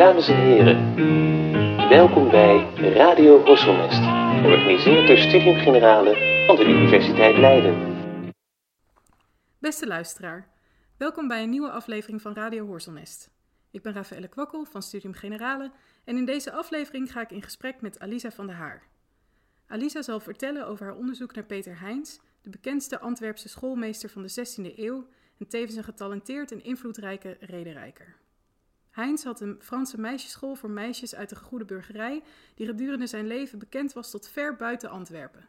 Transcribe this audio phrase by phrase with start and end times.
[0.00, 0.94] Dames en heren,
[1.88, 4.02] welkom bij Radio Horselnest,
[4.42, 7.74] georganiseerd door Studium Generale van de Universiteit Leiden.
[9.58, 10.48] Beste luisteraar,
[10.96, 13.30] welkom bij een nieuwe aflevering van Radio Horselnest.
[13.70, 15.70] Ik ben Rafaelle Kwakkel van Studium Generale
[16.04, 18.82] en in deze aflevering ga ik in gesprek met Alisa van der Haar.
[19.66, 24.30] Alisa zal vertellen over haar onderzoek naar Peter Heijns, de bekendste Antwerpse schoolmeester van de
[24.30, 25.06] 16e eeuw
[25.38, 28.16] en tevens een getalenteerd en invloedrijke rederijker.
[28.90, 32.22] Heinz had een Franse meisjesschool voor meisjes uit de goede burgerij,
[32.54, 35.48] die gedurende zijn leven bekend was tot ver buiten Antwerpen.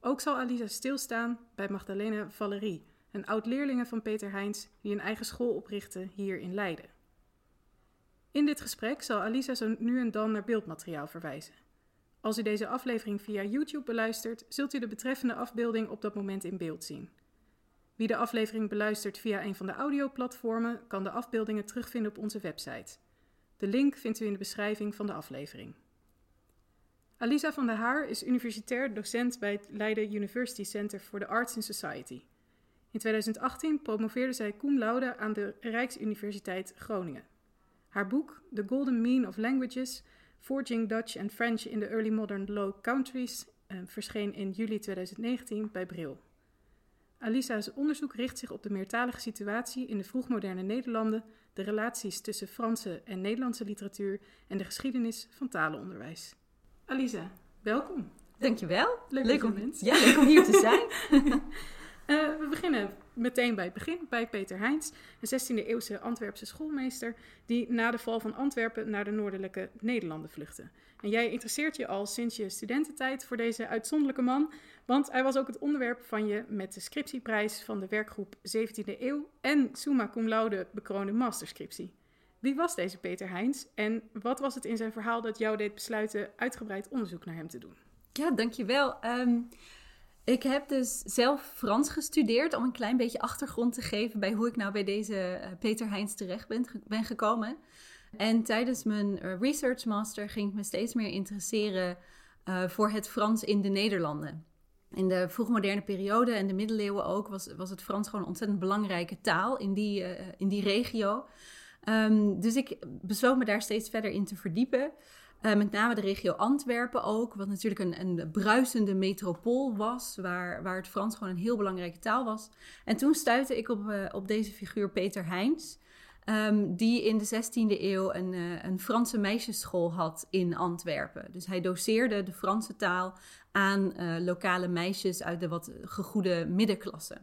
[0.00, 5.24] Ook zal Alisa stilstaan bij Magdalena Valerie, een oud-leerlinge van Peter Heinz, die een eigen
[5.24, 6.90] school oprichtte hier in Leiden.
[8.30, 11.54] In dit gesprek zal Alisa zo nu en dan naar beeldmateriaal verwijzen.
[12.20, 16.44] Als u deze aflevering via YouTube beluistert, zult u de betreffende afbeelding op dat moment
[16.44, 17.08] in beeld zien.
[18.00, 22.38] Wie de aflevering beluistert via een van de audioplatformen, kan de afbeeldingen terugvinden op onze
[22.38, 22.96] website.
[23.56, 25.74] De link vindt u in de beschrijving van de aflevering.
[27.16, 31.54] Alisa van der Haar is universitair docent bij het Leiden University Center for the Arts
[31.54, 32.22] and Society.
[32.90, 37.24] In 2018 promoveerde zij cum laude aan de Rijksuniversiteit Groningen.
[37.88, 40.02] Haar boek The Golden Mean of Languages:
[40.38, 45.70] Forging Dutch and French in the Early Modern Low Countries eh, verscheen in juli 2019
[45.72, 46.28] bij Bril.
[47.20, 52.48] Alisa's onderzoek richt zich op de meertalige situatie in de vroegmoderne Nederlanden, de relaties tussen
[52.48, 56.34] Franse en Nederlandse literatuur en de geschiedenis van talenonderwijs.
[56.84, 57.30] Alisa,
[57.62, 58.10] welkom.
[58.38, 58.98] Dankjewel.
[59.08, 60.82] Leuk, leuk om, ja, leuk om hier te zijn.
[62.06, 67.14] Eh, we beginnen meteen bij het begin, bij Peter Heijns, een 16e eeuwse Antwerpse schoolmeester
[67.46, 70.68] die na de val van Antwerpen naar de noordelijke Nederlanden vluchtte.
[71.00, 74.52] En jij interesseert je al sinds je studententijd voor deze uitzonderlijke man,
[74.84, 79.00] want hij was ook het onderwerp van je met de scriptieprijs van de werkgroep 17e
[79.00, 81.92] eeuw en summa cum laude bekroonde masterscriptie.
[82.38, 85.74] Wie was deze Peter Heijns en wat was het in zijn verhaal dat jou deed
[85.74, 87.74] besluiten uitgebreid onderzoek naar hem te doen?
[88.12, 89.04] Ja, dankjewel.
[89.04, 89.48] Um,
[90.30, 94.48] ik heb dus zelf Frans gestudeerd om een klein beetje achtergrond te geven bij hoe
[94.48, 96.48] ik nou bij deze eh, Peter Heijns terecht
[96.86, 97.56] ben, gekomen.
[98.16, 101.98] En tijdens mijn eh, research master ging ik me steeds meer interesseren
[102.44, 104.44] uh, voor het Frans in de Nederlanden.
[104.90, 108.60] In de vroegmoderne periode en de middeleeuwen ook was, was het Frans gewoon een ontzettend
[108.60, 110.04] belangrijke taal in die,
[110.36, 111.26] in die regio.
[111.88, 114.92] Um, dus ik besloot me daar steeds verder in te verdiepen.
[115.42, 120.62] Uh, met name de regio Antwerpen ook, wat natuurlijk een, een bruisende metropool was, waar,
[120.62, 122.48] waar het Frans gewoon een heel belangrijke taal was.
[122.84, 125.78] En toen stuitte ik op, uh, op deze figuur Peter Heijns,
[126.24, 131.28] um, die in de 16e eeuw een, uh, een Franse meisjesschool had in Antwerpen.
[131.32, 133.14] Dus hij doseerde de Franse taal
[133.52, 133.92] aan
[134.24, 137.16] lokale meisjes uit de wat gegoede middenklasse.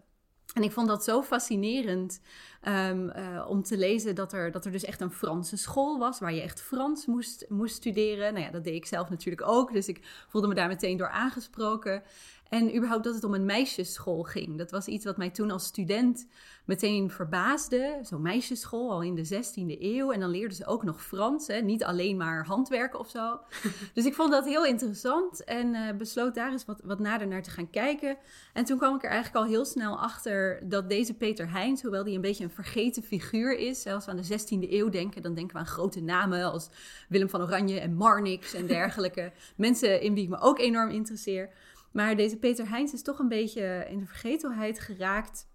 [0.54, 2.22] En ik vond dat zo fascinerend
[2.68, 6.19] um, uh, om te lezen dat er, dat er dus echt een Franse school was
[6.19, 8.34] waar je echt Frans moest, moest studeren.
[8.34, 11.09] Nou ja, dat deed ik zelf natuurlijk ook, dus ik voelde me daar meteen door
[11.09, 12.03] aangesproken.
[12.50, 14.57] En überhaupt dat het om een meisjesschool ging.
[14.57, 16.28] Dat was iets wat mij toen als student
[16.66, 18.00] meteen verbaasde.
[18.01, 20.12] Zo'n meisjesschool al in de 16e eeuw.
[20.12, 21.47] En dan leerden ze ook nog Frans.
[21.47, 21.59] Hè?
[21.59, 23.39] Niet alleen maar handwerken of zo.
[23.94, 25.44] dus ik vond dat heel interessant.
[25.44, 28.18] En uh, besloot daar eens wat, wat nader naar te gaan kijken.
[28.53, 32.03] En toen kwam ik er eigenlijk al heel snel achter dat deze Peter Heijns, hoewel
[32.03, 33.85] die een beetje een vergeten figuur is.
[33.85, 36.69] Als we aan de 16e eeuw denken, dan denken we aan grote namen als
[37.09, 39.31] Willem van Oranje en Marnix en dergelijke.
[39.56, 41.50] Mensen in wie ik me ook enorm interesseer.
[41.91, 45.47] Maar deze Peter Heijns is toch een beetje in de vergetelheid geraakt.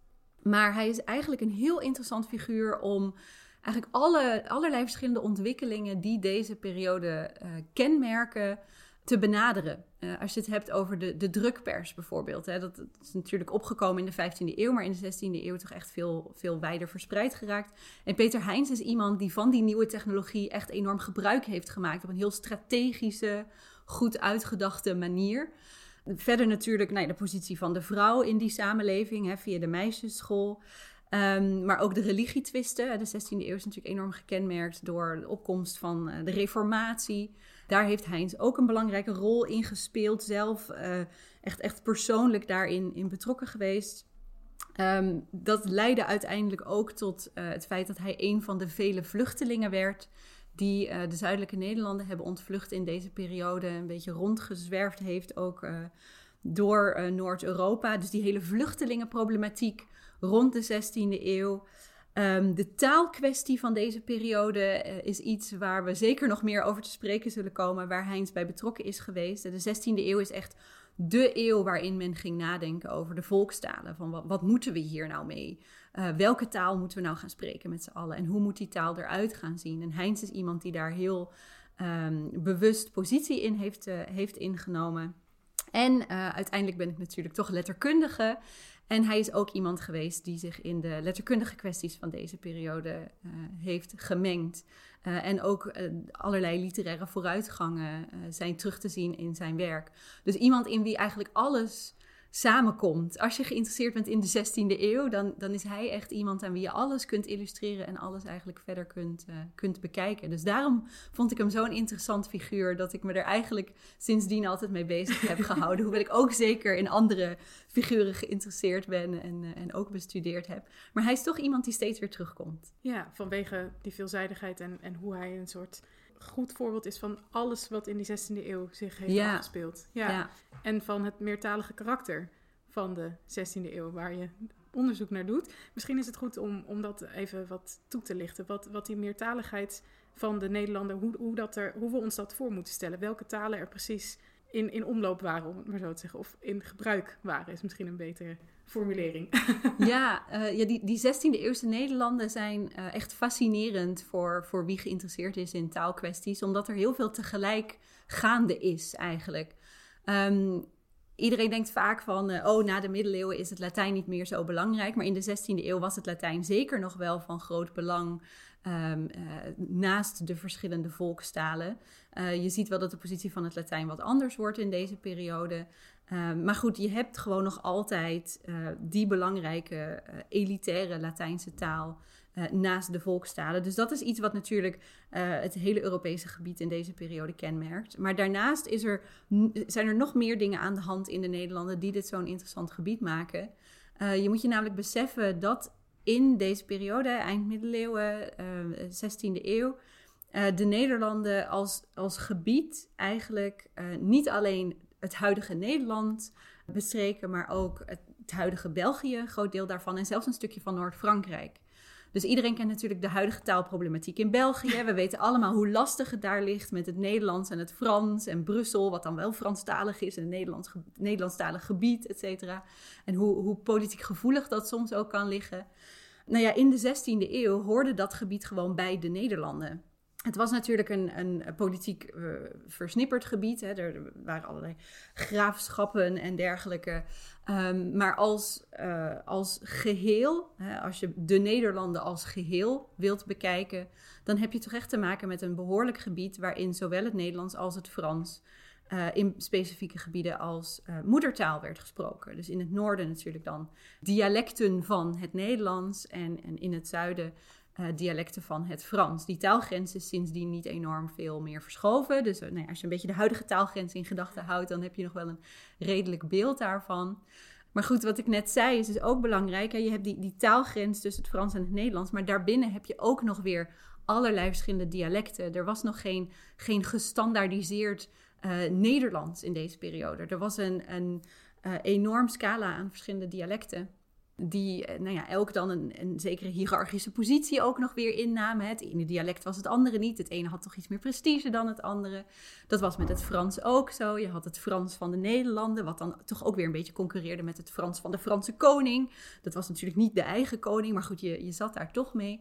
[0.43, 3.15] Maar hij is eigenlijk een heel interessant figuur om
[3.61, 8.59] eigenlijk alle, allerlei verschillende ontwikkelingen die deze periode uh, kenmerken
[9.05, 9.85] te benaderen.
[10.01, 12.47] Uh, als je het hebt over de, de drukpers bijvoorbeeld.
[12.47, 15.71] Hè, dat, is natuurlijk opgekomen in de 15e eeuw, maar in de 16e eeuw toch
[15.71, 17.81] echt veel, veel wijder verspreid geraakt.
[18.05, 22.05] En Peter Heijns is iemand die van die nieuwe technologie echt enorm gebruik heeft gemaakt
[22.05, 23.47] op een heel strategische,
[23.85, 25.51] goed uitgedachte manier.
[26.07, 30.63] Verder natuurlijk nou, de positie van de vrouw in die samenleving hè, via de meisjesschool.
[31.11, 32.99] Um, maar ook de religietwisten.
[32.99, 37.35] De 16e eeuw is natuurlijk enorm gekenmerkt door de opkomst van uh, de reformatie.
[37.73, 40.23] Daar heeft Heinz ook een belangrijke rol in gespeeld.
[40.23, 41.01] Zelf uh,
[41.41, 44.07] echt, echt persoonlijk daarin in betrokken geweest.
[44.81, 49.03] Um, dat leidde uiteindelijk ook tot uh, het feit dat hij een van de vele
[49.03, 50.09] vluchtelingen werd
[50.55, 53.67] die uh, de zuidelijke Nederlanden hebben ontvlucht in deze periode.
[53.67, 55.67] Een beetje rondgezwerfd heeft ook
[56.41, 57.97] door Noord-Europa.
[57.97, 59.87] Dus die hele vluchtelingenproblematiek
[60.21, 61.65] rond de 16e eeuw.
[62.15, 66.91] Um, de taalkwestie van deze periode is iets waar we zeker nog meer over te
[66.91, 69.43] spreken zullen komen, waar Heinz bij betrokken is geweest.
[69.43, 70.57] De 16e eeuw is echt
[70.95, 73.97] de eeuw waarin men ging nadenken over de volkstalen.
[73.97, 75.59] Van wat, moeten we hier nou mee?
[75.95, 78.17] Uh, welke taal moeten we nou gaan spreken met z'n allen?
[78.17, 79.83] En hoe moet die taal eruit gaan zien?
[79.83, 81.33] En Heinz is iemand die daar heel
[81.81, 85.15] um, bewust positie in heeft, uh, heeft ingenomen.
[85.71, 88.39] En uiteindelijk ben ik natuurlijk toch letterkundige.
[88.93, 93.11] En hij is ook iemand geweest die zich in de letterkundige kwesties van deze periode
[93.23, 94.65] uh, heeft gemengd.
[95.03, 99.91] Uh, en ook uh, allerlei literaire vooruitgangen zijn terug te zien in zijn werk.
[100.25, 101.95] Dus iemand in wie eigenlijk alles
[102.35, 103.19] samenkomt.
[103.19, 106.53] Als je geïnteresseerd bent in de 16e eeuw, dan, dan is hij echt iemand aan
[106.53, 110.31] wie je alles kunt illustreren en alles eigenlijk verder kunt, uh, kunt bekijken.
[110.31, 114.71] Dus daarom vond ik hem zo'n interessant figuur dat ik me er eigenlijk sindsdien altijd
[114.71, 115.85] mee bezig heb gehouden.
[115.85, 117.37] Hoewel ik ook zeker in andere
[117.69, 120.69] figuren geïnteresseerd ben en, uh, en ook bestudeerd heb.
[120.93, 122.73] Maar hij is toch iemand die steeds weer terugkomt.
[122.81, 125.83] Ja, vanwege die veelzijdigheid en, en hoe hij een soort
[126.29, 129.31] goed voorbeeld is van alles wat in die 16e eeuw zich heeft ja.
[129.31, 129.89] afgespeeld.
[129.93, 130.11] Ja.
[130.11, 130.31] ja.
[130.63, 132.29] En van het meertalige karakter
[132.69, 134.29] van de 16e eeuw, waar je
[134.73, 135.55] onderzoek naar doet.
[135.73, 138.47] Misschien is het goed om, om dat even wat toe te lichten.
[138.47, 139.83] Wat, wat die meertaligheid
[140.15, 142.99] van de Nederlander, hoe, hoe, dat er, hoe we ons dat voor moeten stellen.
[142.99, 144.19] Welke talen er precies
[144.53, 146.19] in, in omloop waren, om het maar zo te zeggen.
[146.19, 149.29] Of in gebruik waren, is misschien een betere formulering.
[149.79, 154.79] ja, uh, ja die, die 16e eeuwse Nederlanden zijn uh, echt fascinerend voor, voor wie
[154.79, 156.43] geïnteresseerd is in taalkwesties.
[156.43, 159.55] Omdat er heel veel tegelijk gaande is eigenlijk.
[160.05, 160.65] Um,
[161.17, 164.45] iedereen denkt vaak van, uh, oh, na de middeleeuwen is het Latijn niet meer zo
[164.45, 164.95] belangrijk.
[164.95, 168.23] Maar in de 16e eeuw was het Latijn zeker nog wel van groot belang
[168.67, 171.79] um, uh, naast de verschillende volkstalen.
[172.15, 174.97] Uh, je ziet wel dat de positie van het Latijn wat anders wordt in deze
[174.97, 175.67] periode.
[176.13, 178.41] Um, maar goed, je hebt gewoon nog altijd
[178.79, 181.99] die belangrijke elitaire Latijnse taal
[182.51, 183.63] naast de volkstalen.
[183.63, 184.79] Dus dat is iets wat natuurlijk
[185.11, 187.99] het hele Europese gebied in deze periode kenmerkt.
[187.99, 189.03] Maar daarnaast is er,
[189.67, 192.71] zijn er nog meer dingen aan de hand in de Nederlanden die dit zo'n interessant
[192.71, 193.51] gebied maken.
[193.99, 195.73] Je moet je namelijk beseffen dat
[196.05, 198.33] in deze periode, eind middeleeuwen,
[198.89, 199.77] 16e eeuw,
[200.55, 203.71] de Nederlanden als, als gebied eigenlijk
[204.01, 206.33] niet alleen het huidige Nederland
[206.67, 210.61] bestreken, maar ook het, het huidige België, een groot deel daarvan, en zelfs een stukje
[210.61, 211.61] van Noord-Frankrijk.
[212.13, 214.85] Dus iedereen kent natuurlijk de huidige taalproblematiek in België.
[214.85, 218.43] We weten allemaal hoe lastig het daar ligt met het Nederlands en het Frans en
[218.43, 222.65] Brussel, wat dan wel Franstalig is en het Nederlands, Nederlandstalig gebied, et cetera.
[223.05, 225.67] En hoe, hoe politiek gevoelig dat soms ook kan liggen.
[226.27, 229.83] Nou ja, in de 16e eeuw hoorde dat gebied gewoon bij de Nederlanden.
[230.23, 232.33] Het was natuurlijk een, een politiek uh,
[232.67, 233.61] versnipperd gebied.
[233.61, 233.73] Hè.
[233.73, 234.77] Er waren allerlei
[235.15, 237.03] graafschappen en dergelijke.
[237.51, 243.89] Um, maar als, uh, als geheel, hè, als je de Nederlanden als geheel wilt bekijken,
[244.25, 247.55] dan heb je toch echt te maken met een behoorlijk gebied waarin zowel het Nederlands
[247.55, 248.43] als het Frans
[248.93, 252.37] uh, in specifieke gebieden als moedertaal werd gesproken.
[252.37, 253.71] Dus in het noorden natuurlijk dan
[254.01, 257.33] dialecten van het Nederlands en, en in het zuiden
[257.83, 259.27] uh, dialecten van het Frans.
[259.27, 262.25] Die taalgrens is sindsdien niet enorm veel meer verschoven.
[262.25, 264.83] Dus uh, nou ja, als je een beetje de huidige taalgrens in gedachten houdt, dan
[264.83, 265.41] heb je nog wel een
[265.79, 267.23] redelijk beeld daarvan.
[267.73, 269.73] Maar goed, wat ik net zei is dus ook belangrijk.
[269.73, 269.79] Hè?
[269.79, 272.99] Je hebt die, die taalgrens tussen het Frans en het Nederlands, maar daarbinnen heb je
[272.99, 273.75] ook nog weer
[274.05, 275.55] allerlei verschillende dialecten.
[275.55, 278.09] Er was nog geen, geen gestandaardiseerd
[278.41, 280.27] uh, Nederlands in deze periode.
[280.27, 281.23] Er was een, een
[281.83, 283.91] enorm scala aan verschillende dialecten
[284.37, 288.67] die eh, nou ja, elk dan een, een zekere hiërarchische positie ook nog weer innamen.
[288.67, 290.19] Het ene dialect was het andere niet.
[290.19, 292.25] Het ene had toch iets meer prestige dan het andere.
[292.67, 294.19] Dat was met het Frans ook zo.
[294.19, 297.43] Je had het Frans van de Nederlanden, wat dan toch ook weer een beetje concurreerde
[297.43, 299.13] met het Frans van de Franse koning.
[299.43, 302.41] Dat was natuurlijk niet de eigen koning, maar goed, je, je zat daar toch mee.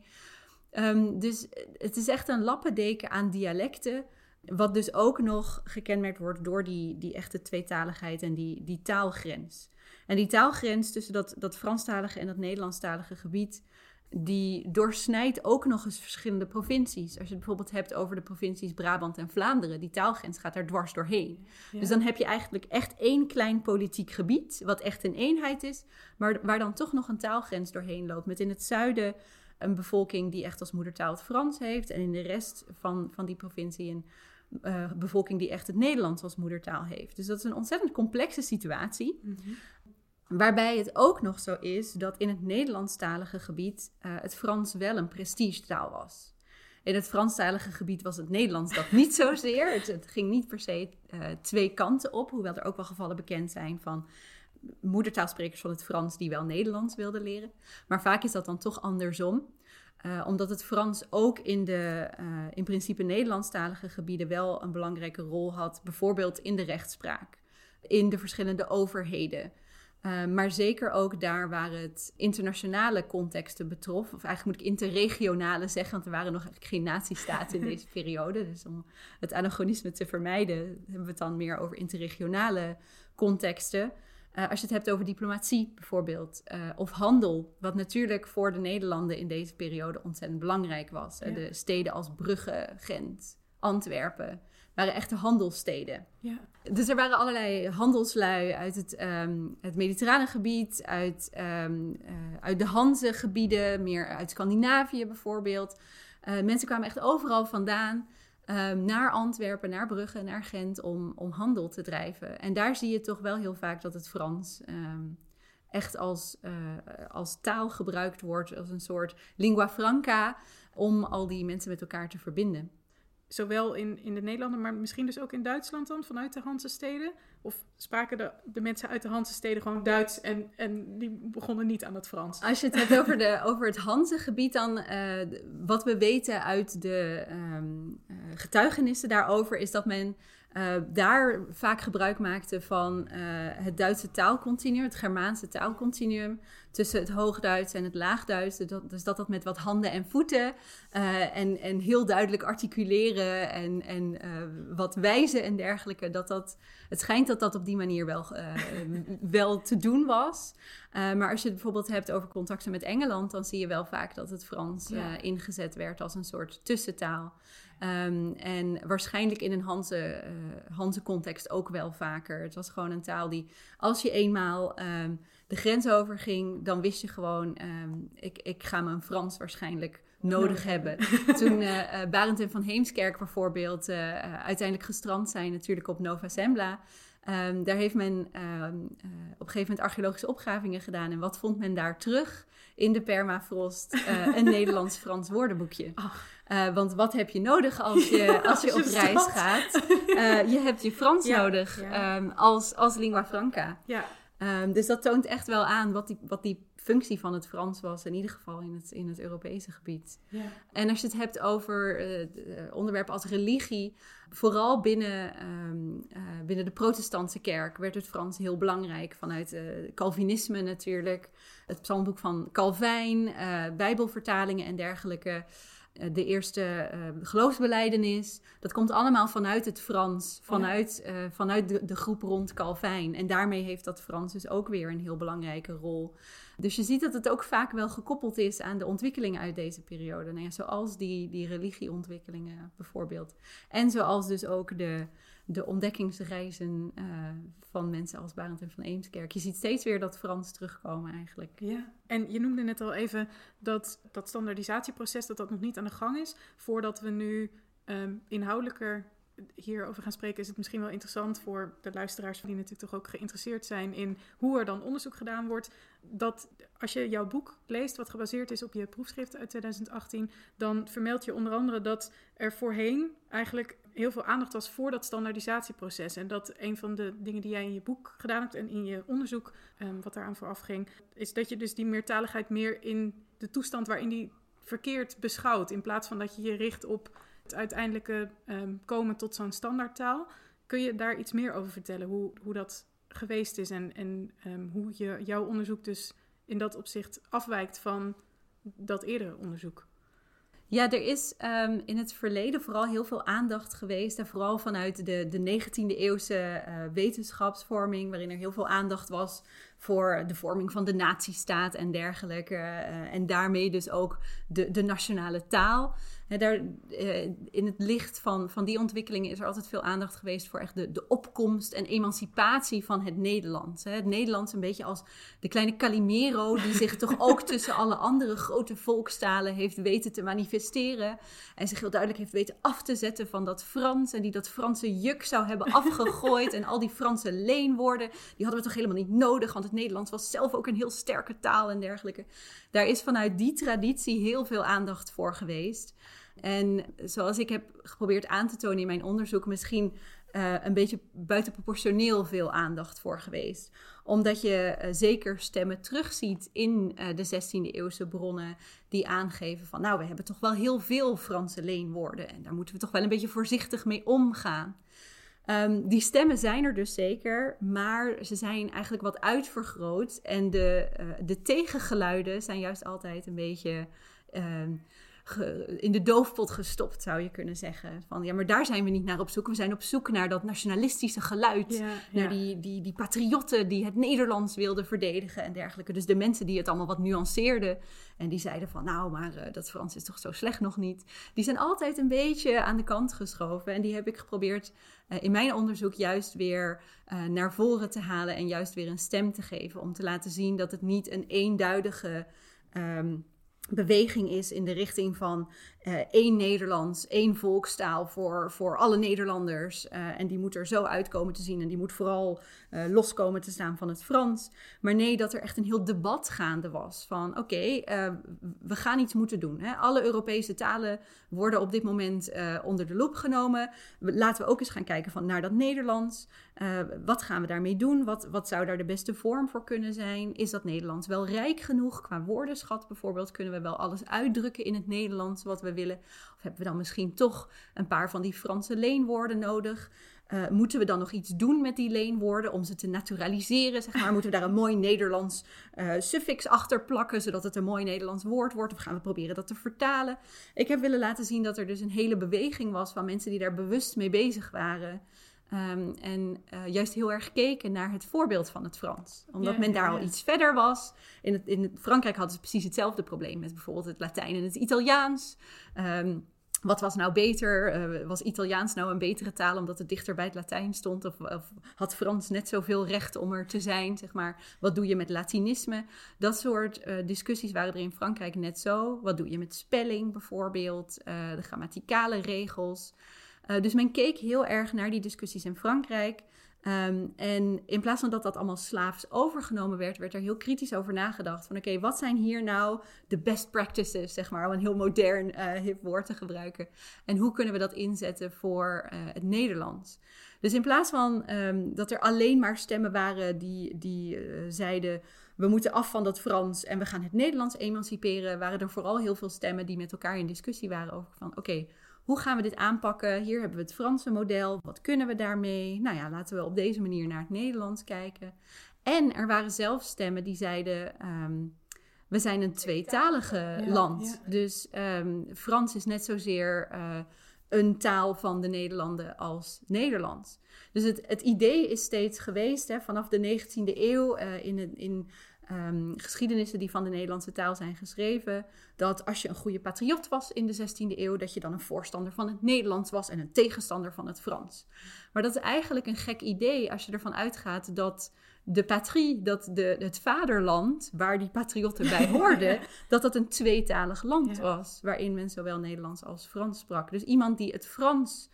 [0.74, 4.06] Um, dus het is echt een lappendeken aan dialecten.
[4.42, 9.70] Wat dus ook nog gekenmerkt wordt door die, die echte tweetaligheid en die, die taalgrens.
[10.08, 13.64] En die taalgrens tussen dat, dat Franstalige en dat Nederlandstalige gebied,
[14.16, 17.20] die doorsnijdt ook nog eens verschillende provincies.
[17.20, 20.66] Als je het bijvoorbeeld hebt over de provincies Brabant en Vlaanderen, die taalgrens gaat daar
[20.66, 21.46] dwars doorheen.
[21.72, 25.86] Dus dan heb je eigenlijk echt één klein politiek gebied, wat echt een eenheid is,
[26.18, 28.26] maar waar dan toch nog een taalgrens doorheen loopt.
[28.26, 29.16] Met in het zuiden
[29.58, 33.26] een bevolking die echt als moedertaal het Frans heeft, en in de rest van, van
[33.26, 34.06] die provincie een
[34.62, 37.16] uh, bevolking die echt het Nederlands als moedertaal heeft.
[37.16, 39.20] Dus dat is een ontzettend complexe situatie.
[39.24, 39.56] Mm -hmm.
[40.32, 44.98] Waarbij het ook nog zo is dat in het Nederlandstalige gebied uh, het Frans wel
[44.98, 46.34] een prestigetaal was.
[46.84, 49.72] In het Franstalige gebied was het Nederlands dat niet zozeer.
[49.74, 53.52] Het, ging niet per se uh, twee kanten op, hoewel er ook wel gevallen bekend
[53.52, 54.08] zijn van
[54.80, 57.52] moedertaalsprekers van het Frans die wel Nederlands wilden leren.
[57.88, 59.46] Maar vaak is dat dan toch andersom.
[60.06, 62.10] Uh, omdat het Frans ook in de
[62.54, 67.40] in principe Nederlandstalige gebieden wel een belangrijke rol had, bijvoorbeeld in de rechtspraak.
[67.82, 69.52] in de verschillende overheden.
[70.06, 74.14] Uh, maar zeker ook daar waar het internationale contexten betrof.
[74.14, 77.88] Of eigenlijk moet ik interregionale zeggen, want er waren nog eigenlijk geen nazistaten in deze
[77.88, 78.50] periode.
[78.50, 78.86] Dus om
[79.20, 82.78] het anachronisme te vermijden, hebben we het dan meer over interregionale
[83.16, 83.92] contexten.
[84.36, 88.60] Uh, als je het hebt over diplomatie bijvoorbeeld, uh, of handel, wat natuurlijk voor de
[88.60, 91.20] Nederlanden in deze periode ontzettend belangrijk was.
[91.20, 91.32] Ja.
[91.32, 94.42] De steden als Brugge, Gent, Antwerpen
[94.74, 96.06] waren echte handelssteden.
[96.20, 96.40] Ja.
[96.72, 102.60] Dus er waren allerlei handelslui uit het, um, het mediterrane gebied, uit, um, uh, uit
[102.60, 105.80] de Hanze-gebieden, meer uit Scandinavië bijvoorbeeld.
[106.24, 108.08] Uh, mensen kwamen echt overal vandaan
[108.46, 112.40] um, naar Antwerpen, naar Brugge, naar Gent om, om handel te drijven.
[112.40, 114.62] En daar zie je toch wel heel vaak dat het Frans
[115.70, 116.52] echt als, uh,
[117.10, 120.38] als taal gebruikt wordt, als een soort lingua franca,
[120.74, 122.72] om al die mensen met elkaar te verbinden
[123.34, 127.12] zowel in, in de Nederlanden, maar misschien dus ook in Duitsland dan, vanuit de steden?
[127.42, 131.84] Of spraken de, de mensen uit de steden gewoon Duits en, en die begonnen niet
[131.84, 132.42] aan het Frans?
[132.42, 135.22] Als je het hebt over, de, over het Hanse-gebied, dan uh,
[135.66, 140.16] wat we weten uit de um, uh, getuigenissen daarover, is dat men
[140.54, 143.08] uh, daar vaak gebruik maakte van
[143.56, 146.40] het Duitse taalcontinuum, het Germaanse taalcontinuum
[146.72, 148.58] tussen het Hoogduits en het Laagduits.
[148.84, 150.54] dus dat dat met wat handen en voeten
[150.94, 154.18] uh, en, en heel duidelijk articuleren en, en
[154.76, 156.10] wat wijzen en dergelijke.
[156.10, 156.58] Dat dat,
[156.90, 158.26] het schijnt dat dat op die manier wel,
[159.22, 160.54] wel te doen was.
[160.94, 164.16] maar als je het bijvoorbeeld hebt over contacten met Engeland, dan zie je wel vaak
[164.16, 165.22] dat het Frans ja.
[165.22, 167.34] ingezet werd als een soort tussentaal.
[167.84, 170.24] Um, en waarschijnlijk in een Hanse,
[170.72, 172.42] Hanse context ook wel vaker.
[172.42, 173.48] Het was gewoon een taal die,
[173.78, 178.64] als je eenmaal um, de grens over ging, dan wist je gewoon, um, ik, ik
[178.64, 180.98] ga mijn Frans waarschijnlijk nodig hebben.
[181.40, 186.80] Toen uh, Barend en Van Heemskerk bijvoorbeeld uh, uiteindelijk gestrand zijn natuurlijk op Nova Zembla.
[187.30, 188.84] Um, daar heeft men um,
[189.34, 191.12] op een gegeven moment archeologische opgravingen gedaan.
[191.12, 192.46] En wat vond men daar terug?
[192.76, 194.04] In de permafrost
[194.36, 195.94] een Nederlands-Frans woordenboekje.
[196.52, 199.82] Uh, want wat heb je nodig als je, als je op reis gaat?
[200.08, 202.18] Uh, je hebt je Frans ja, nodig ja.
[202.18, 203.78] Um, als, als lingua franca.
[203.86, 204.06] Ja.
[204.38, 207.82] Um, dus dat toont echt wel aan wat die, wat die functie van het Frans
[207.82, 210.20] was, in ieder geval in het, in het Europese gebied.
[210.28, 210.42] Ja.
[210.72, 212.28] En als je het hebt over uh,
[212.74, 213.96] onderwerpen als religie,
[214.30, 219.16] vooral binnen, um, uh, binnen de protestantse kerk werd het Frans heel belangrijk.
[219.16, 219.56] Vanuit
[219.96, 221.30] Calvinisme natuurlijk,
[221.66, 223.34] het psalmboek van Calvijn,
[223.78, 225.46] bijbelvertalingen en dergelijke.
[225.94, 228.42] Eh, de eerste uh, geloofsbeleidenis.
[228.60, 233.16] Dat komt allemaal vanuit het Frans, vanuit, uh, vanuit de, de, groep rond Calvijn.
[233.16, 236.16] En daarmee heeft dat Frans dus ook weer een heel belangrijke rol.
[236.58, 239.82] Dus je ziet dat het ook vaak wel gekoppeld is aan de ontwikkelingen uit deze
[239.82, 240.32] periode.
[240.32, 243.36] Nou ja, zoals die, die religieontwikkelingen bijvoorbeeld.
[243.70, 245.08] En zoals dus ook de,
[245.52, 247.06] de ontdekkingsreizen uh,
[247.60, 249.32] van mensen als Barend en van Eemskerk.
[249.32, 251.60] Je ziet steeds weer dat Frans terugkomen eigenlijk.
[251.60, 253.28] Ja, en je noemde net al even
[253.60, 256.36] dat dat standaardisatieproces dat dat nog niet aan de gang is.
[256.56, 257.52] Voordat we nu
[257.86, 259.06] um, inhoudelijker
[259.56, 263.08] hierover gaan spreken, is het misschien wel interessant voor de luisteraars die natuurlijk toch ook
[263.08, 265.70] geïnteresseerd zijn in hoe er dan onderzoek gedaan wordt.
[266.02, 266.48] Dat
[266.80, 271.26] als je jouw boek leest, wat gebaseerd is op je proefschrift uit 2018, dan vermeld
[271.26, 276.16] je onder andere dat er voorheen eigenlijk heel veel aandacht was voor dat standaardisatieproces.
[276.16, 278.86] En dat een van de dingen die jij in je boek gedaan hebt en in
[278.86, 283.26] je onderzoek, um, wat daaraan vooraf ging, is dat je dus die meertaligheid meer in
[283.38, 285.72] de toestand waarin die verkeerd beschouwt.
[285.72, 290.28] In plaats van dat je je richt op het uiteindelijke um, komen tot zo'n standaardtaal.
[290.66, 294.70] Kun je daar iets meer over vertellen, hoe, hoe dat geweest is en, en um,
[294.74, 296.14] hoe je, jouw onderzoek dus
[296.46, 298.16] in dat opzicht afwijkt van
[298.62, 299.90] dat eerdere onderzoek?
[300.72, 304.20] Ja, er is um, in het verleden vooral heel veel aandacht geweest.
[304.20, 309.44] En vooral vanuit de, de 19e eeuwse uh, wetenschapsvorming, waarin er heel veel aandacht was
[309.78, 312.54] voor de vorming van de natiestaat en dergelijke.
[312.54, 314.18] Uh, en daarmee dus ook
[314.48, 315.96] de, de nationale taal
[316.38, 320.48] daar, uh, in het licht van, van die ontwikkelingen is er altijd veel aandacht geweest
[320.48, 323.84] voor echt de, de opkomst en emancipatie van het Nederlands.
[323.84, 323.92] Hè.
[323.92, 325.04] Het Nederlands een beetje als
[325.40, 330.22] de kleine Calimero, die zich toch ook tussen alle andere grote volkstalen heeft weten te
[330.22, 331.18] manifesteren.
[331.56, 334.14] En zich heel duidelijk heeft weten af te zetten van dat Frans.
[334.14, 336.54] En die dat Franse juk zou hebben afgegooid.
[336.54, 340.12] en al die Franse leenwoorden, die hadden we toch helemaal niet nodig, want het Nederlands
[340.12, 342.26] was zelf ook een heel sterke taal en dergelijke.
[342.72, 345.94] Daar is vanuit die traditie heel veel aandacht voor geweest.
[346.42, 349.94] En zoals ik heb geprobeerd aan te tonen in mijn onderzoek, misschien
[350.34, 353.72] uh, een beetje buitenproportioneel veel aandacht voor geweest.
[354.04, 358.58] Omdat je uh, zeker stemmen terugziet in uh, de 16e eeuwse bronnen
[358.88, 362.74] die aangeven van nou, we hebben toch wel heel veel Franse leenwoorden en daar moeten
[362.74, 364.76] we toch wel een beetje voorzichtig mee omgaan.
[365.46, 370.20] Ehm, die stemmen zijn er dus zeker, maar ze zijn eigenlijk wat uitvergroot.
[370.24, 370.90] En de,
[371.26, 373.88] de tegengeluiden zijn juist altijd een beetje
[375.40, 378.04] ehm, in de doofpot gestopt, zou je kunnen zeggen.
[378.08, 379.48] Van ja, maar daar zijn we niet naar op zoek.
[379.48, 381.84] We zijn op zoek naar dat nationalistische geluid.
[382.12, 385.94] naar Die, die, die patriotten die het Nederlands wilden verdedigen en dergelijke.
[385.94, 387.78] Dus de mensen die het allemaal wat nuanceerden.
[388.18, 391.06] En die zeiden van nou, maar uh, dat Frans is toch zo slecht nog niet.
[391.34, 393.74] Die zijn altijd een beetje aan de kant geschoven.
[393.74, 394.72] En die heb ik geprobeerd
[395.10, 396.82] uh, in mijn onderzoek juist weer
[397.14, 398.36] uh, naar voren te halen.
[398.36, 399.82] En juist weer een stem te geven.
[399.82, 402.28] Om te laten zien dat het niet een eenduidige.
[402.74, 403.26] Um,
[403.70, 405.52] beweging is in de richting van
[405.84, 409.86] uh, één Nederlands, één volkstaal voor, voor alle Nederlanders.
[409.86, 412.40] Uh, en die moet er zo uitkomen te zien en die moet vooral
[412.72, 414.52] uh, loskomen te staan van het Frans.
[414.82, 417.82] Maar nee, dat er echt een heel debat gaande was van oké,
[418.62, 419.60] we gaan iets moeten doen.
[419.60, 419.76] Hè?
[419.76, 422.32] Alle Europese talen worden op dit moment
[422.64, 423.70] onder de loep genomen.
[424.00, 426.28] Laten we ook eens gaan kijken van naar dat Nederlands.
[427.06, 428.04] wat gaan we daarmee doen?
[428.04, 430.34] Wat, wat zou daar de beste vorm voor kunnen zijn?
[430.34, 433.32] Is dat Nederlands wel rijk genoeg qua woordenschat bijvoorbeeld?
[433.32, 435.98] Kunnen we wel alles uitdrukken in het Nederlands wat we willen?
[436.36, 439.92] Of hebben we dan misschien toch een paar van die Franse leenwoorden nodig?
[440.34, 443.82] Uh, moeten we dan nog iets doen met die leenwoorden om ze te naturaliseren?
[443.82, 444.12] Zeg maar?
[444.14, 445.44] Moeten we daar een mooi Nederlands
[445.76, 448.74] uh, suffix achter plakken, zodat het een mooi Nederlands woord wordt?
[448.74, 450.18] Of gaan we proberen dat te vertalen?
[450.54, 453.40] Ik heb willen laten zien dat er dus een hele beweging was van mensen die
[453.40, 455.02] daar bewust mee bezig waren.
[455.54, 459.26] Um, en uh, juist heel erg keken naar het voorbeeld van het Frans.
[459.32, 460.94] Omdat ja, men daar ja, al iets verder was.
[461.22, 464.56] In, het, in Frankrijk hadden ze precies hetzelfde probleem met bijvoorbeeld het Latijn en het
[464.56, 465.38] Italiaans.
[465.76, 466.28] Um,
[466.62, 467.76] wat was nou beter?
[467.76, 471.06] Uh, was Italiaans nou een betere taal omdat het dichter bij het Latijn stond?
[471.06, 473.98] Of, of, had Frans net zoveel recht om er te zijn?
[473.98, 474.58] Zeg maar.
[474.60, 475.86] Wat doe je met Latinisme?
[476.18, 479.00] Dat soort uh, discussies waren er in Frankrijk net zo.
[479.02, 481.02] Wat doe je met spelling bijvoorbeeld?
[481.04, 482.94] De grammaticale regels.
[483.48, 486.22] Uh, dus men keek heel erg naar die discussies in Frankrijk.
[486.68, 490.74] Um, en in plaats van dat dat allemaal slaafs overgenomen werd, werd er heel kritisch
[490.74, 491.48] over nagedacht.
[491.48, 495.30] Van oké, wat zijn hier nou de best practices, zeg maar, om een heel modern
[495.30, 496.68] uh, hip woord te gebruiken.
[497.06, 500.00] En hoe kunnen we dat inzetten voor uh, het Nederlands?
[500.40, 505.02] Dus in plaats van um, dat er alleen maar stemmen waren die, die zeiden
[505.36, 509.00] we moeten af van dat Frans en we gaan het Nederlands emanciperen, waren er vooral
[509.00, 511.66] heel veel stemmen die met elkaar in discussie waren over van oké,
[512.12, 513.24] hoe gaan we dit aanpakken?
[513.24, 514.60] Hier hebben we het Franse model.
[514.64, 515.82] Wat kunnen we daarmee?
[515.82, 518.34] Nou ja, laten we op deze manier naar het Nederlands kijken.
[518.84, 521.58] En er waren zelfs stemmen die zeiden: um,
[522.08, 524.20] we zijn een tweetalige ja, land.
[524.24, 524.30] Ja.
[524.30, 527.00] Dus um, Frans is net zozeer uh,
[527.50, 530.40] een taal van de Nederlanden als Nederlands.
[530.72, 535.10] Dus het, het idee is steeds geweest, hè, vanaf de 19e eeuw, uh, in, in
[535.52, 540.08] um, geschiedenissen die van de Nederlandse taal zijn geschreven, dat als je een goede patriot
[540.08, 543.20] was in de 16e eeuw, dat je dan een voorstander van het Nederlands was en
[543.20, 544.68] een tegenstander van het Frans.
[545.14, 549.50] Maar dat is eigenlijk een gek idee als je ervan uitgaat dat de patrie, dat
[549.52, 554.42] de, het vaderland waar die patriotten bij hoorden, dat dat een tweetalig land ja.
[554.42, 556.92] was, waarin men zowel Nederlands als Frans sprak.
[556.92, 558.30] Dus iemand die het Frans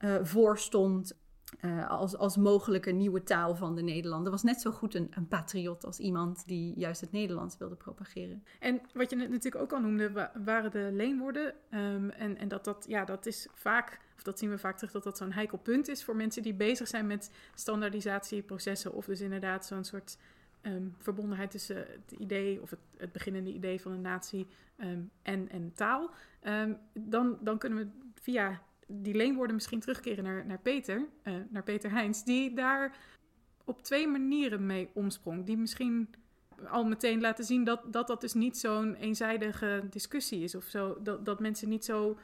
[0.00, 1.20] uh, voorstond
[1.60, 4.32] uh, als, als mogelijke nieuwe taal van de Nederlanden.
[4.32, 8.44] Was net zo goed een, een patriot als iemand die juist het Nederlands wilde propageren.
[8.60, 11.54] En wat je natuurlijk ook al noemde, waren de leenwoorden.
[11.70, 14.92] Um, en en dat, dat, ja, dat is vaak, of dat zien we vaak terug,
[14.92, 18.92] dat dat zo'n heikel punt is voor mensen die bezig zijn met standaardisatieprocessen.
[18.92, 20.18] Of dus inderdaad zo'n soort
[20.62, 25.72] um, verbondenheid tussen het idee, of het, beginnende idee van een natie um, en, en
[25.74, 26.10] taal.
[26.92, 28.62] dan, dan kunnen we via
[28.94, 32.96] die leenwoorden misschien terugkeren naar, naar Peter, uh, naar Peter Heins, die daar
[33.64, 35.44] op twee manieren mee omsprong.
[35.44, 36.14] Die misschien
[36.68, 41.02] al meteen laten zien dat dat, dat dus niet zo'n eenzijdige discussie is of zo.
[41.02, 42.18] Dat, dat mensen niet zo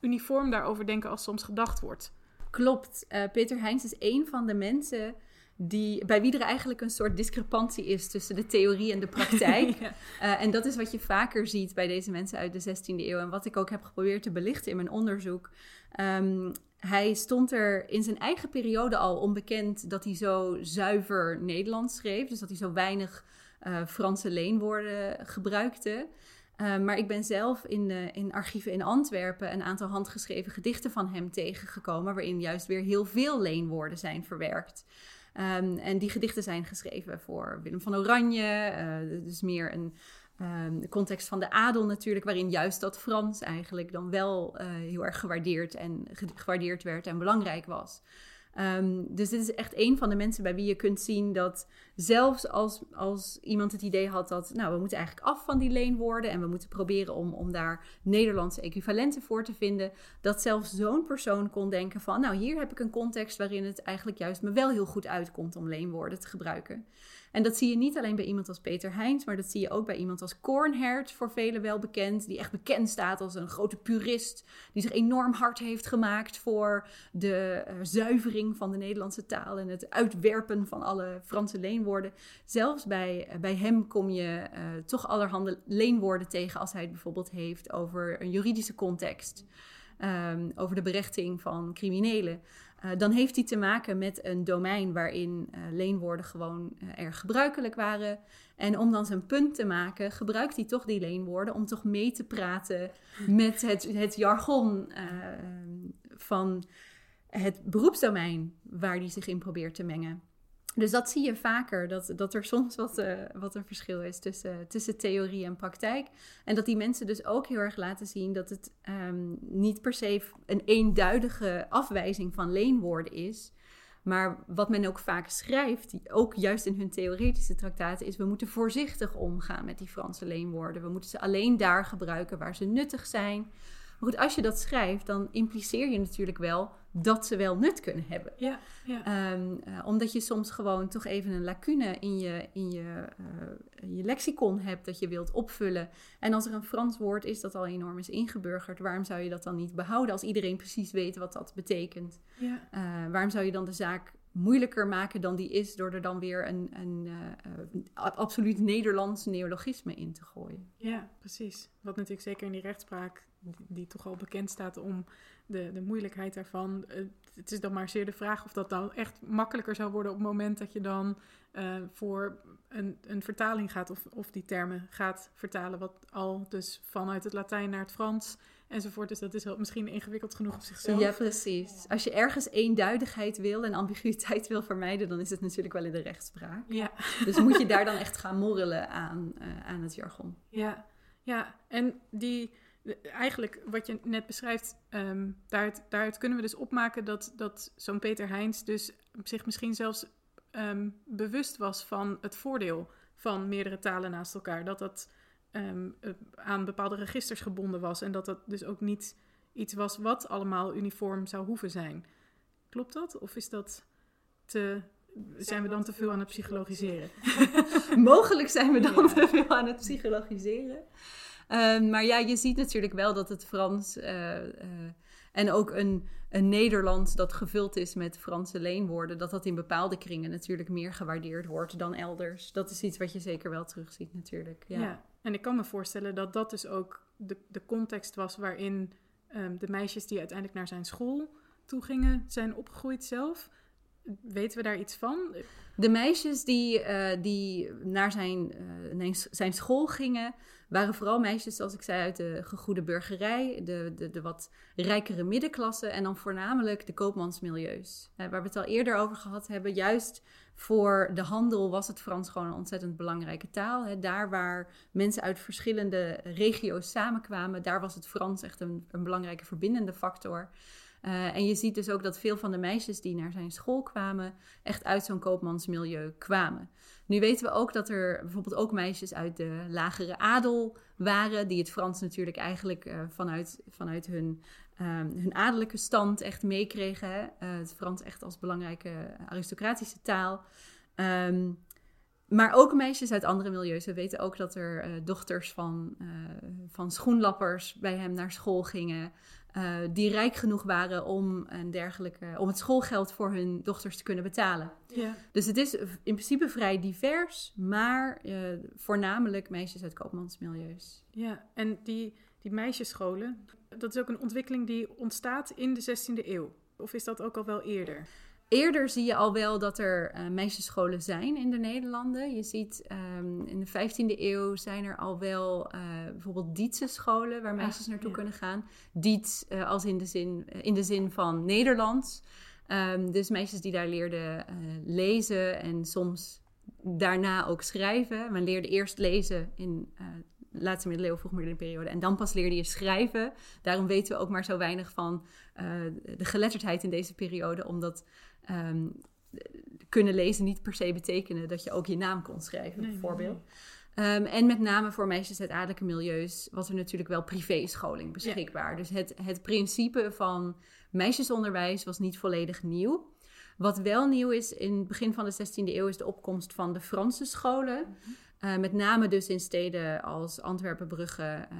[0.00, 2.12] uniform daarover denken als soms gedacht wordt.
[2.50, 3.06] Klopt.
[3.08, 5.14] Uh, Peter Heins is een van de mensen
[5.62, 9.78] die, bij wie er eigenlijk een soort discrepantie is tussen de theorie en de praktijk.
[9.80, 9.92] ja.
[10.22, 13.18] uh, en dat is wat je vaker ziet bij deze mensen uit de 16e eeuw.
[13.18, 15.50] En wat ik ook heb geprobeerd te belichten in mijn onderzoek.
[16.00, 21.96] Um, hij stond er in zijn eigen periode al onbekend dat hij zo zuiver Nederlands
[21.96, 22.28] schreef.
[22.28, 23.24] Dus dat hij zo weinig
[23.66, 26.08] uh, Franse leenwoorden gebruikte.
[26.56, 31.08] Uh, maar ik ben zelf in, in archieven in Antwerpen een aantal handgeschreven gedichten van
[31.08, 32.14] hem tegengekomen.
[32.14, 34.84] Waarin juist weer heel veel leenwoorden zijn verwerkt.
[35.34, 38.74] Um, en die gedichten zijn geschreven voor Willem van Oranje.
[38.78, 39.94] Uh, dus meer een
[40.40, 45.04] um, context van de adel natuurlijk, waarin juist dat Frans eigenlijk dan wel uh, heel
[45.04, 48.02] erg gewaardeerd, en, gewaardeerd werd en belangrijk was.
[48.54, 51.66] Ehm, dus dit is echt een van de mensen bij wie je kunt zien dat
[51.94, 55.70] zelfs als, als iemand het idee had dat, nou, we moeten eigenlijk af van die
[55.70, 60.74] leenwoorden en we moeten proberen om, om daar Nederlandse equivalenten voor te vinden, dat zelfs
[60.74, 64.42] zo'n persoon kon denken van, nou, hier heb ik een context waarin het eigenlijk juist
[64.42, 66.86] me wel heel goed uitkomt om leenwoorden te gebruiken.
[67.30, 69.70] En dat zie je niet alleen bij iemand als Peter Heijns, maar dat zie je
[69.70, 73.48] ook bij iemand als Kornhert, voor velen wel bekend, die echt bekend staat als een
[73.48, 79.26] grote purist, die zich enorm hard heeft gemaakt voor de uh, zuivering van de Nederlandse
[79.26, 82.12] taal en het uitwerpen van alle Franse leenwoorden.
[82.44, 86.90] Zelfs bij, uh, bij hem kom je uh, toch allerhande leenwoorden tegen als hij het
[86.90, 89.44] bijvoorbeeld heeft over een juridische context.
[90.32, 92.40] Um, over de berechting van criminelen.
[92.84, 97.18] Uh, dan heeft hij te maken met een domein waarin uh, leenwoorden gewoon uh, erg
[97.18, 98.18] gebruikelijk waren.
[98.56, 102.12] En om dan zijn punt te maken, gebruikt hij toch die leenwoorden om toch mee
[102.12, 102.90] te praten
[103.26, 104.92] met het, het jargon
[106.16, 106.64] van
[107.26, 110.22] het beroepsdomein waar hij zich in probeert te mengen.
[110.74, 114.18] Dus dat zie je vaker, dat, dat er soms wat, uh, wat een verschil is
[114.18, 116.08] tussen, tussen theorie en praktijk.
[116.44, 119.92] En dat die mensen dus ook heel erg laten zien dat het um, niet per
[119.92, 123.52] se een eenduidige afwijzing van leenwoorden is.
[124.02, 128.48] Maar wat men ook vaak schrijft, ook juist in hun theoretische traktaten, is we moeten
[128.48, 130.82] voorzichtig omgaan met die Franse leenwoorden.
[130.82, 133.40] We moeten ze alleen daar gebruiken waar ze nuttig zijn.
[133.40, 137.80] Maar goed, als je dat schrijft, dan impliceer je natuurlijk wel dat ze wel nut
[137.80, 138.32] kunnen hebben.
[138.36, 139.32] Ja, ja.
[139.32, 143.96] Um, uh, omdat je soms gewoon toch even een lacune in je, in je, uh,
[143.96, 145.88] je lexicon hebt dat je wilt opvullen.
[146.18, 149.30] En als er een Frans woord is dat al enorm is ingeburgerd, waarom zou je
[149.30, 152.20] dat dan niet behouden als iedereen precies weet wat dat betekent?
[152.38, 152.68] Ja.
[152.74, 156.18] Uh, waarom zou je dan de zaak moeilijker maken dan die is door er dan
[156.18, 157.08] weer een, een
[157.94, 160.70] absoluut Nederlands neologisme in te gooien?
[160.76, 161.70] Ja, precies.
[161.80, 165.04] Wat natuurlijk zeker in die rechtspraak, die, die toch al bekend staat om
[165.50, 166.84] de, de moeilijkheid daarvan.
[166.88, 170.12] Uh, het is dan maar zeer de vraag of dat dan echt makkelijker zou worden
[170.12, 171.18] op het moment dat je dan
[171.52, 176.80] uh, voor een, een vertaling gaat of, of die termen gaat vertalen, wat al dus
[176.84, 178.36] vanuit het Latijn naar het Frans
[178.68, 179.08] enzovoort.
[179.08, 181.00] Dus dat is wel misschien ingewikkeld genoeg op zichzelf.
[181.00, 181.84] Ja, precies.
[181.88, 185.92] Als je ergens eenduidigheid wil en ambiguïteit wil vermijden, dan is het natuurlijk wel in
[185.92, 186.64] de rechtspraak.
[186.68, 186.90] Ja.
[187.24, 190.36] Dus moet je daar dan echt gaan morrelen aan, uh, aan het jargon.
[190.48, 190.86] Ja,
[191.22, 191.54] ja.
[191.68, 192.50] en die
[193.02, 197.98] eigenlijk wat je net beschrijft, um, daaruit, daaruit, kunnen we dus opmaken dat, dat zo'n
[197.98, 200.06] Peter Heijns dus zich misschien zelfs
[200.50, 204.64] um, bewust was van het voordeel van meerdere talen naast elkaar.
[204.64, 205.08] Dat dat
[205.52, 205.96] um,
[206.34, 209.16] aan bepaalde registers gebonden was en dat dat dus ook niet
[209.52, 212.06] iets was wat allemaal uniform zou hoeven zijn.
[212.68, 213.18] Klopt dat?
[213.18, 213.84] Of is dat
[214.44, 214.82] te,
[215.36, 217.10] zijn we dan te veel aan het psychologiseren?
[217.96, 220.84] Mogelijk zijn we dan te veel aan het psychologiseren.
[221.52, 224.48] Um, maar ja, je ziet natuurlijk wel dat het Frans uh, uh,
[225.32, 229.98] en ook een, een Nederlands dat gevuld is met Franse leenwoorden, dat dat in bepaalde
[229.98, 232.52] kringen natuurlijk meer gewaardeerd wordt dan elders.
[232.52, 234.64] Dat is iets wat je zeker wel terugziet natuurlijk.
[234.66, 238.92] Ja, en ik kan me voorstellen dat dat dus ook de, de context was waarin
[239.36, 241.34] um, de meisjes die uiteindelijk naar zijn school
[241.64, 243.50] toe gingen, zijn opgegroeid zelf.
[244.22, 245.34] Weten we daar iets van?
[245.76, 248.52] De meisjes die, uh, die naar zijn,
[249.00, 250.34] uh, zijn school gingen,
[250.68, 255.22] waren vooral meisjes, zoals ik zei, uit de gegoede burgerij, de, de, de wat rijkere
[255.22, 258.10] middenklasse en dan voornamelijk de koopmansmilieus.
[258.16, 260.22] Uh, waar we het al eerder over gehad hebben, juist
[260.54, 263.84] voor de handel was het Frans gewoon een ontzettend belangrijke taal.
[263.84, 263.98] Hè.
[263.98, 269.44] Daar waar mensen uit verschillende regio's samenkwamen, daar was het Frans echt een, een belangrijke
[269.44, 270.50] verbindende factor.
[271.02, 273.82] Uh, en je ziet dus ook dat veel van de meisjes die naar zijn school
[273.82, 276.70] kwamen, echt uit zo'n koopmansmilieu kwamen.
[277.06, 281.58] Nu weten we ook dat er bijvoorbeeld ook meisjes uit de lagere adel waren, die
[281.58, 284.42] het Frans natuurlijk eigenlijk uh, vanuit, vanuit hun,
[284.80, 287.32] um, hun adellijke stand echt meekregen.
[287.42, 290.42] Uh, het Frans echt als belangrijke aristocratische taal.
[290.94, 291.58] Um,
[292.28, 293.84] maar ook meisjes uit andere milieus.
[293.84, 295.96] We weten ook dat er dochters van,
[296.68, 299.12] van schoenlappers bij hem naar school gingen.
[299.56, 304.02] Uh, die rijk genoeg waren om, een dergelijke, om het schoolgeld voor hun dochters te
[304.02, 304.72] kunnen betalen.
[304.86, 305.16] Ja.
[305.32, 308.20] Dus het is in principe vrij divers, maar
[308.76, 311.02] voornamelijk meisjes uit koopmansmilieus.
[311.10, 316.26] Ja, en die, die meisjesscholen, dat is ook een ontwikkeling die ontstaat in de 16e
[316.26, 316.52] eeuw.
[316.76, 318.06] Of is dat ook al wel eerder?
[318.50, 322.34] Eerder zie je al wel dat er uh, meisjesscholen zijn in de Nederlanden.
[322.34, 322.86] Je ziet
[323.18, 325.80] um, in de 15e eeuw zijn er al wel uh,
[326.12, 328.14] bijvoorbeeld Dietse scholen waar meisjes ah, naartoe ja.
[328.14, 328.64] kunnen gaan.
[328.92, 332.22] Diets uh, als in de zin, in de zin van Nederlands.
[332.68, 334.44] Um, dus meisjes die daar leerden
[334.84, 336.42] lezen en soms
[336.82, 338.32] daarna ook schrijven.
[338.32, 339.92] Men leerde eerst lezen in
[340.52, 343.32] laatste middeleeuwen, vroeg middeleeuwen en dan pas leerde je schrijven.
[343.62, 345.24] Daarom weten we ook maar zo weinig van
[345.56, 345.64] uh,
[346.16, 348.04] de geletterdheid in deze periode, omdat
[348.44, 348.86] ehm,
[349.88, 353.00] kunnen lezen niet per se betekenen dat je ook je naam kon schrijven, Nee, nee,
[353.00, 353.42] bijvoorbeeld.
[353.94, 358.76] Ehm, en met name voor meisjes uit adellijke milieus was er natuurlijk wel privéscholing beschikbaar.
[358.76, 360.56] Dus het, het principe van
[360.90, 363.08] meisjesonderwijs was niet volledig nieuw.
[363.56, 366.72] Wat wel nieuw is in het begin van de 16e eeuw is de opkomst van
[366.72, 367.96] de Franse scholen.
[368.40, 371.58] Uh, met name dus in steden als Antwerpen, Brugge uh,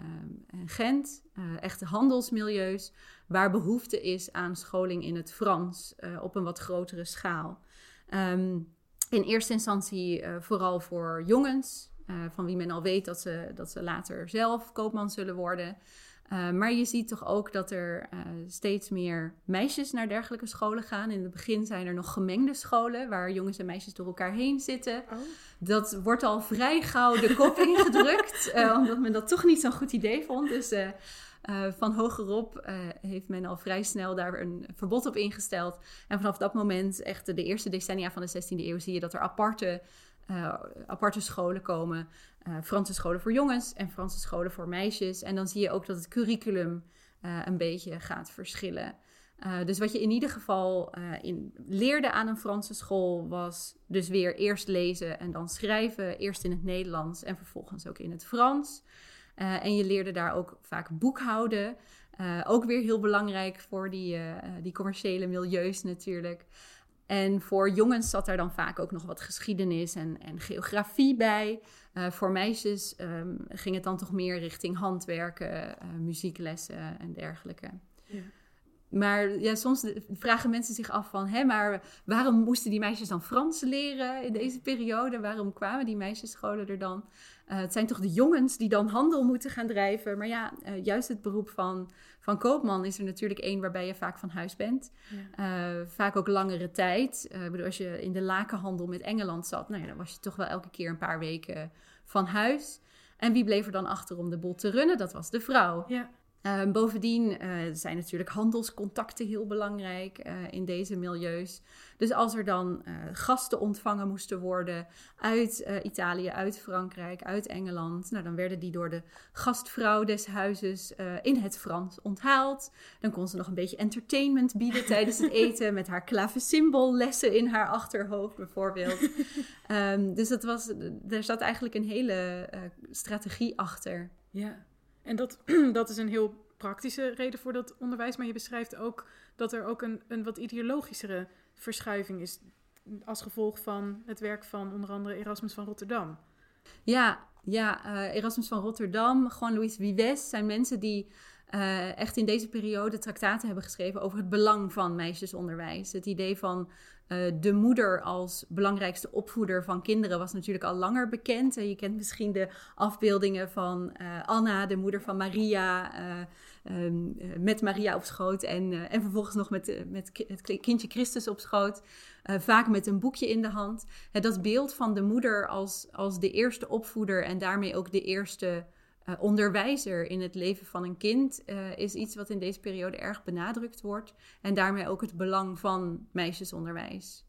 [0.60, 1.22] en Gent.
[1.38, 2.92] Uh, echte handelsmilieus
[3.30, 7.60] waar behoefte is aan scholing in het Frans op een wat grotere schaal.
[8.14, 8.74] Um,
[9.10, 11.90] in eerste instantie vooral voor jongens,
[12.34, 15.76] van wie men al weet dat ze, dat ze later zelf koopman zullen worden.
[16.32, 20.82] Uh, maar je ziet toch ook dat er uh, steeds meer meisjes naar dergelijke scholen
[20.82, 21.10] gaan.
[21.10, 24.60] In het begin zijn er nog gemengde scholen waar jongens en meisjes door elkaar heen
[24.60, 25.04] zitten.
[25.12, 25.18] Oh.
[25.58, 29.72] Dat wordt al vrij gauw de kop ingedrukt, uh, omdat men dat toch niet zo'n
[29.72, 30.48] goed idee vond.
[30.48, 30.74] Dus
[31.78, 35.78] van hogerop heeft men al vrij snel daar een verbod op ingesteld.
[36.08, 39.14] En vanaf dat moment, echt de eerste decennia van de 16e eeuw, zie je dat
[39.14, 39.82] er aparte
[40.30, 40.54] uh,
[40.86, 42.08] aparte scholen komen.
[42.62, 45.22] Franse scholen voor jongens en Franse scholen voor meisjes.
[45.22, 46.84] En dan zie je ook dat het curriculum
[47.44, 48.94] een beetje gaat verschillen.
[49.64, 54.36] dus wat je in ieder geval in, leerde aan een Franse school was dus weer
[54.36, 56.18] eerst lezen en dan schrijven.
[56.18, 58.82] Eerst in het Nederlands en vervolgens ook in het Frans.
[59.40, 61.76] En je leerde daar ook vaak boekhouden.
[62.44, 64.18] ook weer heel belangrijk voor die,
[64.62, 66.46] die commerciële milieus natuurlijk.
[67.06, 71.60] En voor jongens zat daar dan vaak ook nog wat geschiedenis en, en geografie bij.
[72.10, 77.70] Voor meisjes um, ging het dan toch meer richting handwerken, muzieklessen en dergelijke.
[78.04, 78.22] Ja.
[78.88, 83.22] Maar ja, soms vragen mensen zich af van, hè, maar waarom moesten die meisjes dan
[83.22, 85.20] Frans leren in deze periode?
[85.20, 87.04] Waarom kwamen die meisjesscholen er dan?
[87.50, 90.18] Uh, het zijn toch de jongens die dan handel moeten gaan drijven?
[90.18, 93.94] Maar ja, uh, juist het beroep van, van koopman is er natuurlijk één waarbij je
[93.94, 94.92] vaak van huis bent.
[95.36, 95.78] Ja.
[95.80, 97.28] Uh, vaak ook langere tijd.
[97.30, 100.20] ik bedoel, als je in de lakenhandel met Engeland zat, nou ja, dan was je
[100.20, 101.72] toch wel elke keer een paar weken
[102.04, 102.80] van huis.
[103.16, 104.98] En wie bleef er dan achter om de boel te runnen?
[104.98, 105.84] Dat was de vrouw.
[105.86, 106.10] Ja.
[106.42, 111.62] Uh, bovendien uh, zijn natuurlijk handelscontacten heel belangrijk uh, in deze milieus.
[111.96, 118.24] Dus als er dan gasten ontvangen moesten worden uit Italië, uit Frankrijk, uit Engeland, nou,
[118.24, 122.72] dan werden die door de gastvrouw des huizes in het Frans onthaald.
[123.00, 127.46] Dan kon ze nog een beetje entertainment bieden tijdens het eten met haar klavecimbellessen in
[127.46, 129.08] haar achterhoofd bijvoorbeeld.
[129.70, 130.72] um, dus dat was,
[131.08, 132.48] er zat eigenlijk een hele
[132.90, 134.10] strategie achter.
[134.30, 134.68] Ja.
[135.10, 135.38] En dat,
[135.72, 138.16] dat is een heel praktische reden voor dat onderwijs.
[138.16, 142.40] Maar je beschrijft ook dat er ook een, een wat ideologischere verschuiving is.
[143.04, 146.18] Als gevolg van het werk van onder andere Erasmus van Rotterdam.
[146.82, 151.10] Ja, ja uh, Erasmus van Rotterdam, Juan Luis Vives zijn mensen die
[151.50, 155.92] uh, echt in deze periode traktaten hebben geschreven over het belang van meisjesonderwijs.
[155.92, 156.70] Het idee van
[157.12, 161.54] uh, de moeder als belangrijkste opvoeder van kinderen was natuurlijk al langer bekend.
[161.54, 163.92] Je kent misschien de afbeeldingen van
[164.26, 165.92] Anna, de moeder van Maria,
[166.64, 171.40] um, met Maria op schoot en, en vervolgens nog met, met het kindje Christus op
[171.40, 171.82] schoot.
[172.22, 173.86] vaak met een boekje in de hand.
[174.12, 178.64] dat beeld van de moeder als, als de eerste opvoeder en daarmee ook de eerste
[179.10, 182.96] uh, onderwijzer in het leven van een kind uh, is iets wat in deze periode
[182.96, 184.14] erg benadrukt wordt.
[184.40, 187.24] En daarmee ook het belang van meisjesonderwijs.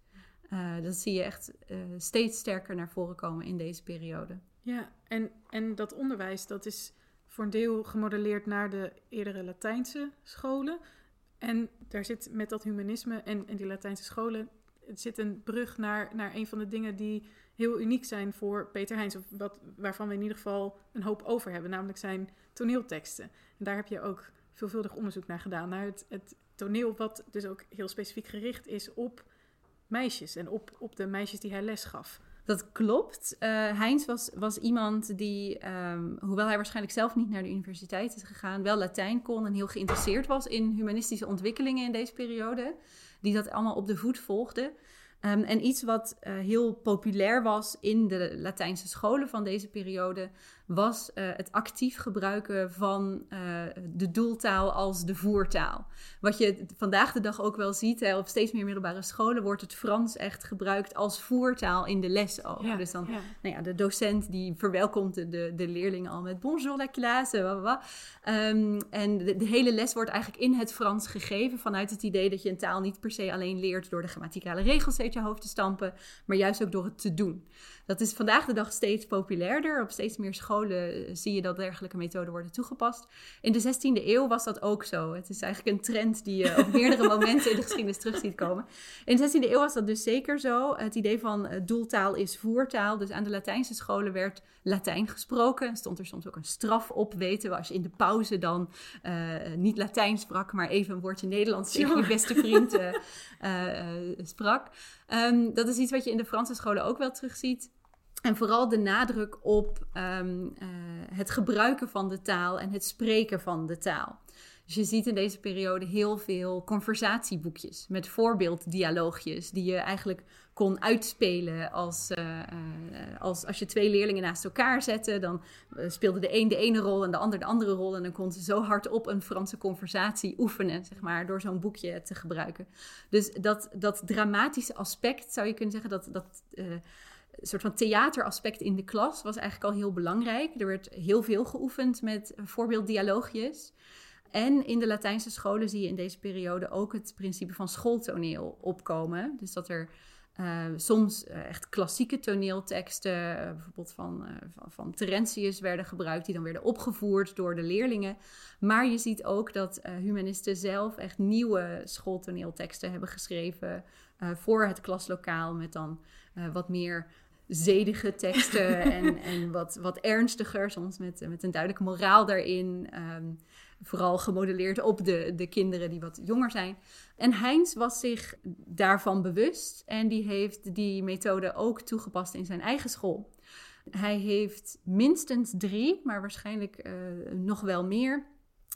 [0.50, 1.52] Uh, dat zie je echt
[1.98, 4.40] steeds sterker naar voren komen in deze periode.
[4.62, 6.94] Ja, en, en dat onderwijs dat is
[7.26, 10.80] voor een deel gemodelleerd naar de eerdere Latijnse scholen.
[11.38, 14.50] En daar zit met dat humanisme en, en die Latijnse scholen
[14.92, 17.24] het zit een brug naar, naar een van de dingen die
[17.56, 19.16] heel uniek zijn voor Peter Heijns.
[19.16, 23.24] Of wat, waarvan we in ieder geval een hoop over hebben, namelijk zijn toneelteksten.
[23.58, 25.70] En daar heb je ook veelvuldig onderzoek naar gedaan.
[25.70, 29.24] Naar het, het toneel, wat dus ook heel specifiek gericht is op
[29.88, 32.22] meisjes en op, op de meisjes die hij les gaf.
[32.46, 33.36] Dat klopt.
[33.40, 33.50] Uh,
[33.80, 38.24] Heinz was, was iemand die, um, hoewel hij waarschijnlijk zelf niet naar de universiteit is
[38.24, 42.76] gegaan, wel Latijn kon en heel geïnteresseerd was in humanistische ontwikkelingen in deze periode.
[43.22, 44.74] Die dat allemaal op de voet volgde.
[45.26, 50.30] Um, en iets wat uh, heel populair was in de Latijnse scholen van deze periode,
[50.74, 53.40] was uh, het actief gebruiken van uh,
[53.94, 55.88] de doeltaal als de voertaal.
[56.20, 59.62] Wat je vandaag de dag ook wel ziet, hè, op steeds meer middelbare scholen wordt
[59.62, 62.62] het Frans echt gebruikt als voertaal in de les ook.
[62.62, 63.20] Ja, dus dan, ja.
[63.42, 68.80] Nou ja, de docent die verwelkomt de, de leerlingen al met bonjour la classe, um,
[68.90, 72.42] en de, de, hele les wordt eigenlijk in het Frans gegeven vanuit het idee dat
[72.42, 75.42] je een taal niet per se alleen leert door de grammaticale regels uit je hoofd
[75.42, 75.94] te stampen,
[76.26, 77.46] maar juist ook door het te doen.
[77.92, 79.82] Dat is vandaag de dag steeds populairder.
[79.82, 83.08] Op steeds meer scholen zie je dat dergelijke methoden worden toegepast.
[83.42, 85.14] In de 16e eeuw was dat ook zo.
[85.14, 88.36] Het is eigenlijk een trend die je op meerdere momenten in de geschiedenis terug ziet
[88.36, 88.66] komen.
[89.06, 90.76] In de 16e eeuw was dat dus zeker zo.
[90.76, 92.98] Het idee van doeltaal is voertaal.
[92.98, 95.78] Dus aan de Latijnse scholen werd Latijn gesproken.
[95.78, 98.70] Stond er soms ook een straf op, weten we, als je in de pauze dan
[99.56, 102.78] niet Latijn sprak, maar even een woordje Nederlands tegen je beste vriend
[104.30, 104.68] sprak.
[105.08, 107.70] Um, dat is iets wat je in de Franse scholen ook wel terugziet.
[108.22, 110.68] En vooral de nadruk op um, uh,
[111.14, 114.20] het gebruiken van de taal en het spreken van de taal.
[114.66, 120.82] Dus je ziet in deze periode heel veel conversatieboekjes met voorbeelddialoogjes die je eigenlijk kon
[120.82, 122.40] uitspelen als, uh,
[123.20, 125.20] als, als je twee leerlingen naast elkaar zette.
[125.20, 125.42] Dan
[125.88, 127.96] speelde de een de ene rol en de ander de andere rol.
[127.96, 131.60] En dan kon ze zo hard op een Franse conversatie oefenen, zeg maar, door zo'n
[131.60, 132.68] boekje te gebruiken.
[133.10, 136.44] Dus dat, dat dramatische aspect, zou je kunnen zeggen, dat, dat
[137.42, 140.52] soort van theateraspect in de klas was eigenlijk al heel belangrijk.
[140.58, 143.74] Er werd heel veel geoefend met voorbeelddialoogjes.
[144.32, 148.58] En in de Latijnse scholen zie je in deze periode ook het principe van schooltoneel
[148.62, 149.38] opkomen.
[149.40, 149.90] Dus dat er
[150.40, 156.36] uh, soms uh, echt klassieke toneelteksten, uh, bijvoorbeeld van, van, van, Terentius, werden gebruikt, die
[156.36, 158.18] dan werden opgevoerd door de leerlingen.
[158.60, 163.84] Maar je ziet ook dat humanisten zelf echt nieuwe schooltoneelteksten hebben geschreven
[164.18, 166.02] voor het klaslokaal, met dan
[166.54, 167.08] wat meer
[167.54, 172.90] zedige teksten en, en wat, wat ernstiger, soms met, met een duidelijke moraal daarin.
[173.16, 173.38] Um,
[173.84, 176.78] vooral gemodelleerd op de, de kinderen die wat jonger zijn.
[177.16, 178.36] En Heinz was zich
[178.66, 183.30] daarvan bewust en die heeft die methode ook toegepast in zijn eigen school.
[183.90, 186.94] Hij heeft minstens drie, maar waarschijnlijk uh,
[187.34, 188.26] nog wel meer,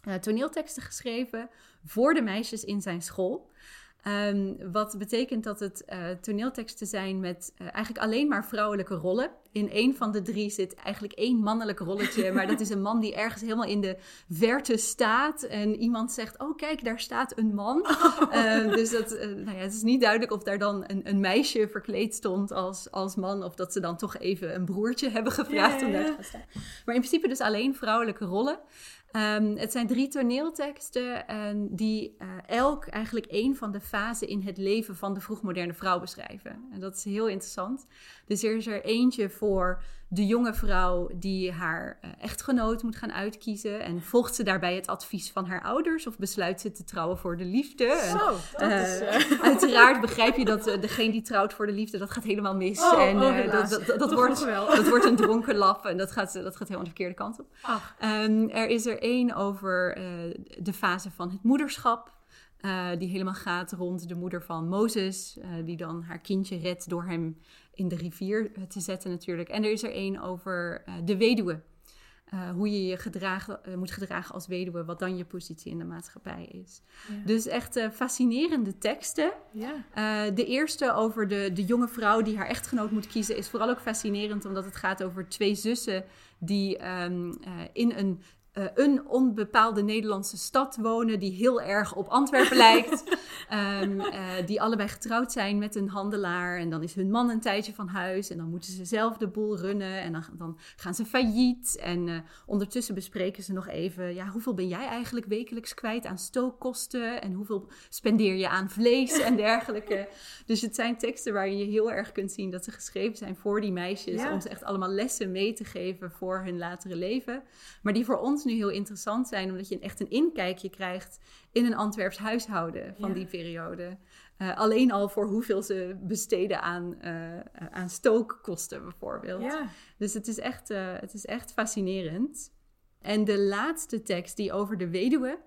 [0.07, 1.49] uh, toneelteksten geschreven
[1.85, 3.51] voor de meisjes in zijn school.
[4.07, 9.29] Um, wat betekent dat het uh, toneelteksten zijn met uh, eigenlijk alleen maar vrouwelijke rollen.
[9.51, 12.99] In één van de drie zit eigenlijk één mannelijk rolletje, maar dat is een man
[12.99, 13.97] die ergens helemaal in de
[14.29, 15.43] verte staat.
[15.43, 17.85] En iemand zegt: Oh, kijk, daar staat een man.
[18.31, 21.67] Uh, dus dat, nou ja, het is niet duidelijk of daar dan een, een, meisje
[21.71, 25.83] verkleed stond als, als man, of dat ze dan toch even een broertje hebben gevraagd
[25.83, 26.43] om daar te gaan staan.
[26.85, 28.59] Maar in principe dus alleen vrouwelijke rollen.
[29.15, 34.41] Um, het zijn drie toneelteksten en die uh, elk eigenlijk één van de fasen in
[34.41, 36.67] het leven van de vroegmoderne vrouw beschrijven.
[36.71, 37.85] En dat is heel interessant.
[38.25, 43.13] Dus er is er eentje voor de jonge vrouw die haar uh, echtgenoot moet gaan
[43.13, 43.81] uitkiezen.
[43.81, 47.37] En volgt ze daarbij het advies van haar ouders of besluit ze te trouwen voor
[47.37, 48.15] de liefde?
[48.19, 49.41] Zo, en, uh, is, uh...
[49.51, 52.81] Uiteraard begrijp je dat degene die trouwt voor de liefde, dat gaat helemaal mis.
[52.81, 56.11] Oh, en oh, dat, dat, dat, dat wordt, dat wordt een dronken laf en dat
[56.11, 57.47] gaat, dat gaat helemaal de verkeerde kant op.
[58.03, 59.97] Um, er is er één over
[60.57, 62.13] de fase van het moederschap.
[62.65, 66.89] Uh, die helemaal gaat rond de moeder van Mozes, uh, die dan haar kindje redt
[66.89, 67.37] door hem
[67.75, 69.49] in de rivier te zetten natuurlijk.
[69.49, 71.61] En er is er één over uh, de weduwe.
[72.55, 76.45] hoe je je gedragen, moet gedragen als weduwe, wat dan je positie in de maatschappij
[76.45, 76.81] is.
[77.09, 77.25] Ja.
[77.25, 79.31] Dus echt fascinerende teksten.
[79.51, 80.31] Ja.
[80.31, 83.79] de eerste over de, de jonge vrouw die haar echtgenoot moet kiezen is vooral ook
[83.79, 86.03] fascinerend, omdat het gaat over twee zussen
[86.39, 87.37] die um,
[87.73, 88.21] in een
[88.57, 93.03] uh, een onbepaalde Nederlandse stad wonen die heel erg op Antwerpen lijkt.
[93.81, 94.05] Um, uh,
[94.45, 96.57] die allebei getrouwd zijn met een handelaar.
[96.57, 98.29] En dan is hun man een tijdje van huis.
[98.29, 100.01] En dan moeten ze zelf de boel runnen.
[100.01, 101.77] En dan, dan gaan ze failliet.
[101.81, 106.17] En uh, ondertussen bespreken ze nog even: ja, hoeveel ben jij eigenlijk wekelijks kwijt aan
[106.17, 107.21] stookkosten?
[107.21, 110.07] En hoeveel spendeer je aan vlees en dergelijke?
[110.45, 113.61] dus het zijn teksten waar je heel erg kunt zien dat ze geschreven zijn voor
[113.61, 114.21] die meisjes.
[114.21, 114.33] Ja.
[114.33, 117.43] Om ze echt allemaal lessen mee te geven voor hun latere leven.
[117.81, 121.19] Maar die voor ons nu heel interessant zijn, omdat je echt een inkijkje krijgt
[121.51, 123.15] in een Antwerps huishouden van ja.
[123.15, 123.97] die periode.
[124.37, 127.39] Uh, alleen al voor hoeveel ze besteden aan, uh,
[127.71, 129.41] aan stookkosten bijvoorbeeld.
[129.41, 129.67] Ja.
[129.97, 132.53] Dus het is, echt, uh, het is echt fascinerend.
[133.01, 135.39] En de laatste tekst die over de weduwe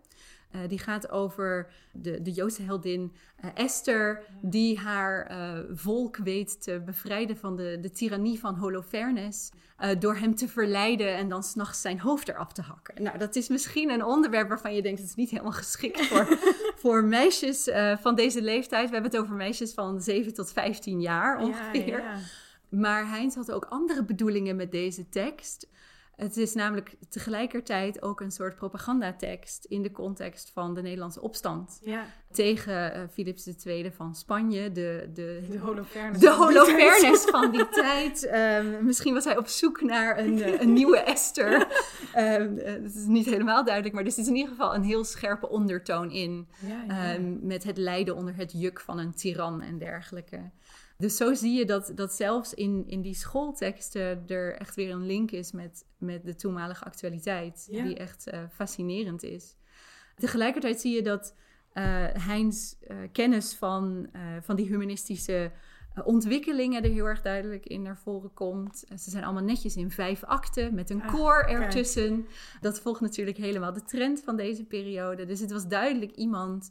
[0.53, 3.13] uh, die gaat over de, de Joodse heldin
[3.45, 9.51] uh, Esther, die haar uh, volk weet te bevrijden van de, de tirannie van Holofernes.
[9.99, 13.03] door hem te verleiden en dan s'nachts zijn hoofd eraf te hakken.
[13.03, 16.27] Nou, dat is misschien een onderwerp waarvan je denkt: het is niet helemaal geschikt voor,
[16.83, 18.89] voor meisjes van deze leeftijd.
[18.89, 21.99] We hebben het over meisjes van 7 tot 15 jaar ongeveer.
[21.99, 22.19] Ja, ja.
[22.69, 25.69] Maar Heinz had ook andere bedoelingen met deze tekst.
[26.19, 31.79] Het is namelijk tegelijkertijd ook een soort propagandatekst in de context van de Nederlandse opstand.
[31.83, 32.05] Ja.
[32.33, 38.31] Tegen uh, Philips II van Spanje, de, de, de Holofernes, de Holofernes van die tijd.
[38.35, 41.67] Um, misschien was hij op zoek naar een, een nieuwe Esther.
[42.17, 45.05] um, uh, dat is niet helemaal duidelijk, maar er zit in ieder geval een heel
[45.05, 46.49] scherpe ondertoon in.
[46.67, 47.15] Ja, ja.
[47.15, 50.51] Um, met het lijden onder het juk van een tiran en dergelijke.
[50.99, 55.07] Dus zo zie je dat, dat zelfs in, in die schoolteksten er echt weer een
[55.07, 57.85] link is met, met de toenmalige actualiteit, Ja.
[57.85, 59.57] die echt eh, fascinerend is.
[60.17, 61.35] Tegelijkertijd zie je dat
[62.19, 64.09] Heinz eh, kennis van,
[64.41, 65.51] van die humanistische
[66.05, 68.85] ontwikkelingen er heel erg duidelijk in naar voren komt.
[68.97, 71.59] Ze zijn allemaal netjes in vijf akten met een Ah, koor kijk.
[71.63, 72.27] ertussen.
[72.61, 75.25] Dat volgt natuurlijk helemaal de trend van deze periode.
[75.27, 76.71] Dus het was duidelijk iemand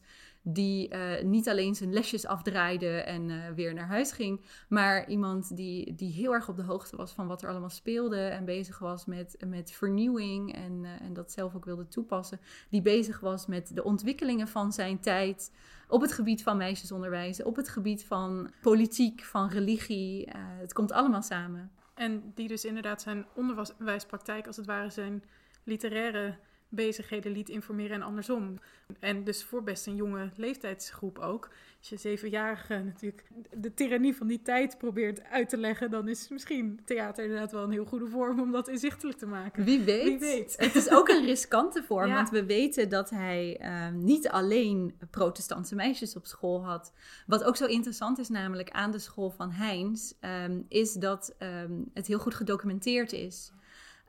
[0.50, 5.56] die eh, niet alleen zijn lesjes afdraaide en eh, weer naar huis ging, maar iemand
[5.56, 8.80] die, die heel erg op de hoogte was van wat er allemaal speelde en bezig
[8.80, 12.40] was met, met vernieuwing en, eh, en dat zelf ook wilde toepassen.
[12.70, 15.52] Die bezig was met de ontwikkelingen van zijn tijd
[15.88, 20.30] op het gebied van meisjesonderwijs, op het gebied van politiek, van religie.
[20.38, 21.72] Het komt allemaal samen.
[21.94, 25.24] En die dus inderdaad zijn onderwijspraktijk, als het ware zijn
[25.64, 26.38] literaire
[26.70, 28.60] bezigheden liet informeren en andersom.
[29.00, 31.50] En dus voor best een jonge leeftijdsgroep ook.
[31.80, 33.24] Als je zevenjarige natuurlijk
[33.58, 37.64] de tirannie van die tijd probeert uit te leggen, dan is misschien theater inderdaad wel
[37.64, 39.64] een heel goede vorm om dat inzichtelijk te maken.
[39.64, 40.04] Wie weet.
[40.04, 40.56] Wie weet.
[40.58, 42.16] Het is ook een riskante vorm, Ja.
[42.16, 46.94] want we weten dat hij ehm, niet alleen protestantse meisjes op school had.
[47.28, 51.72] Wat ook zo interessant is, namelijk aan de school van Heinz, ehm, is dat ehm,
[51.94, 53.52] het heel goed gedocumenteerd is.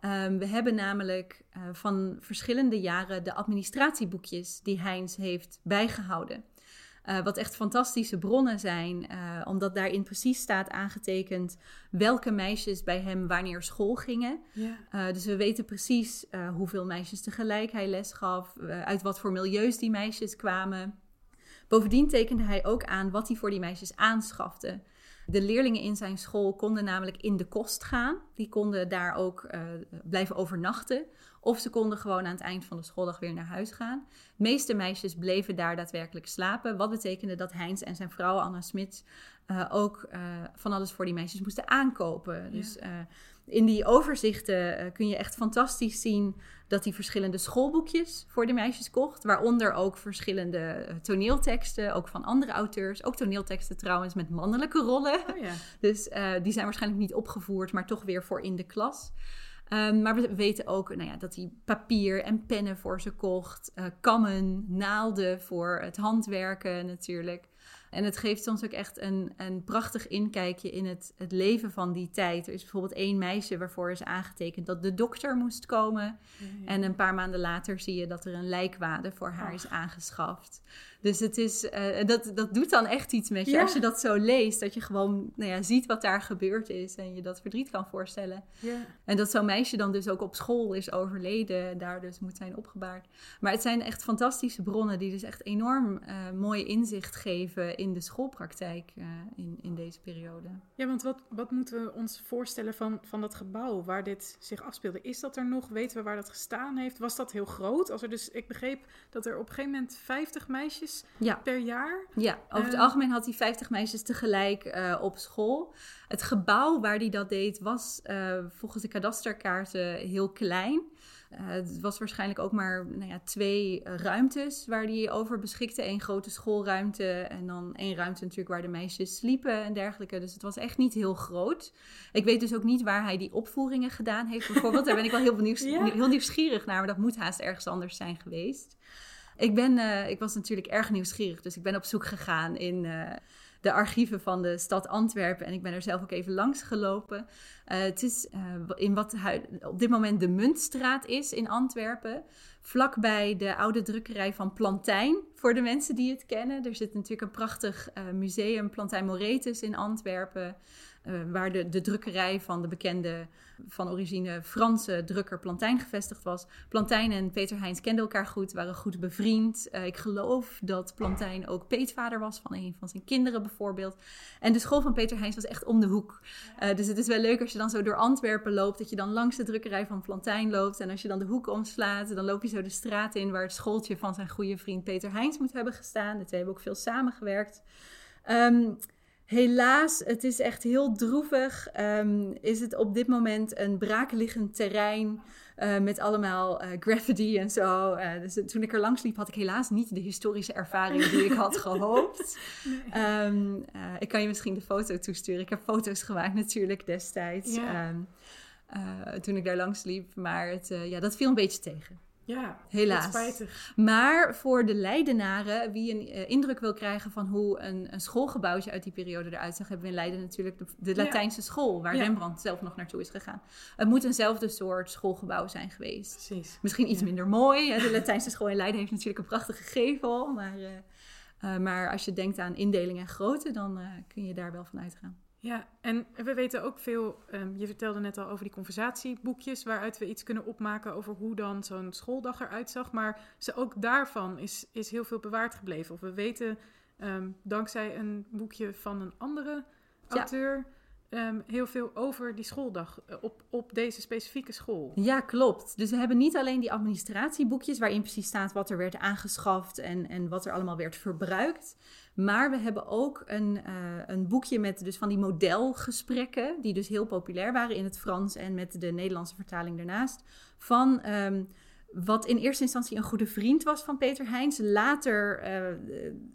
[0.01, 6.45] Ehm, we hebben namelijk eh, van verschillende jaren de administratieboekjes die Heinz heeft bijgehouden.
[7.03, 11.57] Eh, wat echt fantastische bronnen zijn, eh, omdat daarin precies staat aangetekend
[11.91, 14.41] welke meisjes bij hem wanneer school gingen.
[14.53, 15.13] Ja.
[15.13, 19.91] Dus we weten precies hoeveel meisjes tegelijk hij les gaf, uit wat voor milieus die
[19.91, 20.99] meisjes kwamen.
[21.69, 24.81] Bovendien tekende hij ook aan wat hij voor die meisjes aanschafte.
[25.31, 28.19] De leerlingen in zijn school konden namelijk in de kost gaan.
[28.35, 29.61] Die konden daar ook uh,
[30.05, 31.05] blijven overnachten.
[31.41, 34.07] Of ze konden gewoon aan het eind van de schooldag weer naar huis gaan.
[34.09, 36.77] De meeste meisjes bleven daar daadwerkelijk slapen.
[36.77, 39.05] Wat betekende dat Heinz en zijn vrouw Anna Smit
[39.47, 40.21] uh, ook uh,
[40.55, 42.45] van alles voor die meisjes moesten aankopen.
[42.45, 42.51] Ja.
[42.51, 42.79] Dus
[43.49, 46.37] in die overzichten kun je echt fantastisch zien
[46.69, 49.25] dat hij verschillende schoolboekjes voor de meisjes kocht.
[49.25, 53.05] Waaronder ook verschillende eh, toneelteksten, ook van andere auteurs.
[53.05, 55.21] Ook toneelteksten trouwens met mannelijke rollen.
[55.31, 55.53] Oh ja.
[55.81, 59.13] Dus uh, die zijn waarschijnlijk niet opgevoerd, maar toch weer voor in de klas.
[59.73, 63.73] Um, maar we weten ook nou ja, dat hij papier en pennen voor ze kocht.
[63.75, 67.49] Uh, kammen, naalden voor het handwerken natuurlijk.
[67.91, 71.93] En het geeft soms ook echt een, een prachtig inkijkje in het, het leven van
[71.93, 72.47] die tijd.
[72.47, 76.19] Er is bijvoorbeeld één meisje waarvoor is aangetekend dat de dokter moest komen.
[76.65, 80.63] En een paar maanden later zie je dat er een lijkwade voor haar is aangeschaft.
[81.01, 83.51] Dus het is, uh, dat, dat doet dan echt iets met je.
[83.51, 83.63] Ja.
[83.63, 86.95] Als je dat zo leest, dat je gewoon nou ja, ziet wat daar gebeurd is.
[86.95, 88.45] En je dat verdriet kan voorstellen.
[88.61, 88.87] Ja.
[89.05, 92.37] En dat zo'n meisje dan dus ook op school is overleden en daar dus moet
[92.37, 93.07] zijn opgebaard.
[93.41, 97.93] Maar het zijn echt fantastische bronnen die dus echt enorm uh, mooi inzicht geven in
[97.93, 99.05] de schoolpraktijk uh,
[99.37, 100.49] in, in deze periode.
[100.75, 104.63] Ja, want wat, wat moeten we ons voorstellen van, van dat gebouw waar dit zich
[104.63, 105.01] afspeelde?
[105.01, 105.69] Is dat er nog?
[105.69, 106.99] Weten we waar dat gestaan heeft?
[106.99, 107.91] Was dat heel groot?
[107.91, 110.88] Als er dus, ik begreep dat er op een gegeven moment 50 meisjes
[111.19, 111.35] Ja.
[111.35, 112.07] per jaar.
[112.15, 112.81] Ja, over het Eh.
[112.81, 115.75] algemeen had hij 50 meisjes tegelijk eh, op school.
[116.09, 120.83] Het gebouw waar hij dat deed was eh, volgens de kadasterkaarten heel klein.
[121.35, 125.87] Het was waarschijnlijk ook maar nou ja, twee ruimtes waar hij over beschikte.
[125.87, 130.19] Eén grote schoolruimte en dan één ruimte natuurlijk waar de meisjes sliepen en dergelijke.
[130.19, 131.73] Dus het was echt niet heel groot.
[132.13, 134.85] Ik weet dus ook niet waar hij die opvoeringen gedaan heeft bijvoorbeeld.
[134.85, 135.85] Daar ben ik wel heel, benieuwd, Ja.
[135.85, 138.77] heel nieuwsgierig naar, maar dat moet haast ergens anders zijn geweest.
[139.39, 142.85] Ik, ben, eh, ik was natuurlijk erg nieuwsgierig, dus ik ben op zoek gegaan in
[142.85, 143.13] eh,
[143.61, 145.47] de archieven van de stad Antwerpen.
[145.47, 147.27] En ik ben er zelf ook even langs gelopen.
[147.65, 148.29] Eh, het is
[148.75, 149.15] in wat
[149.61, 152.25] op dit moment de Muntstraat is in Antwerpen.
[152.61, 156.65] Vlakbij de oude drukkerij van Plantijn, voor de mensen die het kennen.
[156.65, 160.57] Er zit natuurlijk een prachtig museum, Plantijn Moretus in Antwerpen.
[161.03, 163.27] Eh, waar de, de drukkerij van de bekende,
[163.69, 166.47] van origine Franse drukker Plantijn gevestigd was.
[166.69, 169.69] Plantijn en Peter Heins kenden elkaar goed, waren goed bevriend.
[169.71, 173.97] Eh, ik geloof dat Plantijn ook peetvader was van een van zijn kinderen bijvoorbeeld.
[174.41, 176.21] En de school van Peter Heins was echt om de hoek.
[176.59, 178.97] Eh, dus het is wel leuk als je dan zo door Antwerpen loopt, dat je
[178.97, 180.81] dan langs de drukkerij van Plantijn loopt.
[180.81, 183.43] En als je dan de hoek omslaat, dan loop je zo de straat in waar
[183.43, 186.19] het schooltje van zijn goede vriend Peter Heins moet hebben gestaan.
[186.19, 187.63] De twee hebben ook veel samengewerkt.
[188.23, 188.71] Ehm,
[189.29, 191.69] Helaas, het is echt heel droevig.
[191.73, 195.21] Ehm, is het op dit moment een braakliggend terrein
[195.57, 197.93] eh, met allemaal eh, graffiti en zo.
[197.93, 201.25] Eh, dus toen ik er langs liep, had ik helaas niet de historische ervaring die
[201.25, 202.39] ik had gehoopt.
[202.91, 205.41] Ehm, eh, ik kan je misschien de foto toesturen.
[205.41, 207.55] Ik heb foto's gemaakt natuurlijk destijds.
[207.55, 207.89] Ja.
[207.89, 208.01] ehm,
[208.67, 210.15] eh, toen ik daar langs liep.
[210.15, 211.99] Maar het, ja, dat viel een beetje tegen.
[212.29, 213.05] Ja, Helaas.
[213.05, 213.73] spijtig.
[213.77, 218.71] Maar voor de Leidenaren, wie een eh, indruk wil krijgen van hoe een, een schoolgebouwtje
[218.71, 221.03] uit die periode eruit zag, hebben we in Leiden natuurlijk de, de Ja.
[221.05, 222.03] Latijnse school, waar Ja.
[222.03, 223.43] Rembrandt zelf nog naartoe is gegaan.
[223.77, 226.15] Het moet eenzelfde soort schoolgebouw zijn geweest.
[226.27, 226.59] Precies.
[226.63, 227.05] Misschien iets Ja.
[227.05, 227.79] minder mooi.
[227.79, 230.27] De Latijnse school in Leiden heeft natuurlijk een prachtige gevel.
[230.33, 230.67] Maar, eh,
[231.55, 234.81] eh, maar als je denkt aan indeling en grootte, dan kun je daar wel van
[234.81, 235.19] uitgaan.
[235.41, 239.99] Ja, en we weten ook veel, ehm, je vertelde net al over die conversatieboekjes, waaruit
[239.99, 242.93] we iets kunnen opmaken over hoe dan zo'n schooldag eruit zag.
[242.93, 245.95] Maar ze, ook daarvan is, is heel veel bewaard gebleven.
[245.95, 246.59] Of we weten,
[246.99, 249.65] ehm, dankzij een boekje van een andere
[250.09, 250.17] Ja.
[250.17, 250.67] auteur,
[251.09, 254.93] ehm, heel veel over die schooldag eh, op, op deze specifieke school.
[254.95, 255.77] Ja, klopt.
[255.77, 260.09] Dus we hebben niet alleen die administratieboekjes waarin precies staat wat er werd aangeschaft en,
[260.09, 261.77] en wat er allemaal werd verbruikt.
[262.19, 263.73] Maar we hebben ook een, eh,
[264.07, 268.37] een boekje met dus van die modelgesprekken, die dus heel populair waren in het Frans
[268.37, 270.23] en met de Nederlandse vertaling daarnaast.
[270.57, 271.43] Van ehm,
[271.93, 274.59] wat in eerste instantie een goede vriend was van Peter Heijns.
[274.63, 275.63] Later eh,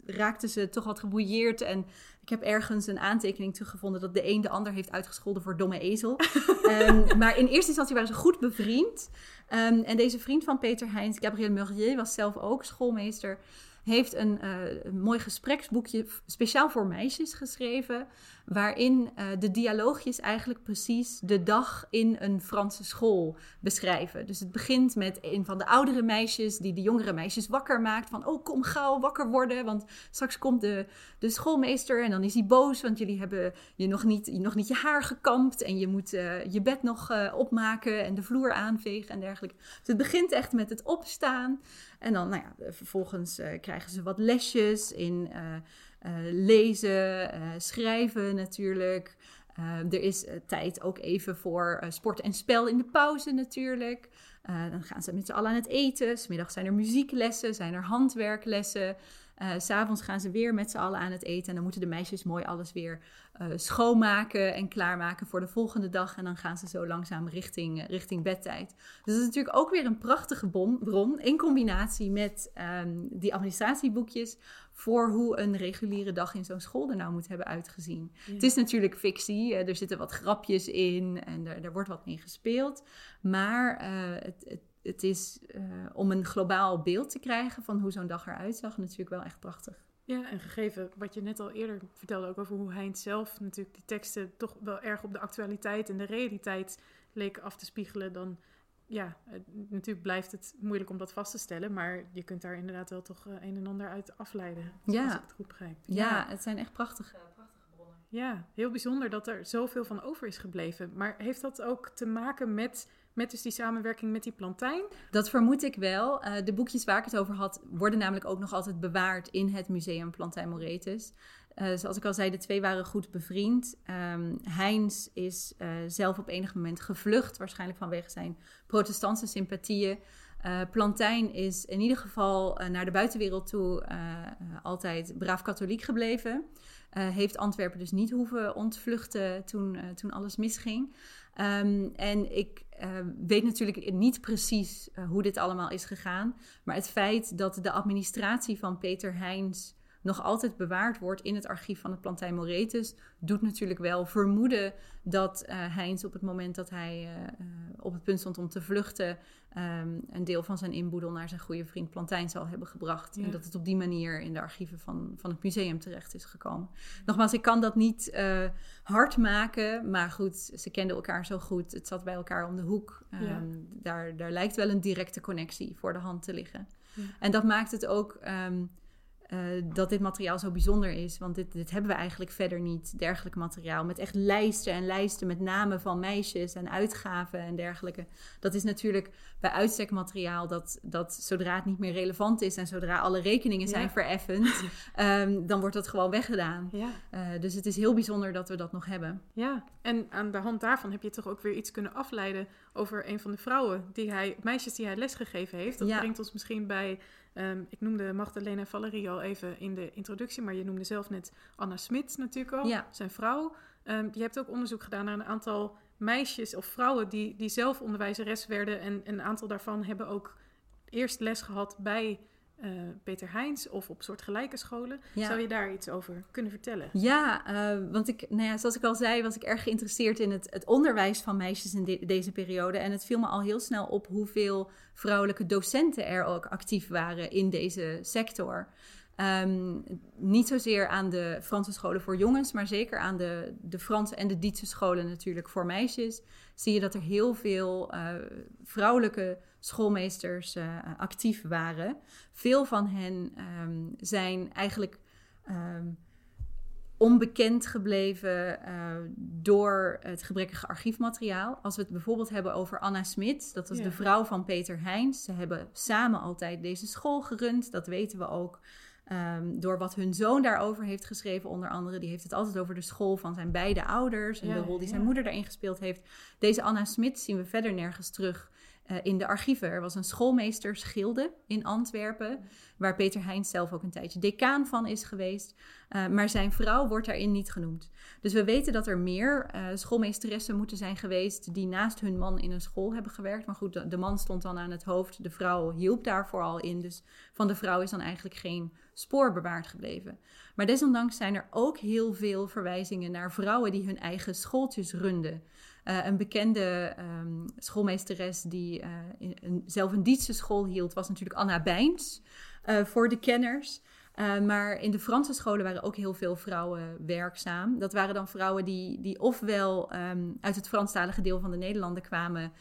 [0.04, 1.86] raakten ze toch wat gebouilleerd en
[2.22, 5.78] ik heb ergens een aantekening teruggevonden dat de een de ander heeft uitgescholden voor domme
[5.78, 6.16] ezel.
[6.62, 9.10] Ehm, maar in eerste instantie waren ze goed bevriend.
[9.48, 13.38] Ehm, en deze vriend van Peter Heijns, Gabriel Murier, was zelf ook schoolmeester.
[13.84, 18.06] Heeft een, eh, een mooi gespreksboekje speciaal voor meisjes geschreven.
[18.44, 24.26] Waarin eh, de dialoogjes eigenlijk precies de dag in een Franse school beschrijven.
[24.26, 28.08] Dus het begint met een van de oudere meisjes die de jongere meisjes wakker maakt.
[28.08, 30.86] Van, oh kom gauw wakker worden, want straks komt de,
[31.18, 32.82] de schoolmeester en dan is hij boos.
[32.82, 36.12] Want jullie hebben je nog niet je, nog niet je haar gekamd en je moet
[36.12, 39.56] eh, je bed nog eh, opmaken en de vloer aanvegen en dergelijke.
[39.56, 41.60] Dus het begint echt met het opstaan.
[41.98, 45.32] En dan, nou ja, vervolgens krijgen ze wat lesjes in
[46.32, 49.16] lezen, eh, schrijven natuurlijk.
[49.54, 53.32] Eh, er is eh, tijd ook even voor eh, sport en spel in de pauze
[53.32, 54.08] natuurlijk.
[54.42, 56.18] Eh, dan gaan ze met z'n allen aan het eten.
[56.18, 58.96] Smiddag zijn er muzieklessen, zijn er handwerklessen.
[59.34, 61.48] Eh, S S'avonds gaan ze weer met z'n allen aan het eten.
[61.48, 62.98] En dan moeten de meisjes mooi alles weer
[63.32, 66.16] eh, schoonmaken en klaarmaken voor de volgende dag.
[66.16, 68.74] En dan gaan ze zo langzaam richting, eh, richting bedtijd.
[68.76, 71.20] Dus dat is natuurlijk ook weer een prachtige bron.
[71.20, 74.36] In combinatie met ehm, die administratieboekjes.
[74.76, 78.12] Voor hoe een reguliere dag in zo'n school er nou moet hebben uitgezien.
[78.14, 79.54] Het is natuurlijk fictie.
[79.54, 81.24] er zitten wat grapjes in.
[81.24, 82.82] En er, er wordt wat mee gespeeld.
[83.20, 85.62] Maar eh, het, het, het is eh,
[85.92, 88.78] om een globaal beeld te krijgen van hoe zo'n dag eruit zag.
[88.78, 89.84] Natuurlijk wel echt prachtig.
[90.04, 93.74] Ja, en gegeven wat je net al eerder vertelde, ook over hoe Heinz zelf natuurlijk
[93.74, 96.78] die teksten toch wel erg op de actualiteit en de realiteit
[97.12, 98.38] leek af te spiegelen, dan
[98.86, 102.54] ja, het- natuurlijk blijft het moeilijk om dat vast te stellen, maar je kunt daar
[102.56, 105.04] inderdaad wel toch eh, een en ander uit afleiden, Ja.
[105.04, 105.76] als ik het goed begrijp.
[105.86, 107.96] Ja, het zijn echt prachtige, prachtige bronnen.
[108.08, 110.90] Ja, heel bijzonder dat er zoveel van over is gebleven.
[110.94, 114.82] Maar heeft dat ook te maken met, met dus die samenwerking met die plantijn?
[115.10, 116.22] Dat vermoed ik wel.
[116.22, 119.48] Eh, de boekjes waar ik het over had, worden namelijk ook nog altijd bewaard in
[119.48, 121.12] het museum Plantijn Moretus.
[121.54, 123.76] Eh, zoals ik al zei, de twee waren goed bevriend.
[123.84, 129.98] Ehm Heinz is eh, zelf op enig moment gevlucht, waarschijnlijk vanwege zijn protestantse sympathieën.
[130.40, 133.86] Eh, Plantijn is in ieder geval naar de buitenwereld toe
[134.62, 136.44] altijd braaf katholiek gebleven.
[136.90, 140.94] Heeft Antwerpen dus niet hoeven ontvluchten toen, toen alles misging.
[141.34, 142.64] Ehm, en ik
[143.26, 146.36] weet natuurlijk niet precies hoe dit allemaal is gegaan.
[146.62, 149.74] Maar het feit dat de administratie van Peter Heijns
[150.04, 154.72] nog altijd bewaard wordt in het archief van het Plantijn Moretus, doet natuurlijk wel vermoeden
[155.02, 157.46] dat eh Heijns op het moment dat hij eh, eh,
[157.80, 161.40] op het punt stond om te vluchten, ehm, een deel van zijn inboedel naar zijn
[161.40, 163.16] goede vriend Plantijn zal hebben gebracht.
[163.16, 163.24] Ja.
[163.24, 166.24] En dat het op die manier in de archieven van, van het museum terecht is
[166.24, 166.68] gekomen.
[167.06, 168.18] Nogmaals, ik kan dat niet
[168.82, 171.72] hard maken, maar goed, ze kenden elkaar zo goed.
[171.72, 173.02] Het zat bij elkaar om de hoek.
[173.10, 173.18] Ja.
[173.18, 176.68] Ehm, daar, daar lijkt wel een directe connectie voor de hand te liggen.
[176.94, 177.02] Ja.
[177.20, 178.62] En dat maakt het ook ehm,
[179.26, 181.18] eh, dat dit materiaal zo bijzonder is.
[181.18, 183.84] Want dit, dit hebben we eigenlijk verder niet, dergelijk materiaal.
[183.84, 188.06] Met echt lijsten en lijsten met namen van meisjes en uitgaven en dergelijke.
[188.40, 189.10] Dat is natuurlijk
[189.40, 192.56] bij uitstek materiaal dat, dat zodra het niet meer relevant is...
[192.56, 193.90] en zodra alle rekeningen zijn Ja.
[193.90, 194.62] vereffend,
[194.94, 196.68] ehm, dan wordt dat gewoon weggedaan.
[196.72, 196.88] Ja.
[197.10, 199.22] Eh, dus het is heel bijzonder dat we dat nog hebben.
[199.32, 203.08] Ja, en aan de hand daarvan heb je toch ook weer iets kunnen afleiden over
[203.08, 205.78] een van de vrouwen, die hij, meisjes die hij lesgegeven heeft.
[205.78, 205.98] Dat Ja.
[205.98, 206.98] brengt ons misschien bij,
[207.34, 211.32] ehm, ik noemde Magdalena Valerie al even in de introductie, maar je noemde zelf net
[211.56, 212.86] Anna Smit natuurlijk al, Ja.
[212.90, 213.54] zijn vrouw.
[213.82, 217.80] Ehm, je hebt ook onderzoek gedaan naar een aantal meisjes of vrouwen die, die zelf
[217.80, 220.36] onderwijzeres werden en een aantal daarvan hebben ook
[220.88, 222.20] eerst les gehad bij
[222.64, 222.70] eh,
[223.02, 225.00] Peter Heins of op soortgelijke scholen.
[225.14, 225.26] Ja.
[225.26, 226.88] Zou je daar iets over kunnen vertellen?
[226.92, 230.30] Ja, eh, want ik, nou ja, zoals ik al zei, was ik erg geïnteresseerd in
[230.30, 232.78] het, het onderwijs van meisjes in de- deze periode.
[232.78, 237.30] En het viel me al heel snel op hoeveel vrouwelijke docenten er ook actief waren
[237.30, 238.68] in deze sector.
[239.16, 239.78] Ehm,
[240.16, 244.28] niet zozeer aan de Franse scholen voor jongens, maar zeker aan de, de Franse en
[244.28, 246.22] de Duitse scholen natuurlijk voor meisjes.
[246.54, 248.14] Zie je dat er heel veel eh,
[248.64, 251.96] vrouwelijke schoolmeesters eh, actief waren.
[252.32, 254.98] Veel van hen ehm, zijn eigenlijk
[255.44, 255.86] ehm,
[256.96, 261.58] onbekend gebleven eh, door het gebrekkige archiefmateriaal.
[261.62, 263.84] Als we het bijvoorbeeld hebben over Anna Smit, dat was Ja.
[263.84, 265.24] de vrouw van Peter Heijns.
[265.24, 268.60] Ze hebben samen altijd deze school gerund, dat weten we ook.
[269.04, 271.98] ehm, door wat hun zoon daarover heeft geschreven, onder andere.
[271.98, 274.78] Die heeft het altijd over de school van zijn beide ouders en Ja, de rol
[274.78, 276.08] die zijn moeder daarin gespeeld heeft.
[276.38, 278.50] Deze Anna Smit zien we verder nergens terug
[278.84, 279.68] eh, in de archieven.
[279.68, 282.44] Er was een schoolmeestersgilde in Antwerpen,
[282.76, 285.54] waar Peter Heijns zelf ook een tijdje decaan van is geweest.
[285.90, 287.90] Uh, maar zijn vrouw wordt daarin niet genoemd.
[288.20, 292.38] Dus we weten dat er meer uh, schoolmeesteressen moeten zijn geweest die naast hun man
[292.38, 293.46] in een school hebben gewerkt.
[293.46, 296.60] Maar goed, de, de, man stond dan aan het hoofd, de vrouw hielp daarvoor al
[296.60, 296.80] in.
[296.80, 300.18] Dus van de vrouw is dan eigenlijk geen spoor bewaard gebleven.
[300.54, 305.42] Maar desondanks zijn er ook heel veel verwijzingen naar vrouwen die hun eigen schooltjes runden.
[305.84, 311.62] Uh, een bekende um, schoolmeesteres die uh, in, een, zelf school hield, was natuurlijk Anna
[311.62, 312.22] Bijns,
[312.66, 313.80] uh, voor de kenners.
[314.46, 317.78] Maar in de Franse scholen waren ook heel veel vrouwen werkzaam.
[317.78, 322.02] Dat waren dan vrouwen die, die ofwel um, uit het Franstalige deel van de Nederlanden
[322.02, 322.52] kwamen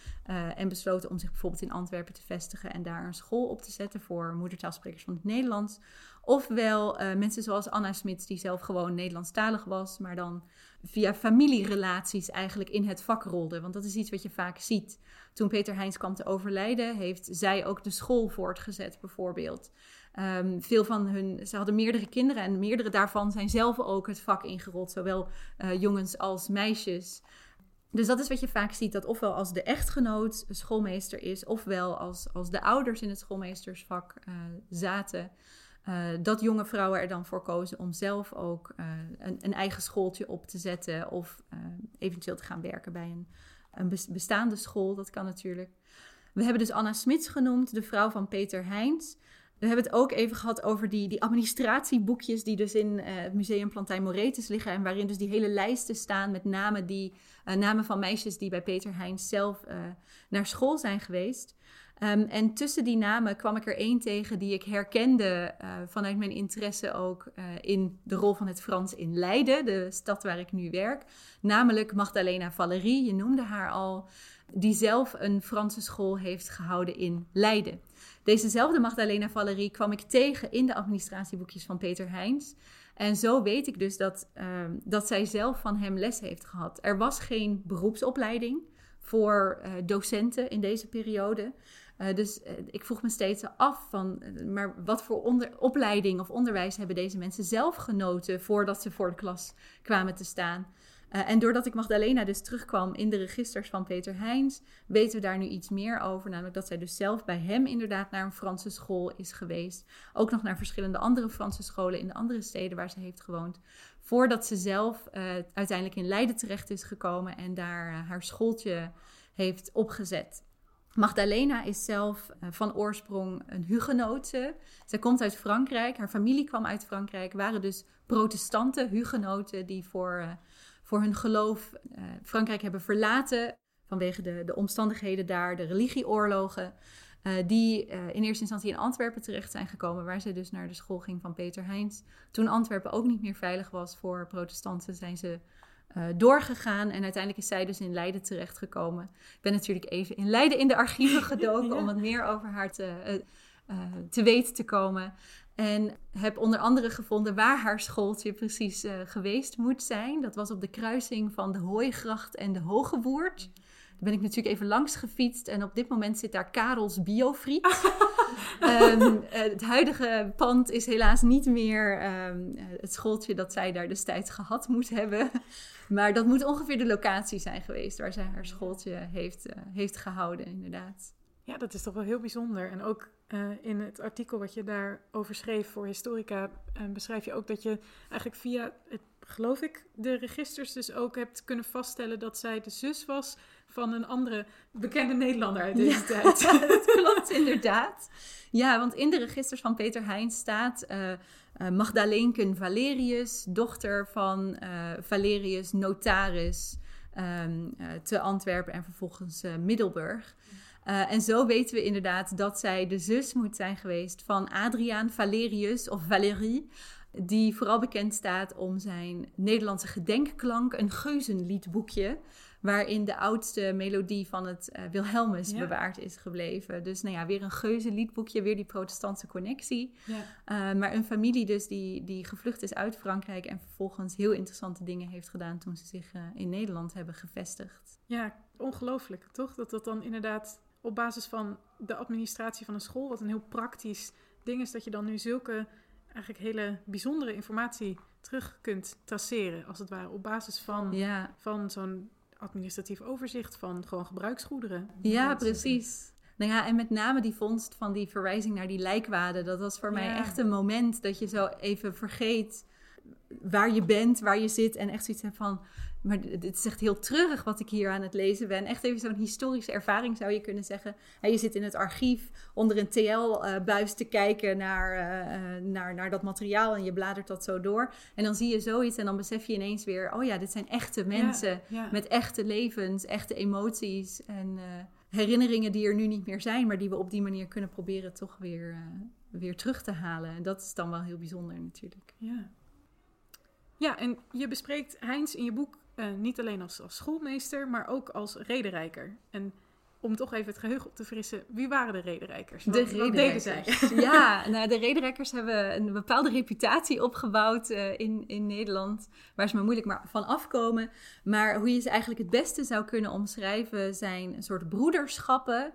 [0.55, 3.71] en besloten om zich bijvoorbeeld in Antwerpen te vestigen en daar een school op te
[3.71, 5.79] zetten voor moedertaalsprekers van het Nederlands.
[6.21, 10.43] Ofwel mensen zoals Anna Smits, die zelf gewoon Nederlandstalig was, maar dan
[10.83, 13.61] via familierelaties eigenlijk in het vak rolde.
[13.61, 14.99] Want dat is iets wat je vaak ziet.
[15.33, 19.71] Toen Peter Heijns kwam te overlijden, heeft zij ook de school voortgezet, bijvoorbeeld.
[20.19, 24.19] Um, veel van hun, ze hadden meerdere kinderen en meerdere daarvan zijn zelf ook het
[24.19, 25.27] vak ingerold, zowel
[25.57, 27.21] uh, jongens als meisjes.
[27.91, 31.97] Dus dat is wat je vaak ziet, dat ofwel als de echtgenoot schoolmeester is, ofwel
[31.97, 34.35] als, als de ouders in het schoolmeestersvak uh,
[34.69, 35.31] zaten.
[35.89, 38.85] Uh, dat jonge vrouwen er dan voor kozen om zelf ook uh,
[39.19, 41.59] een, een, eigen schooltje op te zetten of uh,
[41.97, 43.27] eventueel te gaan werken bij een,
[43.73, 44.95] een bestaande school.
[44.95, 45.69] Dat kan natuurlijk.
[46.33, 49.17] We hebben dus Anna Smits genoemd, de vrouw van Peter Heijns.
[49.59, 53.69] We hebben het ook even gehad over die, die administratieboekjes die dus in het Museum
[53.69, 54.71] Plantijn Moretus liggen.
[54.71, 57.13] En waarin dus die hele lijsten staan met namen, die,
[57.43, 59.63] namen van meisjes die bij Peter Heijns zelf
[60.29, 61.55] naar school zijn geweest.
[61.99, 66.17] Um, en tussen die namen kwam ik er één tegen die ik herkende uh, vanuit
[66.17, 70.39] mijn interesse ook uh, in de rol van het Frans in Leiden, de stad waar
[70.39, 71.03] ik nu werk.
[71.41, 74.07] Namelijk Magdalena Valerie, je noemde haar al,
[74.53, 77.81] die zelf een Franse school heeft gehouden in Leiden.
[78.23, 82.55] Dezezelfde Magdalena Valerie kwam ik tegen in de administratieboekjes van Peter Heijns.
[82.93, 84.45] En zo weet ik dus dat, uh,
[84.83, 86.79] dat zij zelf van hem les heeft gehad.
[86.81, 88.59] Er was geen beroepsopleiding
[88.99, 91.53] voor uh, docenten in deze periode.
[91.97, 94.23] Uh, dus uh, ik vroeg me steeds af van,
[94.53, 99.09] maar wat voor onder, opleiding of onderwijs hebben deze mensen zelf genoten voordat ze voor
[99.09, 100.67] de klas kwamen te staan?
[101.09, 105.37] En doordat ik Magdalena dus terugkwam in de registers van Peter Heijns, weten we daar
[105.37, 106.29] nu iets meer over.
[106.29, 109.85] Namelijk dat zij dus zelf bij hem inderdaad naar een Franse school is geweest.
[110.13, 113.59] Ook nog naar verschillende andere Franse scholen in de andere steden waar ze heeft gewoond.
[113.99, 115.07] Voordat ze zelf
[115.53, 118.91] uiteindelijk in Leiden terecht is gekomen en daar haar schooltje
[119.33, 120.43] heeft opgezet.
[120.95, 124.55] Magdalena is zelf uh, van oorsprong een hugenote.
[124.85, 125.97] Zij komt uit Frankrijk.
[125.97, 127.33] Haar familie kwam uit Frankrijk.
[127.33, 130.31] Waren dus protestanten, hugenoten, die voor, uh,
[130.83, 133.55] voor hun geloof uh, Frankrijk hebben verlaten.
[133.87, 136.73] Vanwege de, de omstandigheden daar, de religieoorlogen.
[137.47, 140.05] die in eerste instantie in Antwerpen terecht zijn gekomen.
[140.05, 142.03] Waar zij dus naar de school ging van Peter Heijns.
[142.31, 145.39] Toen Antwerpen ook niet meer veilig was voor protestanten, zijn ze
[145.97, 146.89] uh, doorgegaan.
[146.89, 149.03] En uiteindelijk is zij dus in Leiden terechtgekomen.
[149.13, 151.75] Ik ben natuurlijk even in Leiden in de archieven gedoken ja.
[151.75, 155.13] om wat meer over haar te, uh, uh, te weten te komen.
[155.55, 160.21] En heb onder andere gevonden waar haar schooltje precies geweest moet zijn.
[160.21, 163.39] Dat was op de kruising van de Hooigracht en de Hogewoerd.
[163.39, 163.72] Daar
[164.03, 165.47] ben ik natuurlijk even langs gefietst.
[165.47, 167.65] En op dit moment zit daar Karels Biofriet.
[168.61, 174.29] um, het huidige pand is helaas niet meer um, het schooltje dat zij daar destijds
[174.29, 175.31] gehad moet hebben.
[175.89, 179.97] Maar dat moet ongeveer de locatie zijn geweest waar zij haar schooltje heeft, uh, heeft
[179.97, 181.13] gehouden, inderdaad.
[181.43, 182.71] Ja, dat is toch wel heel bijzonder.
[182.71, 187.33] En ook uh, in het artikel wat je daarover schreef voor Historica, uh, beschrijf je
[187.33, 187.79] ook dat je
[188.09, 192.69] eigenlijk via het geloof ik, de registers dus ook hebt kunnen vaststellen dat zij de
[192.69, 196.41] zus was van een andere bekende Nederlander uit deze tijd.
[196.67, 198.09] dat klopt inderdaad.
[198.51, 204.57] Ja, want in de registers van Peter Heijn staat uh, Magdalenken Valerius, dochter van
[204.99, 206.77] Valerius, notaris
[207.17, 210.35] um, te Antwerpen en vervolgens Middelburg.
[210.83, 215.89] En zo weten we inderdaad dat zij de zus moet zijn geweest van Adriaan Valerius
[215.89, 216.69] of Valérie
[217.17, 222.19] die vooral bekend staat om zijn Nederlandse gedenkklank, een geuzenliedboekje,
[222.61, 226.83] waarin de oudste melodie van het uh, Wilhelmus bewaard is gebleven.
[226.83, 229.93] Dus nou ja, weer een geuzenliedboekje, weer die protestantse connectie.
[230.05, 230.71] Ja.
[230.73, 234.83] Uh, maar een familie dus die, die gevlucht is uit Frankrijk en vervolgens heel interessante
[234.83, 237.99] dingen heeft gedaan toen ze zich in Nederland hebben gevestigd.
[238.05, 239.53] Ja, ongelooflijk toch?
[239.53, 243.45] Dat dat dan inderdaad op basis van de administratie van een school, wat een heel
[243.49, 244.11] praktisch
[244.43, 245.67] ding is, dat je dan nu zulke
[246.05, 251.33] eigenlijk hele bijzondere informatie terug kunt traceren, als het ware, op basis van, ja.
[251.37, 254.89] van zo'n administratief overzicht van gewoon gebruiksgoederen.
[255.01, 256.11] Ja, precies.
[256.35, 259.79] Nou ja, en met name die vondst van die verwijzing naar die lijkwaden, dat was
[259.79, 262.65] voor mij echt een moment dat je zo even vergeet
[263.41, 265.61] waar je bent, waar je zit en echt zoiets hebt van,
[266.03, 268.65] maar het is echt heel treurig wat ik hier aan het lezen ben.
[268.65, 270.95] Echt even zo'n historische ervaring zou je kunnen zeggen.
[271.21, 276.09] je zit in het archief onder een TL-buis te kijken naar, eh, eh, naar, naar
[276.09, 277.93] dat materiaal en je bladert dat zo door.
[278.15, 280.69] En dan zie je zoiets en dan besef je ineens weer, oh ja, dit zijn
[280.69, 284.63] echte mensen met echte levens, echte emoties en uh,
[285.09, 288.13] herinneringen die er nu niet meer zijn, maar die we op die manier kunnen proberen
[288.13, 288.77] toch weer,
[289.29, 290.29] weer terug te halen.
[290.29, 292.13] En dat is dan wel heel bijzonder natuurlijk.
[292.17, 292.51] Ja.
[293.77, 297.87] Ja, en je bespreekt Heinz in je boek uh, niet alleen als, als schoolmeester, maar
[297.87, 299.17] ook als rederijker.
[299.29, 299.53] En
[300.03, 302.63] om toch even het geheugen op te frissen, wie waren de rederijkers?
[302.63, 303.89] de rederijkers.
[303.95, 309.55] Ja, nou, de rederijkers hebben een bepaalde reputatie opgebouwd uh, in, in Nederland, waar ze
[309.55, 310.89] maar moeilijk maar van afkomen.
[311.23, 315.73] Maar hoe je ze eigenlijk het beste zou kunnen omschrijven, zijn een soort broederschappen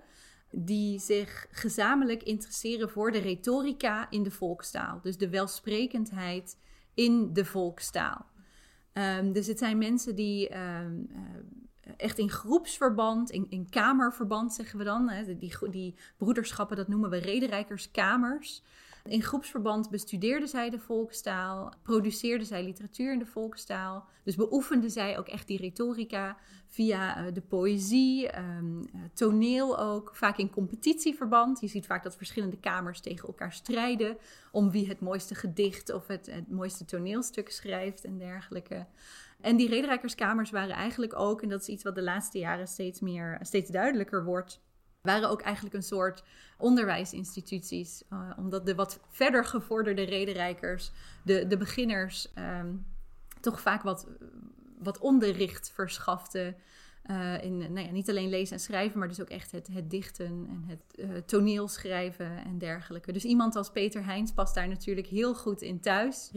[0.50, 5.00] die zich gezamenlijk interesseren voor de retorica in de volkstaal.
[5.02, 6.58] Dus de welsprekendheid
[6.94, 8.26] in de volkstaal.
[8.98, 14.78] Um, dus het zijn mensen die um, uh, echt in groepsverband, in, in kamerverband zeggen
[14.78, 15.08] we dan.
[15.08, 18.62] Hè, die, die broederschappen, dat noemen we rederijkerskamers.
[19.04, 24.08] In groepsverband bestudeerden zij de volkstaal, produceerden zij literatuur in de volkstaal.
[24.22, 26.36] Dus beoefenden zij ook echt die retorica
[26.66, 31.60] via uh, de poëzie, um, uh, toneel ook, vaak in competitieverband.
[31.60, 34.16] Je ziet vaak dat verschillende kamers tegen elkaar strijden
[34.52, 38.86] om wie het mooiste gedicht of het, het mooiste toneelstuk schrijft en dergelijke.
[39.40, 43.00] En die rederijkerskamers waren eigenlijk ook, en dat is iets wat de laatste jaren steeds
[43.00, 44.60] meer, steeds duidelijker wordt,
[45.08, 46.22] waren ook eigenlijk een soort
[46.58, 48.02] onderwijsinstituties.
[48.12, 50.90] Uh, omdat de wat verder gevorderde rederijkers,
[51.22, 52.28] de, de beginners,
[52.60, 52.86] um,
[53.40, 54.06] toch vaak wat,
[54.78, 56.56] wat onderricht verschaften.
[57.10, 59.90] Uh, in nou ja, niet alleen lezen en schrijven, maar dus ook echt het, het
[59.90, 63.12] dichten en het uh, toneelschrijven en dergelijke.
[63.12, 66.30] Dus iemand als Peter Heijns past daar natuurlijk heel goed in thuis.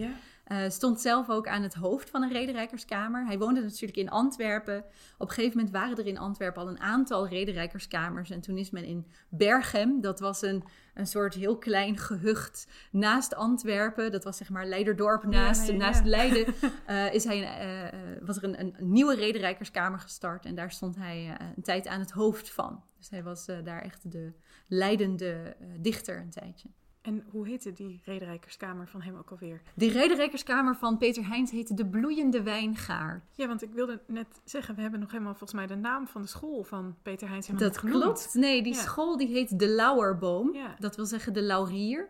[0.51, 3.25] Uh, stond zelf ook aan het hoofd van een rederijkerskamer.
[3.25, 4.83] Hij woonde natuurlijk in Antwerpen.
[5.17, 8.29] Op een gegeven moment waren er in Antwerpen al een aantal rederijkerskamers.
[8.29, 13.35] En toen is men in Berchem, dat was een, een soort heel klein gehucht naast
[13.35, 14.11] Antwerpen.
[14.11, 16.53] Dat was zeg maar Leiderdorp naast, ja, ja, naast Leiden.
[16.89, 20.45] Uh, is hij, uh, was er een, een, nieuwe rederijkerskamer gestart.
[20.45, 22.83] En daar stond hij een tijd aan het hoofd van.
[22.97, 24.33] Dus hij was daar echt de
[24.67, 26.69] leidende dichter een tijdje.
[27.01, 29.61] En hoe heette die rederijkerskamer van hem ook alweer?
[29.75, 33.23] Die rederijkerskamer van Peter Heijns heette de Bloeiende Wijngaard.
[33.35, 36.21] Ja, want ik wilde net zeggen, we hebben nog helemaal volgens mij de naam van
[36.21, 38.33] de school van Peter Heijns helemaal Dat klopt.
[38.33, 40.53] Nee, die school die heet de Lauwerboom.
[40.53, 40.75] Ja.
[40.79, 42.09] Dat wil zeggen de laurier.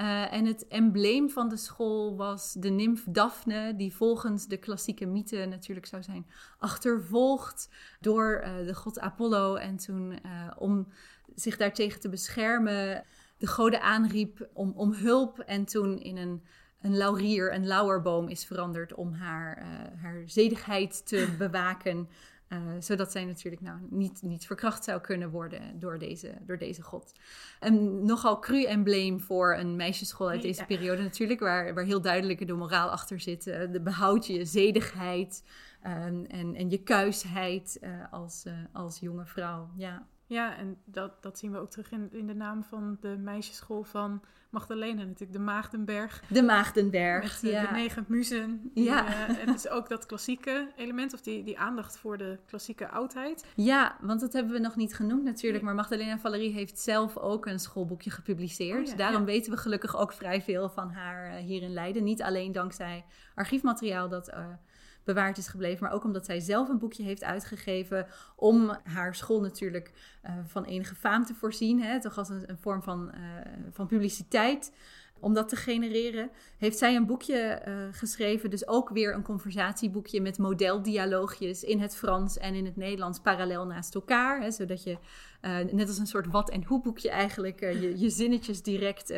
[0.00, 5.06] Uh, en het embleem van de school was de nimf Daphne, die volgens de klassieke
[5.06, 6.26] mythe natuurlijk zou zijn
[6.58, 7.68] achtervolgd
[8.00, 9.54] door uh, de god Apollo.
[9.54, 10.88] En toen uh, om
[11.34, 13.04] zich daartegen te beschermen
[13.38, 15.38] de goden aanriep om, om hulp.
[15.38, 16.42] En toen in een,
[16.80, 22.08] een laurier, een lauwerboom is veranderd om haar, uh, haar zedigheid te bewaken.
[22.48, 26.82] Uh, zodat zij natuurlijk nou, niet, niet verkracht zou kunnen worden door deze, door deze
[26.82, 27.12] god.
[27.60, 32.46] Een nogal cru embleem voor een meisjesschool uit deze periode natuurlijk, waar, waar heel duidelijk
[32.46, 33.46] de moraal achter zit.
[33.46, 35.44] Uh, de behoud je zedigheid
[35.86, 39.70] um, en, en je kuisheid uh, als, als jonge vrouw.
[39.76, 40.06] Ja.
[40.34, 43.82] Ja, en dat, dat zien we ook terug in, in de naam van de meisjesschool
[43.82, 46.22] van Magdalena, natuurlijk de Maagdenberg.
[46.28, 47.66] De Maagdenberg, met, eh, ja.
[47.66, 48.70] De negen muzen.
[48.74, 49.06] Ja.
[49.06, 53.44] eh, en dus ook dat klassieke element, of die, die aandacht voor de klassieke oudheid.
[53.54, 55.64] Ja, want dat hebben we nog niet genoemd natuurlijk.
[55.64, 58.82] Maar Magdalena Valerie heeft zelf ook een schoolboekje gepubliceerd.
[58.82, 59.26] Oh ja, Daarom ja.
[59.26, 62.04] weten we gelukkig ook vrij veel van haar eh, hier in Leiden.
[62.04, 63.04] Niet alleen dankzij
[63.34, 64.32] archiefmateriaal dat
[65.04, 69.40] bewaard is gebleven, maar ook omdat zij zelf een boekje heeft uitgegeven om haar school
[69.40, 69.92] natuurlijk
[70.22, 71.82] eh, van enige faam te voorzien.
[71.82, 73.20] Hè, toch als een, een vorm van, eh,
[73.70, 74.72] van publiciteit.
[75.20, 78.50] Om dat te genereren, heeft zij een boekje eh, geschreven.
[78.50, 83.66] Dus ook weer een conversatieboekje met modeldialoogjes in het Frans en in het Nederlands parallel
[83.66, 84.40] naast elkaar.
[84.40, 84.98] Hè, zodat je,
[85.72, 89.12] net als een soort wat en hoe boekje eigenlijk, je, je zinnetjes direct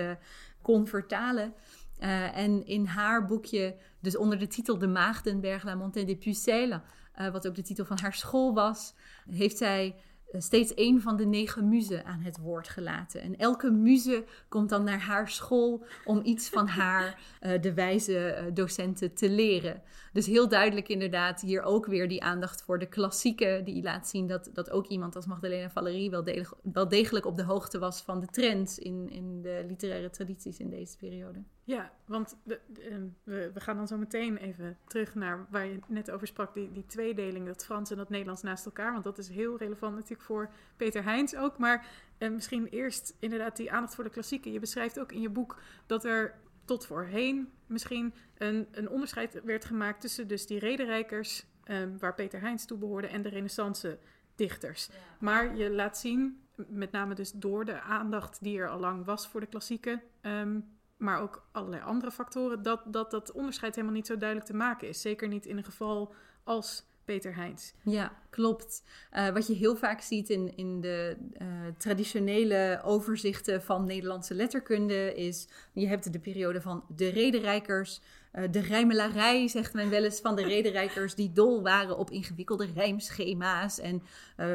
[0.62, 1.54] kon vertalen.
[1.98, 6.80] Eh, en in haar boekje, dus onder de titel De Maagdenberg, La Montagne des Pucelles,
[7.12, 8.94] eh, wat ook de titel van haar school was,
[9.30, 13.20] heeft zij eh, steeds één van de negen muzen aan het woord gelaten.
[13.20, 17.20] En elke muze komt dan naar haar school om iets van haar,
[17.60, 19.82] de wijze docenten, te leren.
[20.16, 24.26] Dus heel duidelijk inderdaad hier ook weer die aandacht voor de klassieke, die laat zien
[24.26, 28.02] dat, dat ook iemand als Magdalena Valerie wel, delig- wel degelijk op de hoogte was
[28.02, 31.42] van de trends in, in de literaire tradities in deze periode.
[31.64, 32.60] Ja, want de,
[32.90, 36.54] eh, we, we gaan dan zo meteen even terug naar waar je net over sprak,
[36.54, 38.92] die, die tweedeling, dat Frans en dat Nederlands naast elkaar.
[38.92, 41.58] Want dat is heel relevant natuurlijk voor Peter Heijns ook.
[41.58, 41.86] Maar
[42.18, 44.52] eh, misschien eerst inderdaad die aandacht voor de klassieken.
[44.52, 49.64] Je beschrijft ook in je boek dat er tot voorheen misschien een, een onderscheid werd
[49.64, 53.98] gemaakt tussen dus die rederijkers, eh, waar Peter Heijns toe behoorde, en de renaissance
[54.34, 54.88] dichters.
[55.18, 59.28] Maar je laat zien, met name dus door de aandacht die er al lang was
[59.28, 60.60] voor de klassieken, ehm,
[60.96, 64.88] maar ook allerlei andere factoren, dat, dat dat onderscheid helemaal niet zo duidelijk te maken
[64.88, 65.00] is.
[65.00, 66.14] Zeker niet in een geval
[66.44, 67.74] als Peter Heijns.
[67.82, 68.82] Ja, klopt.
[69.10, 71.46] Eh, wat je heel vaak ziet in, in de eh,
[71.78, 78.00] traditionele overzichten van Nederlandse letterkunde is, je hebt de periode van de rederijkers,
[78.32, 82.68] eh, de rijmelarij, zegt men wel eens, van de rederijkers die dol waren op ingewikkelde
[82.74, 84.02] rijmschema's en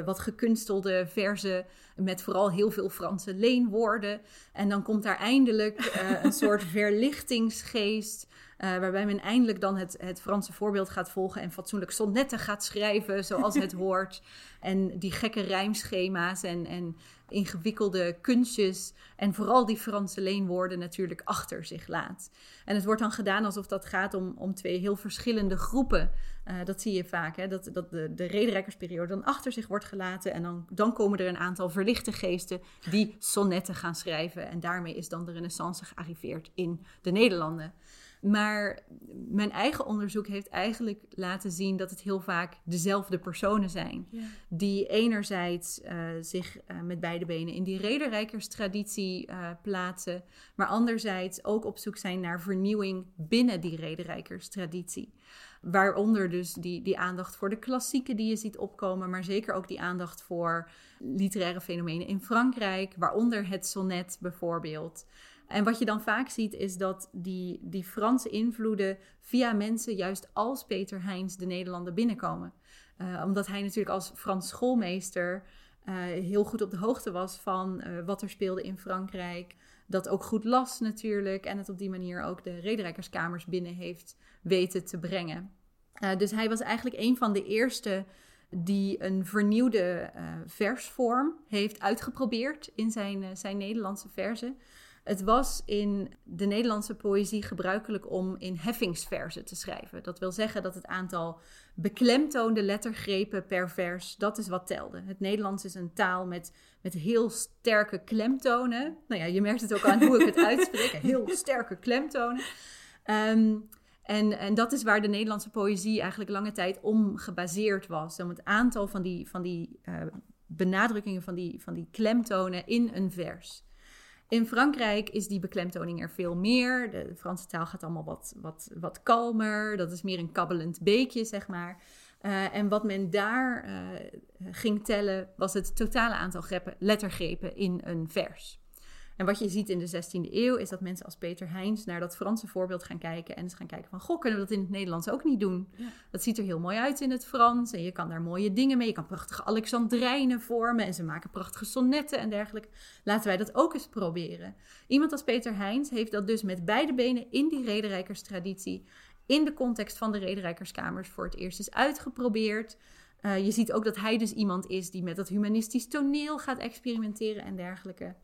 [0.05, 1.65] wat gekunstelde verzen
[1.95, 4.21] met vooral heel veel Franse leenwoorden.
[4.53, 5.91] En dan komt daar eindelijk
[6.23, 8.27] een soort verlichtingsgeest.
[8.57, 13.25] waarbij men eindelijk dan het, het Franse voorbeeld gaat volgen en fatsoenlijk sonnetten gaat schrijven
[13.25, 14.21] zoals het hoort.
[14.59, 16.97] En die gekke rijmschema's en, en
[17.31, 22.31] ingewikkelde kunstjes en vooral die Franse leenwoorden natuurlijk achter zich laat.
[22.65, 26.11] En het wordt dan gedaan alsof dat gaat om, om twee heel verschillende groepen.
[26.43, 27.47] Eh, dat zie je vaak, hè?
[27.47, 30.33] dat, dat de, de rederijkersperiode dan achter zich wordt gelaten.
[30.33, 34.49] En dan, dan komen er een aantal verlichte geesten die sonnetten gaan schrijven.
[34.49, 37.73] En daarmee is dan de renaissance gearriveerd in de Nederlanden.
[38.21, 38.79] Maar
[39.29, 44.07] mijn eigen onderzoek heeft eigenlijk laten zien dat het heel vaak dezelfde personen zijn.
[44.49, 50.23] Die enerzijds eh, zich eh, met beide benen in die rederijkerstraditie eh plaatsen,
[50.55, 55.13] maar anderzijds ook op zoek zijn naar vernieuwing binnen die rederijkerstraditie.
[55.61, 59.67] Waaronder dus die, die aandacht voor de klassieken die je ziet opkomen, maar zeker ook
[59.67, 60.69] die aandacht voor
[60.99, 65.05] literaire fenomenen in Frankrijk, waaronder het sonnet bijvoorbeeld.
[65.51, 70.29] En wat je dan vaak ziet is dat die, die Franse invloeden via mensen juist
[70.33, 72.53] als Peter Heijns de Nederlanden binnenkomen.
[72.97, 75.43] Uh, omdat hij natuurlijk als Frans schoolmeester
[75.85, 79.55] uh, heel goed op de hoogte was van uh, wat er speelde in Frankrijk.
[79.87, 84.17] Dat ook goed las natuurlijk en het op die manier ook de rederijkerskamers binnen heeft
[84.41, 85.51] weten te brengen.
[86.17, 88.05] Dus hij was eigenlijk een van de eerste
[88.49, 90.11] die een vernieuwde
[90.45, 94.57] versvorm heeft uitgeprobeerd in zijn, zijn Nederlandse verzen.
[95.03, 100.03] Het was in de Nederlandse poëzie gebruikelijk om in heffingsverzen te schrijven.
[100.03, 101.39] Dat wil zeggen dat het aantal
[101.75, 105.01] beklemtoonde lettergrepen per vers, dat is wat telde.
[105.05, 108.97] Het Nederlands is een taal met, met heel sterke klemtonen.
[109.07, 110.91] Nou ja, je merkt het ook aan hoe ik het uitspreek.
[111.11, 112.43] Heel sterke klemtonen.
[113.05, 113.69] Um,
[114.03, 118.19] en, en dat is waar de Nederlandse poëzie eigenlijk lange tijd om gebaseerd was.
[118.19, 119.95] Om het aantal van die, van die uh,
[120.45, 123.63] benadrukkingen, van die, van die klemtonen in een vers.
[124.31, 126.91] In Frankrijk is die beklemtoning er veel meer.
[126.91, 129.77] De Franse taal gaat allemaal wat, wat, wat kalmer.
[129.77, 131.81] Dat is meer een kabbelend beekje, zeg maar.
[132.21, 137.81] Uh, en wat men daar uh, ging tellen, was het totale aantal greppen, lettergrepen in
[137.83, 138.60] een vers.
[139.21, 141.99] En wat je ziet in de 16e eeuw is dat mensen als Peter Heijns naar
[141.99, 143.35] dat Franse voorbeeld gaan kijken.
[143.35, 145.67] En eens gaan kijken van, goh, kunnen we dat in het Nederlands ook niet doen?
[145.75, 145.85] Ja.
[146.11, 147.71] Dat ziet er heel mooi uit in het Frans.
[147.71, 148.87] En je kan daar mooie dingen mee.
[148.87, 150.85] Je kan prachtige Alexandrijnen vormen.
[150.85, 152.69] En ze maken prachtige sonnetten en dergelijke.
[153.03, 154.55] Laten wij dat ook eens proberen.
[154.87, 158.85] Iemand als Peter Heijns heeft dat dus met beide benen in die rederijkerstraditie.
[159.25, 162.77] In de context van de rederijkerskamers voor het eerst eens uitgeprobeerd.
[163.19, 166.59] Eh, je ziet ook dat hij dus iemand is die met dat humanistisch toneel gaat
[166.59, 168.15] experimenteren en dergelijke.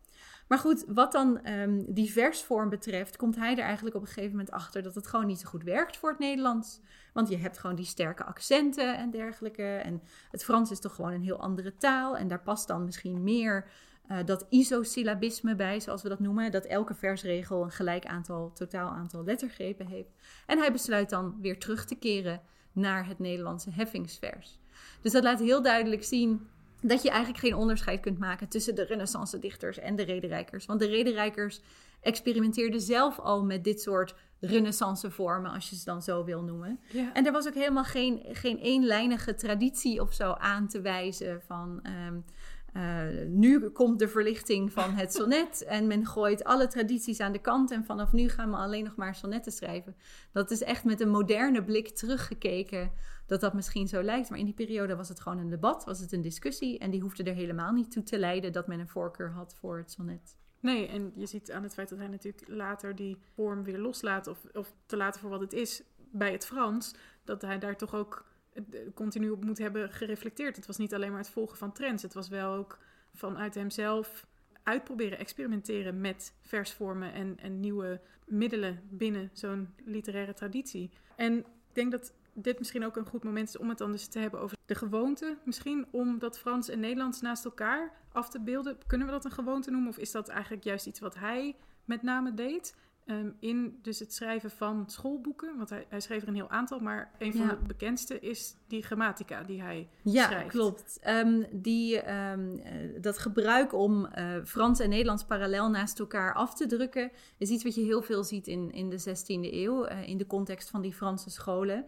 [0.48, 4.32] Maar goed, wat dan um, die versvorm betreft, komt hij er eigenlijk op een gegeven
[4.32, 6.80] moment achter dat het gewoon niet zo goed werkt voor het Nederlands.
[7.14, 9.64] Want je hebt gewoon die sterke accenten en dergelijke.
[9.64, 12.18] En het Frans is toch gewoon een heel andere taal.
[12.18, 13.70] En daar past dan misschien meer
[14.12, 16.52] uh, dat isosyllabisme bij, zoals we dat noemen.
[16.52, 20.16] Dat elke versregel een gelijk aantal, totaal aantal lettergrepen heeft.
[20.46, 22.42] En hij besluit dan weer terug te keren
[22.72, 24.60] naar het Nederlandse heffingsvers.
[25.02, 26.48] Dus dat laat heel duidelijk zien
[26.82, 30.66] dat je eigenlijk geen onderscheid kunt maken tussen de renaissance dichters en de rederijkers.
[30.66, 31.62] Want de rederijkers
[32.02, 36.80] experimenteerden zelf al met dit soort renaissance vormen, als je ze dan zo wil noemen.
[36.92, 37.14] Ja.
[37.14, 41.88] En er was ook helemaal geen, geen eenlijnige traditie of zo aan te wijzen van...
[42.08, 42.26] Um,
[42.74, 47.40] uh, nu komt de verlichting van het sonnet en men gooit alle tradities aan de
[47.40, 49.96] kant en vanaf nu gaan we alleen nog maar sonnetten schrijven.
[50.32, 52.92] Dat is echt met een moderne blik teruggekeken
[53.28, 54.30] dat dat misschien zo lijkt.
[54.30, 56.80] Maar in die periode was het gewoon een debat, was het een discussie.
[56.80, 59.78] En die hoefde er helemaal niet toe te leiden dat men een voorkeur had voor
[59.78, 60.38] het sonnet.
[60.60, 64.28] Nee, en je ziet aan het feit dat hij natuurlijk later die vorm weer loslaat,
[64.28, 67.96] of, of te laten voor wat het is bij het Frans, dat hij daar toch
[67.96, 68.64] ook eh,
[68.94, 70.56] continu op moet hebben gereflecteerd.
[70.56, 72.78] Het was niet alleen maar het volgen van trends, het was wel ook
[73.14, 74.28] vanuit hemzelf
[74.64, 80.92] uitproberen, experimenteren met versvormen en, en nieuwe middelen binnen zo'n literaire traditie.
[81.16, 84.08] En ik denk dat dit misschien ook een goed moment is om het dan dus
[84.08, 85.38] te hebben over de gewoonte.
[85.46, 88.78] Misschien om dat Frans en Nederlands naast elkaar af te beelden.
[88.88, 89.90] Kunnen we dat een gewoonte noemen?
[89.90, 92.76] Of is dat eigenlijk juist iets wat hij met name deed?
[93.10, 95.58] Um, in dus het schrijven van schoolboeken.
[95.58, 98.84] Want hij, hij, schreef er een heel aantal, maar een van de bekendste is die
[98.84, 100.44] grammatica die hij ja, schrijft.
[100.44, 101.00] Ja, klopt.
[101.08, 102.62] Um, die, um,
[103.02, 107.64] dat gebruik om uh, Frans en Nederlands parallel naast elkaar af te drukken, is iets
[107.64, 110.82] wat je heel veel ziet in, in de 16e eeuw, uh, in de context van
[110.82, 111.86] die Franse scholen.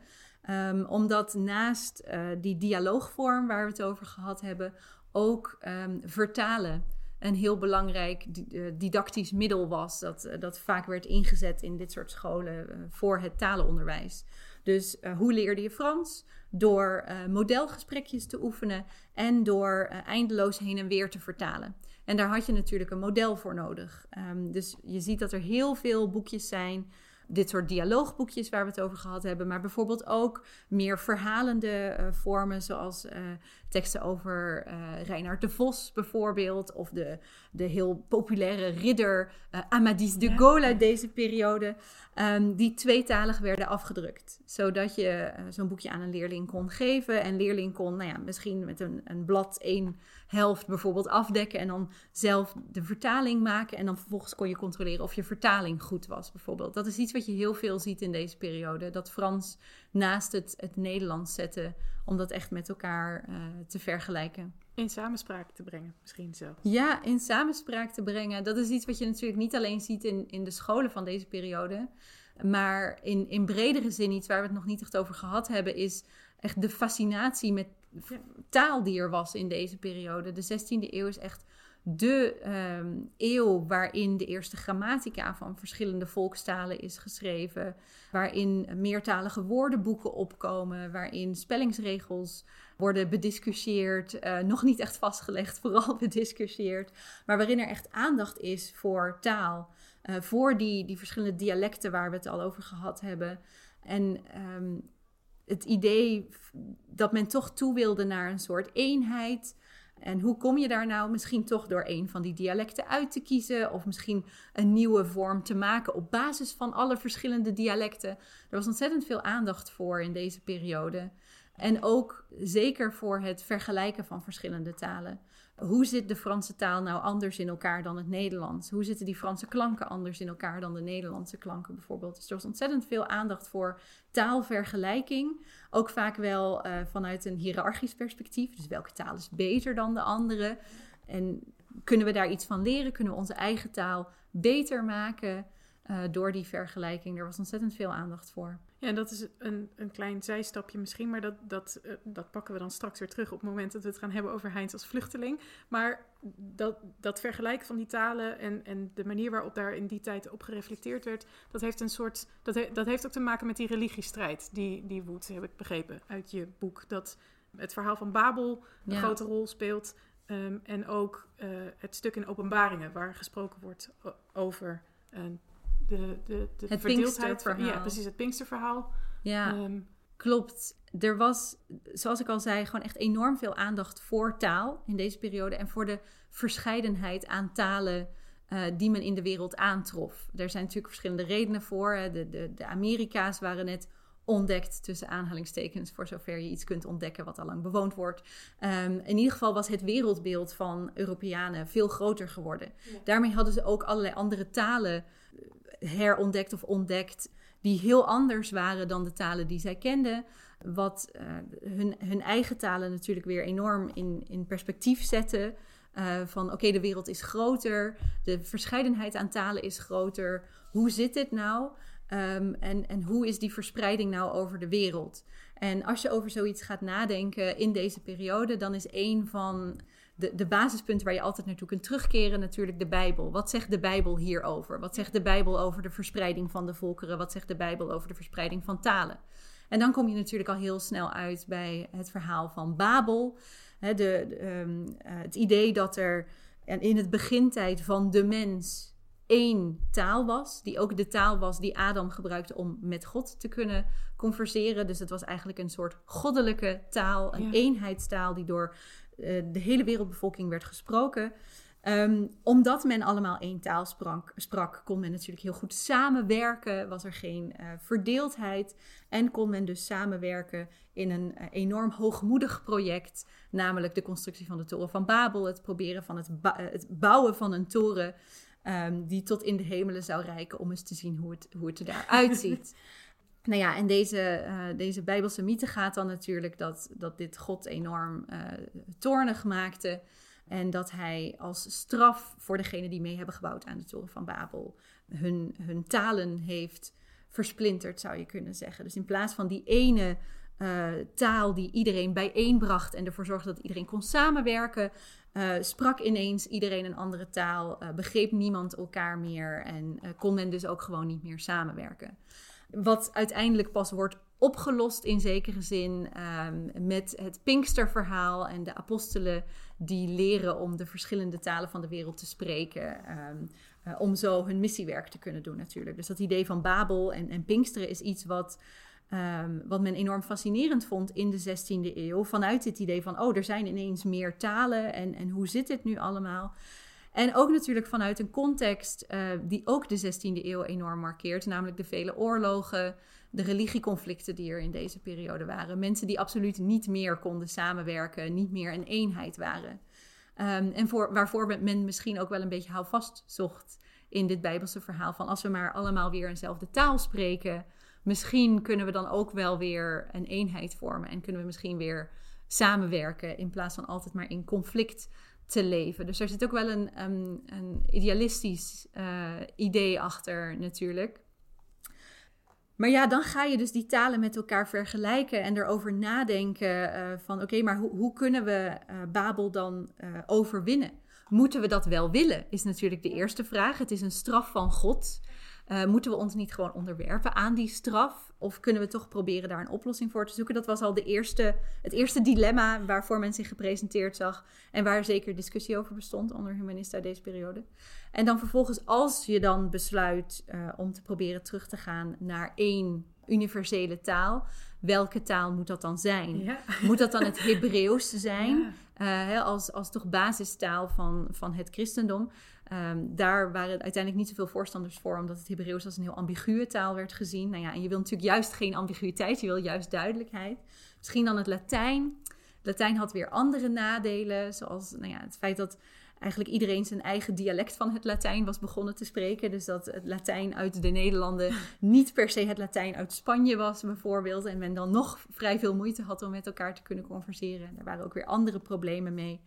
[0.49, 4.73] Um, omdat naast uh, die dialoogvorm waar we het over gehad hebben,
[5.11, 6.83] ook um, vertalen
[7.19, 9.99] een heel belangrijk uh, didactisch middel was.
[9.99, 14.25] Dat, uh, dat vaak werd ingezet in dit soort scholen voor het talenonderwijs.
[14.63, 16.25] Dus hoe leerde je Frans?
[16.49, 21.75] Door modelgesprekjes te oefenen en door eindeloos heen en weer te vertalen.
[22.05, 24.05] En daar had je natuurlijk een model voor nodig.
[24.17, 26.91] Um, dus je ziet dat er heel veel boekjes zijn
[27.31, 32.05] dit soort dialoogboekjes waar we het over gehad hebben, maar bijvoorbeeld ook meer verhalende uh,
[32.11, 33.11] vormen, zoals uh,
[33.69, 37.19] teksten over uh, Reinhard de Vos bijvoorbeeld, of de,
[37.51, 39.31] de heel populaire ridder
[39.69, 41.75] Amadis de Gaulle uit deze periode,
[42.15, 44.39] um, die tweetalig werden afgedrukt.
[44.45, 48.65] Zodat je zo'n boekje aan een leerling kon geven en leerling kon, nou ja, misschien
[48.65, 53.85] met een, een blad één helft bijvoorbeeld afdekken en dan zelf de vertaling maken en
[53.85, 56.73] dan vervolgens kon je controleren of je vertaling goed was bijvoorbeeld.
[56.73, 59.57] Dat is iets wat je heel veel ziet in deze periode, dat Frans
[59.91, 61.75] naast het, het Nederlands zetten
[62.05, 63.35] om dat echt met elkaar uh,
[63.67, 64.53] te vergelijken.
[64.73, 66.59] In samenspraak te brengen, misschien zelfs.
[66.63, 68.43] Ja, in samenspraak te brengen.
[68.43, 71.25] Dat is iets wat je natuurlijk niet alleen ziet in, in de scholen van deze
[71.25, 71.89] periode.
[72.43, 75.75] Maar in, in bredere zin, iets waar we het nog niet echt over gehad hebben,
[75.75, 76.03] is
[76.39, 77.67] echt de fascinatie met
[78.49, 80.31] taal die er was in deze periode.
[80.31, 81.45] De 16e eeuw is echt
[81.83, 82.35] de
[82.79, 87.75] um, eeuw waarin de eerste grammatica van verschillende volkstalen is geschreven,
[88.11, 92.45] waarin meertalige woordenboeken opkomen, waarin spellingsregels
[92.77, 96.91] worden bediscussieerd, uh, nog niet echt vastgelegd, vooral bediscussieerd,
[97.25, 99.69] maar waarin er echt aandacht is voor taal,
[100.03, 103.39] uh, voor die, die verschillende dialecten waar we het al over gehad hebben.
[103.83, 104.17] En
[104.55, 104.89] um,
[105.45, 106.29] het idee
[106.85, 109.55] dat men toch toe wilde naar een soort eenheid.
[109.99, 111.11] En hoe kom je daar nou?
[111.11, 115.43] Misschien toch door een van die dialecten uit te kiezen, of misschien een nieuwe vorm
[115.43, 118.09] te maken op basis van alle verschillende dialecten.
[118.09, 118.17] Er
[118.57, 121.09] was ontzettend veel aandacht voor in deze periode.
[121.55, 125.19] En ook zeker voor het vergelijken van verschillende talen.
[125.59, 128.69] Hoe zit de Franse taal nou anders in elkaar dan het Nederlands?
[128.69, 132.15] Hoe zitten die Franse klanken anders in elkaar dan de Nederlandse klanken bijvoorbeeld?
[132.15, 133.79] Dus er was ontzettend veel aandacht voor
[134.11, 135.45] taalvergelijking.
[135.69, 138.55] Ook vaak wel uh, vanuit een hiërarchisch perspectief.
[138.55, 140.57] Dus welke taal is beter dan de andere?
[141.05, 141.41] En
[141.83, 142.91] kunnen we daar iets van leren?
[142.91, 145.45] Kunnen we onze eigen taal beter maken
[145.85, 147.17] uh, door die vergelijking?
[147.17, 148.59] Er was ontzettend veel aandacht voor.
[148.79, 152.59] Ja, dat is een, een klein zijstapje misschien, maar dat, dat, uh, dat pakken we
[152.59, 154.87] dan straks weer terug op het moment dat we het gaan hebben over Heinz als
[154.87, 155.39] vluchteling.
[155.67, 156.05] Maar
[156.35, 160.29] dat, dat vergelijken van die talen en, en de manier waarop daar in die tijd
[160.29, 162.27] op gereflecteerd werd, dat heeft een soort.
[162.41, 165.55] Dat, he, dat heeft ook te maken met die religiestrijd die, die woedt, heb ik
[165.55, 166.83] begrepen uit je boek.
[166.87, 167.17] Dat
[167.57, 168.99] het verhaal van Babel een ja.
[168.99, 169.95] grote rol speelt.
[170.25, 173.89] Um, en ook uh, het stuk in openbaringen waar gesproken wordt
[174.33, 175.21] over uh,
[175.89, 177.43] de, de, de het verdeeldheid.
[177.57, 178.91] Ja, precies, het Pinksterverhaal.
[179.21, 179.53] Ja.
[179.53, 180.77] Um, Klopt.
[180.99, 181.55] Er was,
[181.93, 185.67] zoals ik al zei, gewoon echt enorm veel aandacht voor taal in deze periode en
[185.67, 188.07] voor de verscheidenheid aan talen
[188.49, 190.29] uh, die men in de wereld aantrof.
[190.35, 192.09] Er zijn natuurlijk verschillende redenen voor.
[192.13, 193.87] De, de, de Amerika's waren net
[194.25, 198.21] ontdekt, tussen aanhalingstekens, voor zover je iets kunt ontdekken wat al lang bewoond wordt.
[198.59, 202.71] Um, in ieder geval was het wereldbeeld van Europeanen veel groter geworden.
[203.03, 205.03] Daarmee hadden ze ook allerlei andere talen eh,
[205.79, 207.29] herontdekt of ontdekt,
[207.61, 210.25] die heel anders waren dan de talen die zij kenden.
[210.65, 211.21] Wat uh,
[211.75, 215.55] hun, hun eigen talen natuurlijk weer enorm in, in perspectief zetten.
[215.95, 220.43] Uh, van oké, de wereld is groter, de verscheidenheid aan talen is groter.
[220.71, 221.71] Hoe zit dit nou?
[222.13, 225.23] Um, en, en hoe is die verspreiding nou over de wereld?
[225.53, 229.79] En als je over zoiets gaat nadenken in deze periode, dan is een van
[230.19, 233.31] de, de basispunten waar je altijd naartoe kunt terugkeren natuurlijk de Bijbel.
[233.31, 234.79] Wat zegt de Bijbel hierover?
[234.79, 237.17] Wat zegt de Bijbel over de verspreiding van de volkeren?
[237.17, 239.19] Wat zegt de Bijbel over de verspreiding van talen?
[239.69, 243.37] En dan kom je natuurlijk al heel snel uit bij het verhaal van Babel.
[243.79, 246.27] de, de um, uh, het idee dat er
[246.65, 248.93] in het begintijd van de mens
[249.25, 253.47] één taal was, die ook de taal was die Adam gebruikte om met God te
[253.47, 254.87] kunnen converseren.
[254.87, 258.75] Dus het was eigenlijk een soort goddelijke taal, een eenheidstaal die door
[259.51, 261.33] de hele wereldbevolking werd gesproken.
[261.83, 263.85] Um, omdat men allemaal één taal
[264.35, 266.89] sprak, kon men natuurlijk heel goed samenwerken.
[266.89, 268.75] Was er geen uh, verdeeldheid.
[269.09, 273.25] En kon men dus samenwerken in een uh, enorm hoogmoedig project.
[273.51, 275.45] Namelijk de constructie van de Toren van Babel.
[275.45, 278.15] Het proberen van het, het bouwen van een toren.
[278.63, 281.67] Um, die tot in de hemelen zou reiken om eens te zien hoe het, hoe
[281.67, 282.75] het er daaruit ziet.
[283.43, 287.65] nou ja, en deze, uh, deze Bijbelse mythe gaat dan natuurlijk dat, dat dit God
[287.65, 288.37] enorm uh,
[288.99, 290.01] toornig maakte.
[290.47, 294.25] En dat hij als straf voor degenen die mee hebben gebouwd aan de Toren van
[294.25, 294.75] Babel
[295.07, 296.93] hun, hun talen heeft
[297.27, 298.83] versplinterd, zou je kunnen zeggen.
[298.83, 300.17] Dus in plaats van die ene
[300.57, 304.91] uh, taal die iedereen bijeenbracht en ervoor zorgde dat iedereen kon samenwerken,
[305.59, 310.81] sprak ineens iedereen een andere taal, begreep niemand elkaar meer en kon men dus ook
[310.81, 312.17] gewoon niet meer samenwerken.
[312.69, 316.07] Wat uiteindelijk pas wordt opgelost in zekere zin
[316.47, 319.43] um, met het Pinksterverhaal en de apostelen
[319.77, 322.97] die leren om de verschillende talen van de wereld te spreken.
[323.29, 323.49] Um,
[323.97, 325.95] om zo hun missiewerk te kunnen doen natuurlijk.
[325.95, 328.59] Dus dat idee van Babel en, en Pinksteren is iets wat
[329.13, 332.23] Um, wat men enorm fascinerend vond in de 16e eeuw.
[332.23, 335.83] Vanuit het idee van, oh, er zijn ineens meer talen en, en hoe zit dit
[335.83, 336.53] nu allemaal?
[337.11, 341.77] En ook natuurlijk vanuit een context uh, die ook de 16e eeuw enorm markeert, namelijk
[341.77, 342.95] de vele oorlogen,
[343.29, 345.79] de religieconflicten die er in deze periode waren.
[345.79, 349.79] Mensen die absoluut niet meer konden samenwerken, niet meer een eenheid waren.
[350.41, 353.79] Um, en voor, waarvoor men misschien ook wel een beetje houvast zocht
[354.09, 357.65] in dit Bijbelse verhaal van als we maar allemaal weer eenzelfde taal spreken
[358.03, 362.09] misschien kunnen we dan ook wel weer een eenheid vormen en kunnen we misschien weer
[362.47, 365.09] samenwerken in plaats van altijd maar in conflict
[365.49, 366.05] te leven.
[366.05, 371.19] Dus er zit ook wel een, um, een idealistisch uh, idee achter natuurlijk.
[372.75, 377.17] Maar ja, dan ga je dus die talen met elkaar vergelijken en erover nadenken uh,
[377.25, 379.91] van oké, maar hoe, kunnen we uh, Babel dan
[380.25, 380.91] overwinnen?
[381.27, 383.77] Moeten we dat wel willen, is natuurlijk de eerste vraag.
[383.77, 385.21] Het is een straf van God.
[385.71, 388.33] Uh, moeten we ons niet gewoon onderwerpen aan die straf?
[388.37, 390.53] Of kunnen we toch proberen daar een oplossing voor te zoeken?
[390.53, 394.45] Dat was al de eerste, het eerste dilemma waarvoor men zich gepresenteerd zag.
[394.71, 397.63] En waar zeker discussie over bestond onder humanisten deze periode.
[398.11, 402.51] En dan vervolgens, als je dan besluit uh, om te proberen terug te gaan naar
[402.55, 404.45] één universele taal.
[404.79, 406.43] Welke taal moet dat dan zijn?
[406.43, 406.59] Ja.
[406.81, 408.57] Moet dat dan het Hebreeuws zijn?
[408.57, 408.67] Ja.
[409.01, 412.31] Uh, hè, als, als toch basistaal van, van het christendom.
[412.73, 416.65] Um, daar waren uiteindelijk niet zoveel voorstanders voor, omdat het Hebreeuws als een heel ambiguë
[416.65, 417.49] taal werd gezien.
[417.49, 420.57] Nou ja, en je wil natuurlijk juist geen ambiguïteit, je wil juist duidelijkheid.
[420.97, 422.17] Misschien dan het Latijn.
[422.61, 425.77] Latijn had weer andere nadelen, zoals nou ja, het feit dat
[426.19, 429.51] eigenlijk iedereen zijn eigen dialect van het Latijn was begonnen te spreken.
[429.51, 433.81] Dus dat het Latijn uit de Nederlanden niet per se het Latijn uit Spanje was,
[433.81, 434.45] bijvoorbeeld.
[434.45, 437.69] En men dan nog vrij veel moeite had om met elkaar te kunnen converseren.
[437.77, 439.41] Er waren ook weer andere problemen mee.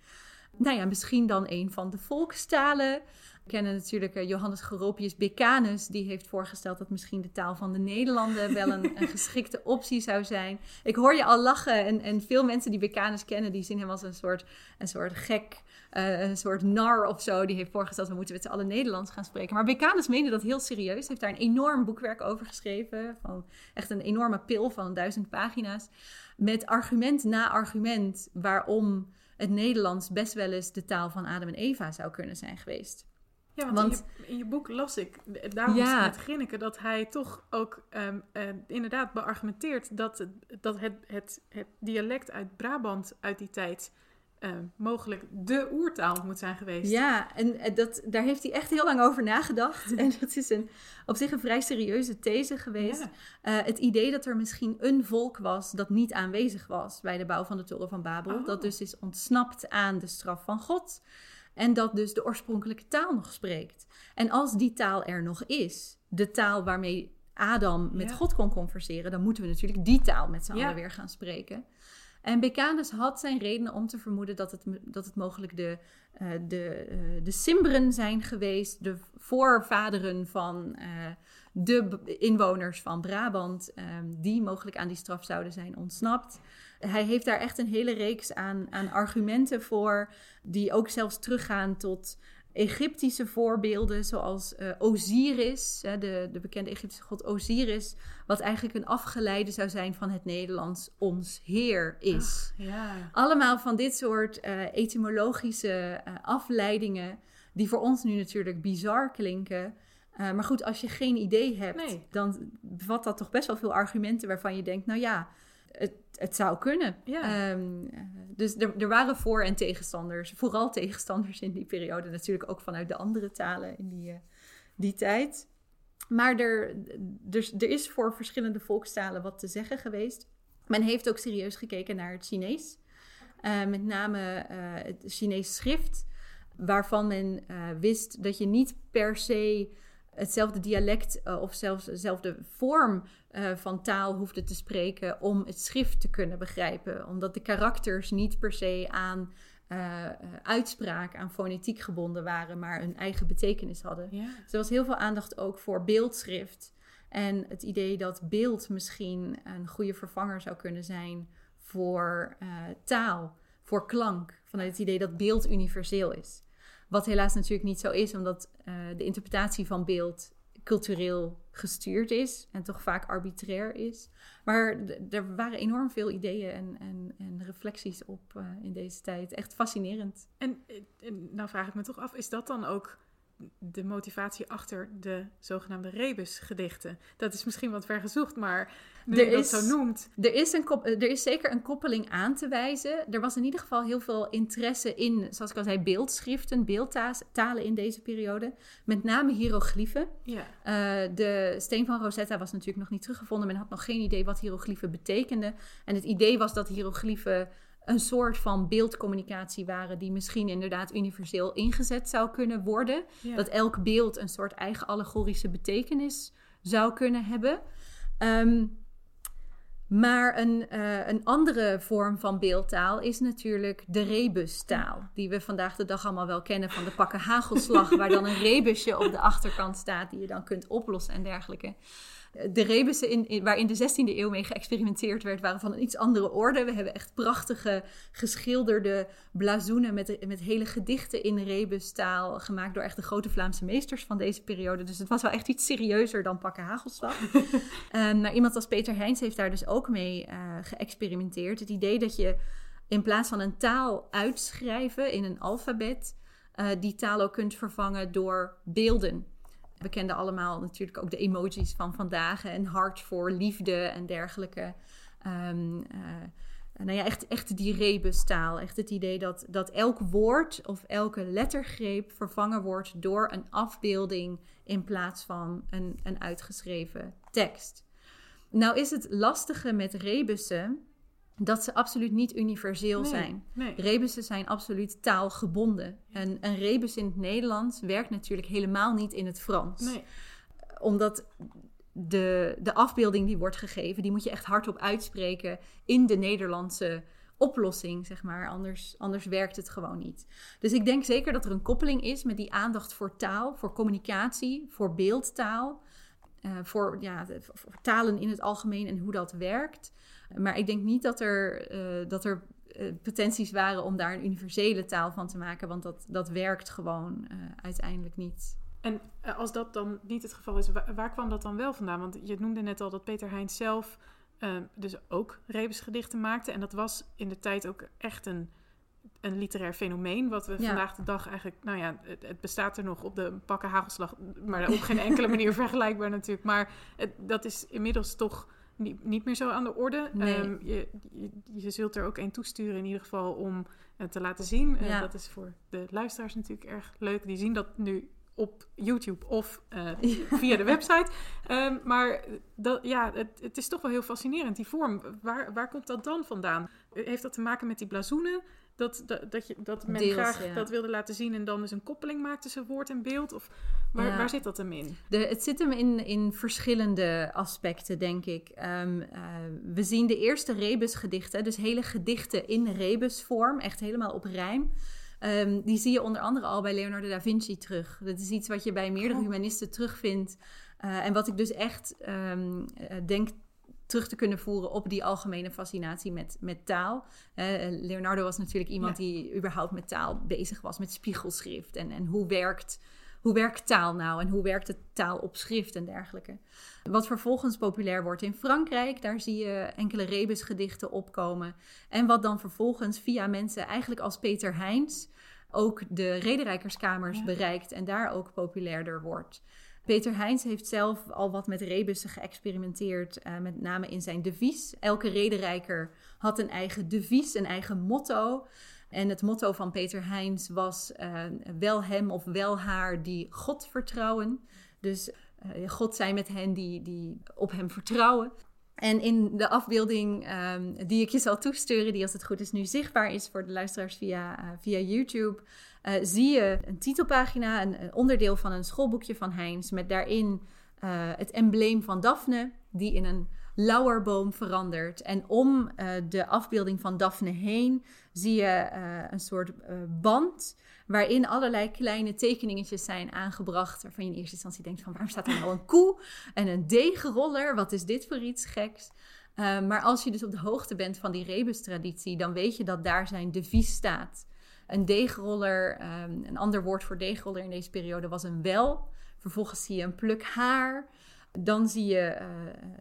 [0.56, 3.00] Nou ja, misschien dan een van de volkstalen.
[3.44, 5.86] We kennen natuurlijk uh, Johannes Geropius Becanus.
[5.86, 10.00] Die heeft voorgesteld dat misschien de taal van de Nederlanden wel een, een geschikte optie
[10.00, 10.60] zou zijn.
[10.84, 11.86] Ik hoor je al lachen.
[11.86, 14.44] En, en veel mensen die Becanus kennen, die zien hem als een soort,
[14.78, 17.46] een soort gek, uh, een soort nar of zo.
[17.46, 19.54] Die heeft voorgesteld, we moeten met z'n allen Nederlands gaan spreken.
[19.54, 21.08] Maar Becanus meende dat heel serieus.
[21.08, 23.16] heeft daar een enorm boekwerk over geschreven.
[23.22, 23.44] Van
[23.74, 25.88] echt een enorme pil van duizend pagina's.
[26.36, 31.54] Met argument na argument waarom het Nederlands best wel eens de taal van Adam en
[31.54, 33.06] Eva zou kunnen zijn geweest.
[33.54, 35.18] Ja, want, Want- in, je, in je boek las ik,
[35.54, 36.00] daarom Ja.
[36.00, 40.26] met Grinneke, dat hij toch ook ehm, eh, inderdaad beargumenteert dat,
[40.60, 43.92] dat het, het, het dialect uit Brabant uit die tijd
[44.42, 46.90] ehm, mogelijk de oertaal moet zijn geweest.
[46.90, 49.94] Ja, en eh, dat, daar heeft hij echt heel lang over nagedacht.
[50.02, 50.68] En dat is een,
[51.06, 53.00] op zich een vrij serieuze these geweest.
[53.00, 53.10] Ja.
[53.42, 57.26] Eh, het idee dat er misschien een volk was dat niet aanwezig was bij de
[57.26, 58.34] bouw van de Toren van Babel.
[58.34, 58.46] Oh.
[58.46, 61.02] Dat dus is ontsnapt aan de straf van God.
[61.54, 63.86] En dat dus de oorspronkelijke taal nog spreekt.
[64.14, 68.16] En als die taal er nog is, de taal waarmee Adam met Ja.
[68.16, 70.62] God kon converseren, dan moeten we natuurlijk die taal met z'n Ja.
[70.64, 71.64] allen weer gaan spreken.
[72.22, 75.78] En Becanus had zijn redenen om te vermoeden dat het, dat het mogelijk de,
[76.12, 80.88] eh, de, eh, de Simbren zijn geweest, de voorvaderen van eh,
[81.52, 86.40] de inwoners van Brabant, ehm, die mogelijk aan die straf zouden zijn ontsnapt.
[86.78, 90.12] Hij heeft daar echt een hele reeks aan, aan argumenten voor,
[90.42, 92.18] die ook zelfs teruggaan tot
[92.52, 97.96] Egyptische voorbeelden, zoals eh, Osiris, hè, de, de bekende Egyptische god Osiris,
[98.26, 102.52] wat eigenlijk een afgeleide zou zijn van het Nederlands ons Heer is.
[102.56, 103.10] Ja.
[103.12, 107.18] Allemaal van dit soort eh, etymologische eh, afleidingen,
[107.52, 109.74] die voor ons nu natuurlijk bizar klinken.
[110.16, 112.06] Maar goed, als je geen idee hebt, Nee.
[112.10, 115.28] dan bevat dat toch best wel veel argumenten waarvan je denkt, nou ja,
[115.72, 116.96] het, het zou kunnen.
[117.04, 117.22] Ja.
[117.22, 122.50] Ehm, eh, dus er, er waren voor- en tegenstanders, vooral tegenstanders in die periode, natuurlijk
[122.50, 124.16] ook vanuit de andere talen in die, eh,
[124.74, 125.50] die tijd.
[126.08, 126.74] Maar er,
[127.20, 130.28] dus, er is voor verschillende volkstalen wat te zeggen geweest.
[130.66, 132.78] Men heeft ook serieus gekeken naar het Chinees.
[133.40, 136.06] Eh, met name eh, het Chinees schrift,
[136.56, 137.44] waarvan men
[137.80, 139.70] wist dat je niet per se
[140.14, 145.60] hetzelfde dialect eh, of zelfs dezelfde vorm eh, van taal hoefde te spreken om het
[145.60, 147.06] schrift te kunnen begrijpen.
[147.06, 149.32] Omdat de karakters niet per se aan
[149.66, 150.08] eh,
[150.42, 154.08] uitspraak, aan fonetiek gebonden waren, maar een eigen betekenis hadden.
[154.10, 154.24] Ja.
[154.42, 156.74] Dus er was heel veel aandacht ook voor beeldschrift.
[157.08, 161.28] En het idee dat beeld misschien een goede vervanger zou kunnen zijn
[161.58, 162.36] voor
[162.84, 164.40] taal, voor klank.
[164.44, 166.42] Vanuit het idee dat beeld universeel is.
[166.92, 170.32] Wat helaas natuurlijk niet zo is, omdat eh, de interpretatie van beeld
[170.62, 174.10] cultureel gestuurd is en toch vaak arbitrair is.
[174.44, 179.32] Maar er waren enorm veel ideeën en, en, en reflecties op eh, in deze tijd.
[179.32, 180.28] Echt fascinerend.
[180.38, 182.98] En, eh, en nou vraag ik me toch af, is dat dan ook
[183.58, 186.98] de motivatie achter de zogenaamde rebusgedichten?
[187.16, 188.72] Dat is misschien wat ver gezocht, maar
[189.06, 190.08] nu Er je dat is- zo noemt.
[190.20, 193.12] Er is, een kop- er is zeker een koppeling aan te wijzen.
[193.12, 197.64] Er was in ieder geval heel veel interesse in, zoals ik al zei, beeldschriften, beeldtalen
[197.64, 198.54] in deze periode.
[198.84, 200.08] Met name hieroglyphen.
[200.22, 200.46] Ja.
[200.62, 203.46] Eh, de steen van Rosetta was natuurlijk nog niet teruggevonden.
[203.46, 205.54] Men had nog geen idee wat hieroglyphen betekenden.
[205.84, 207.48] En het idee was dat hieroglyphen
[207.84, 209.98] een soort van beeldcommunicatie waren...
[209.98, 213.04] die misschien inderdaad universeel ingezet zou kunnen worden.
[213.20, 213.36] ja.
[213.36, 217.60] Dat elk beeld een soort eigen allegorische betekenis zou kunnen hebben.
[218.18, 218.64] Ehm,
[219.86, 225.10] maar een, eh, een andere vorm van beeldtaal is natuurlijk de rebustaal.
[225.14, 227.96] Die we vandaag de dag allemaal wel kennen van de pakken hagelslag.
[227.96, 231.74] waar dan een rebusje op de achterkant staat die je dan kunt oplossen en dergelijke.
[232.52, 235.82] De rebussen in, in- waar in de 16e eeuw mee geëxperimenteerd werd, waren van een
[235.82, 236.64] iets andere orde.
[236.64, 237.82] We hebben echt prachtige
[238.12, 242.38] geschilderde blazoenen met, met hele gedichten in rebustaal.
[242.40, 244.82] Gemaakt door echt de grote Vlaamse meesters van deze periode.
[244.84, 247.16] Dus het was wel echt iets serieuzer dan pakken hagelslag.
[247.90, 251.60] Ehm, maar iemand als Peter Heijns heeft daar dus ook mee eh, geëxperimenteerd.
[251.60, 252.36] Het idee dat je
[252.88, 256.16] in plaats van een taal uitschrijven in een alfabet,
[256.52, 259.26] eh, die taal ook kunt vervangen door beelden.
[259.82, 264.74] We kenden allemaal natuurlijk ook de emojis van vandaag en hart voor liefde en dergelijke.
[265.22, 268.60] Ehm, eh, nou ja, echt, echt die rebustaal.
[268.60, 274.40] Echt het idee dat, dat elk woord of elke lettergreep vervangen wordt door een afbeelding
[274.64, 277.84] in plaats van een, een uitgeschreven tekst.
[278.48, 280.86] Nou is het lastige met rebussen
[281.38, 283.44] dat ze absoluut niet universeel Nee, zijn.
[283.52, 283.74] Nee.
[283.76, 285.98] Rebussen zijn absoluut taalgebonden.
[286.12, 289.80] En een rebus in het Nederlands werkt natuurlijk helemaal niet in het Frans.
[289.80, 290.04] nee.
[290.80, 291.24] Omdat
[291.92, 297.02] de, de afbeelding die wordt gegeven, die moet je echt hardop uitspreken in de Nederlandse
[297.36, 298.48] oplossing, zeg maar.
[298.48, 300.26] Anders, anders werkt het gewoon niet.
[300.60, 303.72] Dus ik denk zeker dat er een koppeling is met die aandacht voor taal, voor
[303.72, 305.82] communicatie, voor beeldtaal.
[306.40, 309.92] eh, voor, ja, voor talen in het algemeen en hoe dat werkt.
[310.38, 314.24] Maar ik denk niet dat er, eh, dat er eh, potenties waren om daar een
[314.24, 318.60] universele taal van te maken, want dat, dat werkt gewoon eh, uiteindelijk niet.
[318.80, 319.00] En
[319.36, 322.00] als dat dan niet het geval is, waar, kwam dat dan wel vandaan?
[322.00, 323.98] Want je noemde net al dat Peter Heijns zelf
[324.74, 326.52] dus ook rebusgedichten maakte.
[326.52, 328.50] En dat was in de tijd ook echt een,
[329.20, 330.66] een literair fenomeen, wat we Ja.
[330.66, 334.14] vandaag de dag eigenlijk, nou ja, het, het bestaat er nog op de pakken hagelslag,
[334.46, 336.46] maar op geen enkele manier vergelijkbaar natuurlijk.
[336.46, 338.48] Maar het, dat is inmiddels toch
[338.82, 340.10] niet, niet meer zo aan de orde.
[340.12, 340.34] Nee.
[340.34, 344.20] Ehm, je, je, je zult er ook een toesturen in ieder geval om het te
[344.20, 344.76] laten zien.
[344.78, 345.00] Eh, Ja.
[345.00, 347.26] dat is voor de luisteraars natuurlijk erg leuk.
[347.26, 349.90] Die zien dat nu op YouTube of eh,
[350.40, 351.10] via de website.
[351.46, 355.02] Ehm, maar dat, ja, het, het is toch wel heel fascinerend, die vorm.
[355.22, 356.70] Waar, waar komt dat dan vandaan?
[356.92, 358.40] Heeft dat te maken met die blazoenen?
[358.82, 360.54] Dat, dat, dat, je, dat men Deels, graag ja.
[360.54, 363.32] dat wilde laten zien en dan dus een koppeling maakt tussen woord en beeld?
[363.32, 363.50] Of
[363.92, 364.16] waar, Ja.
[364.16, 364.96] waar zit dat hem in?
[365.08, 368.48] De, het zit hem in, in verschillende aspecten, denk ik.
[368.48, 369.20] Ehm, eh,
[369.74, 374.72] we zien de eerste rebusgedichten, dus hele gedichten in rebusvorm, echt helemaal op rijm.
[375.18, 378.00] Ehm, die zie je onder andere al bij Leonardo da Vinci terug.
[378.04, 379.20] Dat is iets wat je bij meerdere Oh.
[379.20, 380.36] humanisten terugvindt.
[380.78, 383.28] Eh, en wat ik dus echt ehm, eh, denk
[383.92, 387.04] terug te kunnen voeren op die algemene fascinatie met, met taal.
[387.34, 389.04] Eh, Leonardo was natuurlijk iemand Ja.
[389.04, 391.76] die überhaupt met taal bezig was, met spiegelschrift.
[391.76, 392.80] En, en hoe, werkt,
[393.20, 396.38] hoe werkt taal nou en hoe werkt de taal op schrift en dergelijke.
[396.90, 401.54] Wat vervolgens populair wordt in Frankrijk, daar zie je enkele rebusgedichten opkomen.
[401.88, 405.08] En wat dan vervolgens via mensen eigenlijk als Peter Heijns
[405.50, 407.24] ook de rederijkerskamers Ja.
[407.24, 409.42] bereikt en daar ook populairder wordt.
[409.84, 414.74] Peter Heijns heeft zelf al wat met rebussen geëxperimenteerd, eh, met name in zijn devies.
[414.80, 418.46] Elke rederijker had een eigen devies, een eigen motto.
[418.88, 421.24] En het motto van Peter Heijns was eh,
[421.58, 424.40] wel hem of wel haar die God vertrouwen.
[424.80, 428.32] Dus eh, God zij met hen die, die op hem vertrouwen.
[428.74, 432.52] En in de afbeelding ehm, die ik je zal toesturen, die als het goed is
[432.52, 435.42] nu zichtbaar is voor de luisteraars via, via YouTube,
[435.82, 440.42] eh, zie je een titelpagina, een, een onderdeel van een schoolboekje van Heinz, met daarin
[440.78, 445.02] eh, het embleem van Daphne, die in een lauwerboom verandert.
[445.02, 448.68] En om eh, de afbeelding van Daphne heen zie je
[449.10, 449.52] een soort
[450.00, 450.56] band
[450.86, 455.26] waarin allerlei kleine tekeningetjes zijn aangebracht, waarvan je in eerste instantie denkt van waarom staat
[455.26, 456.00] er nou een koe
[456.34, 457.54] en een deegroller?
[457.54, 458.90] Wat is dit voor iets geks?
[459.36, 462.84] Maar als je dus op de hoogte bent van die rebus-traditie, dan weet je dat
[462.84, 464.26] daar zijn devies staat.
[464.66, 468.88] Een deegroller, um, een ander woord voor deegroller in deze periode was een wel.
[469.18, 470.86] Vervolgens zie je een pluk haar.
[471.38, 472.18] Dan zie je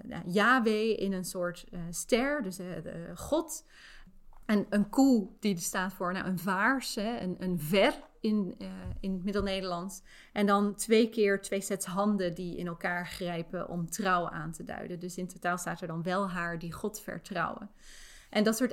[0.09, 2.67] uh, Yahweh in een soort uh, ster, dus uh,
[3.15, 3.65] God.
[4.45, 8.57] En een koe die staat voor nou, een vaars, hè, een, een ver in,
[8.99, 10.01] in het Middel-Nederlands.
[10.33, 14.63] En dan twee keer twee sets handen die in elkaar grijpen om trouw aan te
[14.63, 14.99] duiden.
[14.99, 17.69] Dus in totaal staat er dan wel haar die God vertrouwen.
[18.31, 18.71] En dat soort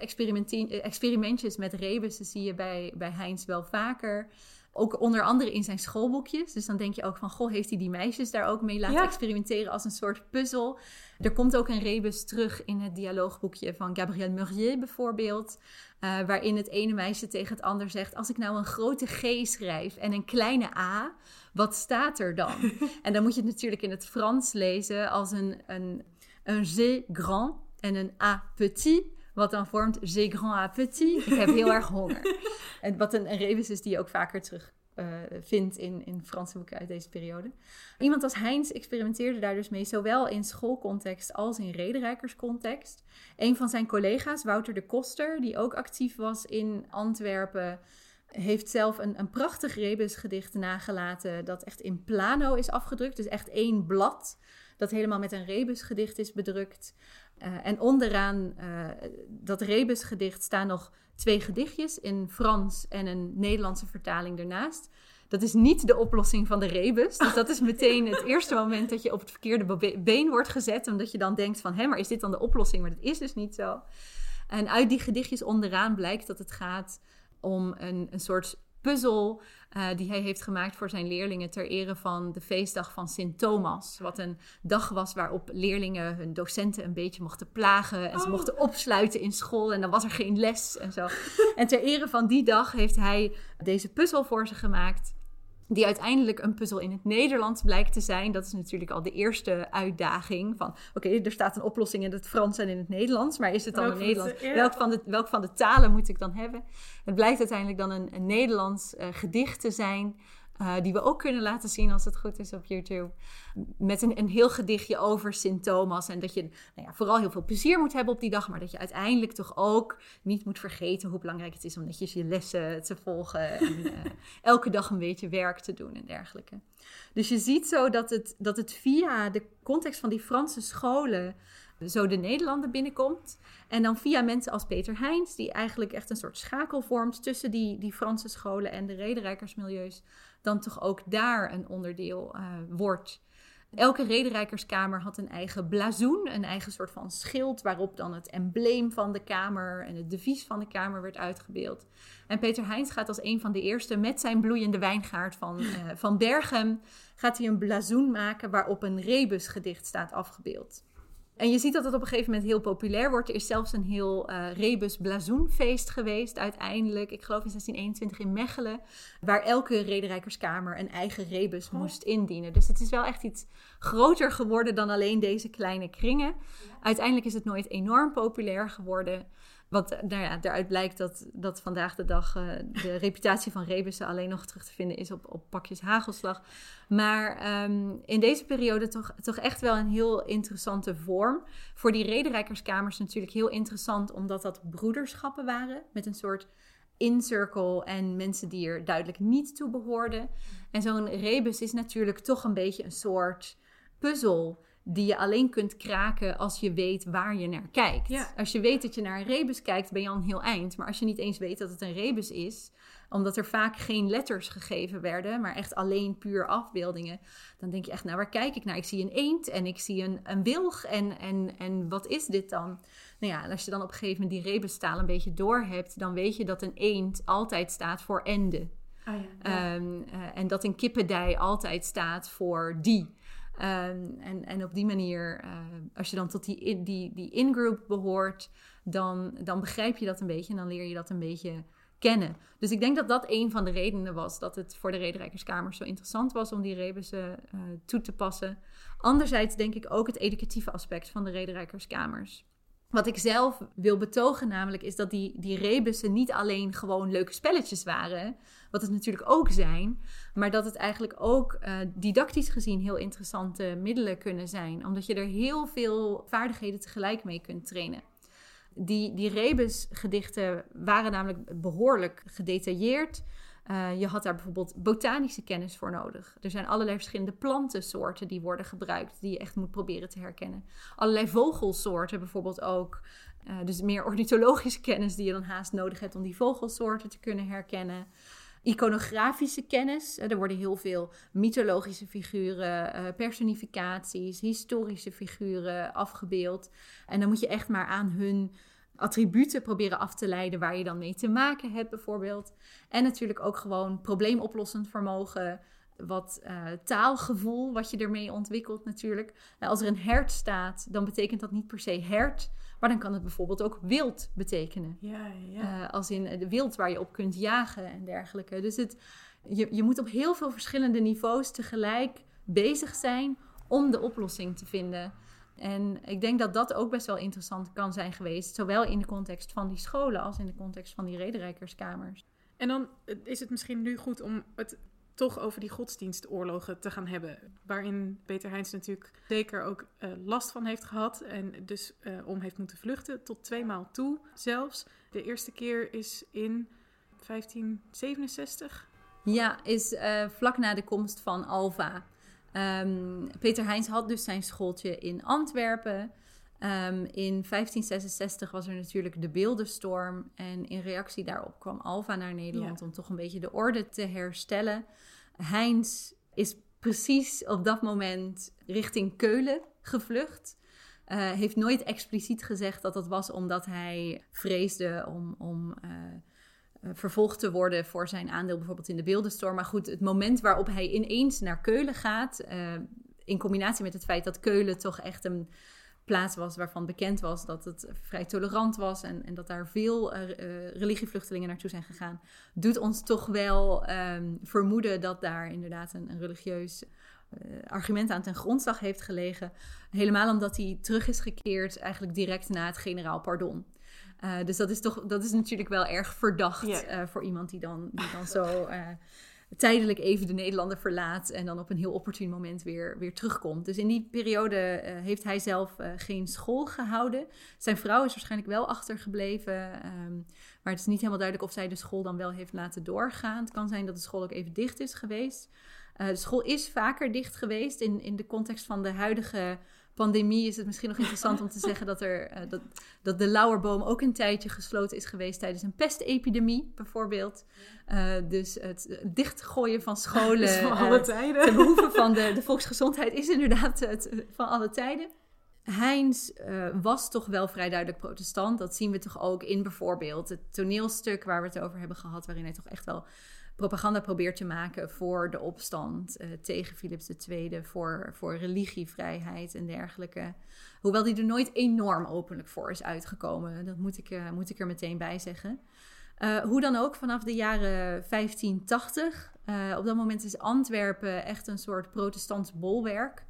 [0.82, 4.28] experimentjes met rebussen zie je bij, bij Heinz wel vaker.
[4.72, 6.52] Ook onder andere in zijn schoolboekjes.
[6.52, 8.96] Dus dan denk je ook van, goh, heeft hij die meisjes daar ook mee laten
[8.96, 9.04] ja.
[9.04, 10.78] experimenteren als een soort puzzel?
[11.18, 15.58] Er komt ook een rebus terug in het dialoogboekje van Gabriel Murier bijvoorbeeld.
[16.00, 19.46] Uh, waarin het ene meisje tegen het ander zegt, als ik nou een grote G
[19.46, 21.14] schrijf en een kleine A,
[21.52, 22.72] wat staat er dan?
[23.02, 26.02] en dan moet je het natuurlijk in het Frans lezen als een, een,
[26.44, 29.16] een G grand en een A petit.
[29.38, 31.26] Wat dan vormt J'ai grand à petit.
[31.26, 32.20] Ik heb heel erg honger.
[32.80, 35.06] En wat een, een rebus is die je ook vaker terug uh,
[35.40, 37.50] vindt in, in Franse boeken uit deze periode.
[37.98, 43.04] Iemand als Heinz experimenteerde daar dus mee, zowel in schoolcontext als in rederijkerscontext.
[43.36, 47.80] Een van zijn collega's, Wouter de Koster, die ook actief was in Antwerpen,
[48.26, 53.16] heeft zelf een, een prachtig rebusgedicht nagelaten dat echt in plano is afgedrukt.
[53.16, 54.38] Dus echt één blad
[54.78, 56.94] dat helemaal met een rebusgedicht is bedrukt.
[57.42, 58.88] Uh, en onderaan uh,
[59.28, 64.90] dat rebusgedicht staan nog twee gedichtjes in Frans en een Nederlandse vertaling ernaast.
[65.28, 67.18] Dat is niet de oplossing van de rebus.
[67.18, 70.86] Dus dat is meteen het eerste moment dat je op het verkeerde been wordt gezet.
[70.86, 72.82] Omdat je dan denkt van, hé, maar is dit dan de oplossing?
[72.82, 73.80] Maar dat is dus niet zo.
[74.46, 77.00] En uit die gedichtjes onderaan blijkt dat het gaat
[77.40, 79.42] om een, een soort puzzel
[79.76, 83.38] uh, die hij heeft gemaakt voor zijn leerlingen ter ere van de feestdag van Sint
[83.38, 83.98] Thomas.
[83.98, 88.30] Wat een dag was waarop leerlingen hun docenten een beetje mochten plagen en ze Oh.
[88.30, 91.06] mochten opsluiten in school en dan was er geen les en zo.
[91.56, 95.16] en ter ere van die dag heeft hij deze puzzel voor ze gemaakt.
[95.70, 98.32] Die uiteindelijk een puzzel in het Nederlands blijkt te zijn.
[98.32, 100.56] Dat is natuurlijk al de eerste uitdaging.
[100.56, 103.38] Van oké, er staat een oplossing in het Frans en in het Nederlands.
[103.38, 104.40] Maar is het dan Welk een Nederlands?
[104.40, 104.54] ja.
[104.54, 106.64] Welk, van de, welk van de talen moet ik dan hebben?
[107.04, 110.16] Het blijkt uiteindelijk dan een, een Nederlands eh, gedicht te zijn.
[110.58, 113.10] Eh, die we ook kunnen laten zien als het goed is op YouTube.
[113.78, 116.08] Met een, een heel gedichtje over Sint Thomas.
[116.08, 118.48] En dat je nou ja, vooral heel veel plezier moet hebben op die dag.
[118.48, 122.12] Maar dat je uiteindelijk toch ook niet moet vergeten hoe belangrijk het is om netjes
[122.12, 123.50] je lessen te volgen.
[123.50, 124.10] En eh,
[124.42, 126.60] elke dag een beetje werk te doen en dergelijke.
[127.12, 131.36] Dus je ziet zo dat het, dat het via de context van die Franse scholen
[131.86, 133.38] zo de Nederlanden binnenkomt.
[133.68, 137.50] En dan via mensen als Peter Heijns, die eigenlijk echt een soort schakel vormt tussen
[137.50, 140.02] die, die Franse scholen en de rederijkersmilieus,
[140.40, 143.26] dan toch ook daar een onderdeel uh, wordt.
[143.74, 148.92] Elke rederijkerskamer had een eigen blazoen, een eigen soort van schild waarop dan het embleem
[148.92, 151.86] van de kamer en het devies van de kamer werd uitgebeeld.
[152.26, 155.68] En Peter Heijns gaat als een van de eerste met zijn bloeiende wijngaard van, uh,
[155.94, 156.82] van Bergen,
[157.14, 160.84] gaat hij een blazoen maken waarop een rebusgedicht staat afgebeeld.
[161.38, 163.28] En je ziet dat het op een gegeven moment heel populair wordt.
[163.28, 167.10] Er is zelfs een heel uh, Rebus Blazoenfeest geweest uiteindelijk.
[167.10, 168.80] Ik geloof in 1621 in Mechelen.
[169.20, 171.72] Waar elke rederijkerskamer een eigen rebus oh.
[171.72, 172.52] moest indienen.
[172.52, 173.46] Dus het is wel echt iets
[173.78, 176.34] groter geworden dan alleen deze kleine kringen.
[176.82, 179.26] Uiteindelijk is het nooit enorm populair geworden.
[179.68, 184.06] Want nou ja, daaruit blijkt dat, dat vandaag de dag uh, de reputatie van rebussen
[184.06, 186.42] alleen nog terug te vinden is op, op pakjes hagelslag.
[186.88, 191.42] Maar um, in deze periode toch, toch echt wel een heel interessante vorm.
[191.74, 196.48] Voor die rederijkerskamers natuurlijk heel interessant, omdat dat broederschappen waren met een soort
[196.96, 200.28] incircle en mensen die er duidelijk niet toe behoorden.
[200.70, 203.58] En zo'n rebus is natuurlijk toch een beetje een soort
[203.98, 208.32] puzzel die je alleen kunt kraken als je weet waar je naar kijkt.
[208.36, 210.76] Als je weet dat je naar een rebus kijkt, ben je al een heel eind.
[210.76, 212.70] Maar als je niet eens weet dat het een rebus is,
[213.08, 217.20] omdat er vaak geen letters gegeven werden, maar echt alleen puur afbeeldingen,
[217.58, 218.76] dan denk je echt, nou waar kijk ik naar?
[218.76, 222.26] Ik zie een eend en ik zie een, een wilg en, en, en wat is
[222.26, 222.80] dit dan?
[223.18, 225.98] Nou ja, als je dan op een gegeven moment die rebustaal een beetje door hebt,
[225.98, 228.68] dan weet je dat een eend altijd staat voor ende.
[229.04, 233.16] Ah ja, ehm, eh, en dat een kippendij altijd staat voor die.
[233.58, 235.50] Ehm, en, en op die manier, uh,
[235.94, 238.50] als je dan tot die, die, die in-group behoort,
[238.84, 241.64] dan, dan begrijp je dat een beetje en dan leer je dat een beetje
[241.98, 242.36] kennen.
[242.58, 245.76] Dus ik denk dat dat een van de redenen was dat het voor de rederijkerskamers
[245.76, 248.58] zo interessant was om die rebussen uh, toe te passen.
[248.98, 252.46] Anderzijds denk ik ook het educatieve aspect van de rederijkerskamers.
[252.88, 257.32] Wat ik zelf wil betogen namelijk is dat die, die rebussen niet alleen gewoon leuke
[257.32, 258.36] spelletjes waren,
[258.70, 260.00] wat het natuurlijk ook zijn,
[260.34, 265.14] maar dat het eigenlijk ook uh, didactisch gezien heel interessante middelen kunnen zijn, omdat je
[265.14, 268.02] er heel veel vaardigheden tegelijk mee kunt trainen.
[268.74, 273.24] Die, die rebusgedichten waren namelijk behoorlijk gedetailleerd.
[273.70, 276.36] Uh, je had daar bijvoorbeeld botanische kennis voor nodig.
[276.40, 280.64] Er zijn allerlei verschillende plantensoorten die worden gebruikt, die je echt moet proberen te herkennen.
[280.96, 283.00] Allerlei vogelsoorten bijvoorbeeld ook.
[283.48, 287.18] Uh, dus meer ornithologische kennis die je dan haast nodig hebt om die vogelsoorten te
[287.18, 288.06] kunnen herkennen.
[288.62, 290.18] Iconografische kennis.
[290.18, 296.70] Er worden heel veel mythologische figuren, personificaties, historische figuren afgebeeld.
[297.06, 298.54] En dan moet je echt maar aan hun
[298.98, 302.52] attributen proberen af te leiden waar je dan mee te maken hebt, bijvoorbeeld.
[302.88, 305.60] En natuurlijk ook gewoon probleemoplossend vermogen.
[305.96, 309.54] Wat uh, taalgevoel, wat je ermee ontwikkelt natuurlijk.
[309.58, 312.50] Nou, als er een hert staat, dan betekent dat niet per se hert.
[312.80, 314.96] Maar dan kan het bijvoorbeeld ook wild betekenen.
[315.00, 315.60] Ja, ja.
[315.60, 318.60] Uh, als in de wild waar je op kunt jagen en dergelijke.
[318.60, 318.96] Dus het,
[319.48, 323.38] je, je moet op heel veel verschillende niveaus tegelijk bezig zijn
[323.68, 325.12] om de oplossing te vinden.
[325.58, 329.06] En ik denk dat dat ook best wel interessant kan zijn geweest, zowel in de
[329.06, 332.24] context van die scholen als in de context van die rederijkerskamers.
[332.56, 332.88] En dan
[333.24, 334.78] is het misschien nu goed om het
[335.18, 337.38] toch over die godsdienstoorlogen te gaan hebben.
[337.66, 341.20] Waarin Peter Heijns natuurlijk zeker ook uh, last van heeft gehad.
[341.20, 343.24] En dus uh, om heeft moeten vluchten.
[343.24, 344.86] Tot twee maal toe zelfs.
[345.10, 346.68] De eerste keer is in
[347.26, 348.88] 1567.
[349.24, 352.06] Ja, is uh, vlak na de komst van Alva.
[352.52, 356.00] Um, Peter Heijns had dus zijn schooltje in Antwerpen.
[356.60, 360.30] Um, in 1566 was er natuurlijk de beeldenstorm.
[360.34, 364.02] En in reactie daarop kwam Alva naar Nederland om toch een beetje de orde te
[364.02, 364.84] herstellen.
[365.36, 370.56] Heijns is precies op dat moment richting Keulen gevlucht.
[371.08, 375.90] Uh, heeft nooit expliciet gezegd dat dat was omdat hij vreesde om, om uh,
[376.92, 379.54] vervolgd te worden voor zijn aandeel bijvoorbeeld in de beeldenstorm.
[379.54, 382.74] Maar goed, het moment waarop hij ineens naar Keulen gaat, uh,
[383.24, 385.48] in combinatie met het feit dat Keulen toch echt een
[386.04, 390.14] plaats was waarvan bekend was dat het vrij tolerant was en, en dat daar veel
[390.16, 390.28] uh,
[390.70, 392.20] religievluchtelingen naartoe zijn gegaan,
[392.54, 396.84] doet ons toch wel um, vermoeden dat daar inderdaad een, een religieus
[397.66, 399.52] argument aan ten grondslag heeft gelegen.
[399.90, 403.64] Helemaal omdat hij terug is gekeerd eigenlijk direct na het generaal pardon.
[404.24, 407.00] Uh, dus dat is toch, dat is natuurlijk wel erg verdacht yeah.
[407.00, 408.88] uh, voor iemand die dan, die dan zo uh,
[409.56, 413.64] tijdelijk even de Nederlanden verlaat en dan op een heel opportun moment weer, weer terugkomt.
[413.64, 417.26] Dus in die periode heeft hij zelf geen school gehouden.
[417.58, 420.26] Zijn vrouw is waarschijnlijk wel achtergebleven, um,
[420.62, 423.44] maar het is niet helemaal duidelijk of zij de school dan wel heeft laten doorgaan.
[423.44, 425.50] Het kan zijn dat de school ook even dicht is geweest.
[425.96, 427.80] de school is vaker dicht geweest.
[427.80, 429.58] In, in de context van de huidige
[429.98, 432.60] pandemie is het misschien nog interessant om te zeggen dat, er, dat,
[433.02, 437.44] dat de Lauwerboom ook een tijdje gesloten is geweest tijdens een pestepidemie, bijvoorbeeld.
[438.28, 441.44] dus het dichtgooien van scholen van alle tijden.
[441.44, 445.08] ten behoeve van de, de volksgezondheid is inderdaad het, van alle tijden.
[445.70, 448.58] Heinz uh, was toch wel vrij duidelijk protestant.
[448.58, 452.26] Dat zien we toch ook in bijvoorbeeld het toneelstuk waar we het over hebben gehad,
[452.26, 453.04] waarin hij toch echt wel
[453.58, 459.66] propaganda probeert te maken voor de opstand uh, tegen Philips II, voor, voor religievrijheid en
[459.66, 460.34] dergelijke.
[460.80, 463.64] Hoewel die er nooit enorm openlijk voor is uitgekomen.
[463.64, 465.60] Dat moet ik, uh, moet ik er meteen bij zeggen.
[466.42, 469.32] hoe dan ook, vanaf de jaren 1580,
[469.78, 473.26] op dat moment is Antwerpen echt een soort protestants bolwerk.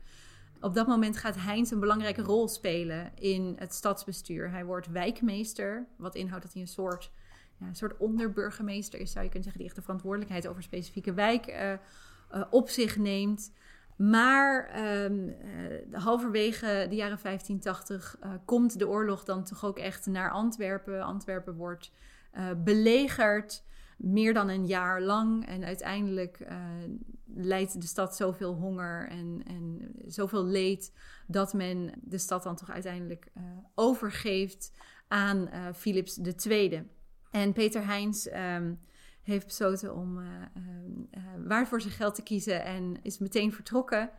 [0.61, 4.51] Op dat moment gaat Heinz een belangrijke rol spelen in het stadsbestuur.
[4.51, 7.11] Hij wordt wijkmeester, wat inhoudt dat hij een soort,
[7.67, 11.47] een soort onderburgemeester is, zou je kunnen zeggen, die echt de verantwoordelijkheid over specifieke wijk
[11.47, 13.53] uh, uh, op zich neemt.
[13.97, 15.35] Maar um, uh,
[15.93, 21.03] halverwege de jaren 1580 komt de oorlog dan toch ook echt naar Antwerpen.
[21.03, 21.93] Antwerpen wordt
[22.65, 23.65] belegerd
[23.97, 25.47] meer dan een jaar lang.
[25.47, 26.57] En uiteindelijk uh,
[27.35, 30.93] leidt de stad zoveel honger en, en zoveel leed
[31.27, 33.33] dat men de stad dan toch uiteindelijk
[33.75, 34.73] overgeeft
[35.09, 36.89] aan Philips II.
[37.31, 38.81] En Peter Heins um,
[39.23, 40.23] heeft besloten om
[41.45, 44.11] waard voor zijn geld te kiezen en is meteen vertrokken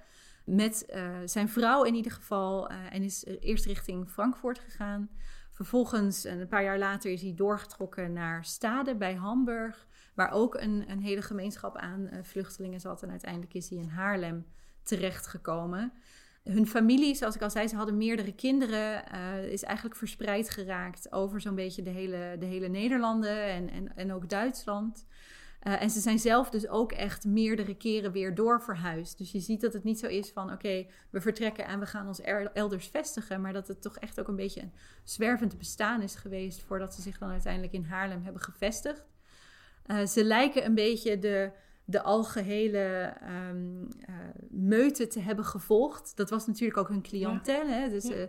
[0.46, 0.86] met
[1.26, 5.10] zijn vrouw in ieder geval en is eerst richting Frankfurt gegaan.
[5.60, 10.92] Vervolgens, een paar jaar later, is hij doorgetrokken naar Stade bij Hamburg, waar ook een,
[10.92, 13.04] een hele gemeenschap aan uh, vluchtelingen zat.
[13.04, 14.46] En uiteindelijk is hij in Haarlem
[14.84, 15.94] terechtgekomen.
[16.44, 21.12] Hun familie, zoals ik al zei, ze hadden meerdere kinderen, uh, is eigenlijk verspreid geraakt
[21.12, 25.06] over zo'n beetje de hele, de hele Nederlanden en, en, en ook Duitsland.
[25.64, 29.18] Uh, en ze zijn zelf dus ook echt meerdere keren weer doorverhuisd.
[29.18, 32.08] Dus je ziet dat het niet zo is van oké, we vertrekken en we gaan
[32.08, 32.22] ons
[32.54, 33.42] elders vestigen.
[33.42, 37.02] Maar dat het toch echt ook een beetje een zwervend bestaan is geweest voordat ze
[37.02, 39.04] zich dan uiteindelijk in Haarlem hebben gevestigd.
[39.88, 41.52] Uh, ze lijken een beetje de,
[41.90, 43.14] de algehele
[43.50, 44.16] um, uh,
[44.50, 46.18] meute te hebben gevolgd.
[46.18, 47.68] Dat was natuurlijk ook hun cliëntel.
[47.68, 47.88] Ja.
[47.88, 48.28] Dus ja.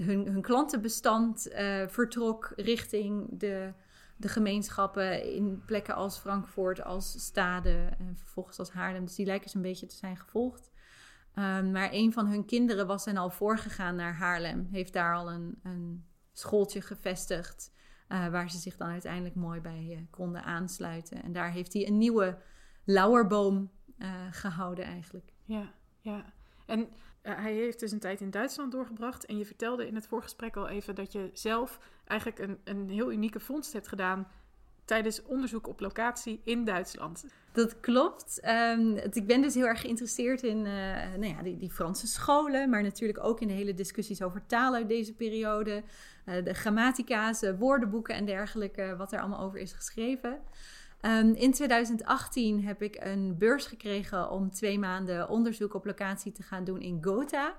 [0.00, 1.48] hun, hun klantenbestand
[1.86, 3.72] vertrok richting de
[4.18, 9.04] de gemeenschappen in plekken als Frankfurt, als Stade en vervolgens als Haarlem.
[9.04, 10.70] Dus die lijken ze een beetje te zijn gevolgd.
[11.34, 14.68] Um, maar een van hun kinderen was dan al voorgegaan naar Haarlem.
[14.70, 17.76] Heeft daar al een, een schooltje gevestigd.
[18.08, 21.22] Waar ze zich dan uiteindelijk mooi bij konden aansluiten.
[21.22, 22.38] En daar heeft hij een nieuwe
[22.88, 25.32] lauwerboom uh, gehouden eigenlijk.
[25.44, 26.24] Ja, ja.
[26.66, 26.88] En
[27.22, 29.26] hij heeft dus een tijd in Duitsland doorgebracht.
[29.26, 33.12] En je vertelde in het voorgesprek al even dat je zelf eigenlijk een, een heel
[33.12, 34.28] unieke vondst hebt gedaan
[34.84, 37.24] tijdens onderzoek op locatie in Duitsland.
[37.52, 38.40] Dat klopt.
[38.44, 40.64] Um, het, ik ben dus heel erg geïnteresseerd in uh,
[41.16, 44.74] nou ja, die, die, Franse scholen, maar natuurlijk ook in de hele discussies over taal
[44.74, 45.82] uit deze periode.
[46.26, 50.38] Uh, de grammatica's, woordenboeken en dergelijke, wat er allemaal over is geschreven.
[51.02, 56.42] Um, in 2018 heb ik een beurs gekregen om twee maanden onderzoek op locatie te
[56.42, 57.54] gaan doen in Gotha.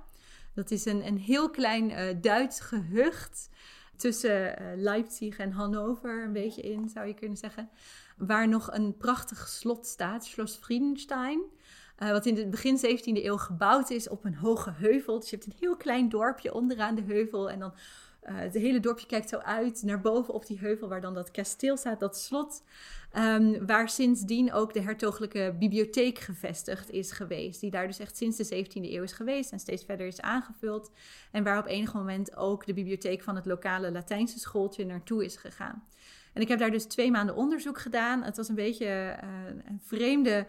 [0.53, 3.49] Dat is een, een heel klein uh, Duits gehucht
[3.95, 7.69] tussen uh, Leipzig en Hannover, een beetje in zou je kunnen zeggen.
[8.17, 11.41] Waar nog een prachtig slot staat, Schloss Friedenstein.
[11.99, 15.19] Uh, wat in het begin 17e eeuw gebouwd is op een hoge heuvel.
[15.19, 17.49] Dus je hebt een heel klein dorpje onderaan de heuvel.
[17.49, 17.73] En dan
[18.23, 21.31] uh, het hele dorpje kijkt zo uit naar boven op die heuvel waar dan dat
[21.31, 22.63] kasteel staat, dat slot.
[23.17, 27.61] Um, waar sindsdien ook de hertogelijke bibliotheek gevestigd is geweest.
[27.61, 30.91] Die daar dus echt sinds de 17e eeuw is geweest en steeds verder is aangevuld.
[31.31, 35.35] En waar op enig moment ook de bibliotheek van het lokale Latijnse schooltje naartoe is
[35.35, 35.83] gegaan.
[36.33, 38.23] En ik heb daar dus twee maanden onderzoek gedaan.
[38.23, 38.85] Het was een beetje
[39.23, 39.29] uh,
[39.65, 40.47] een vreemde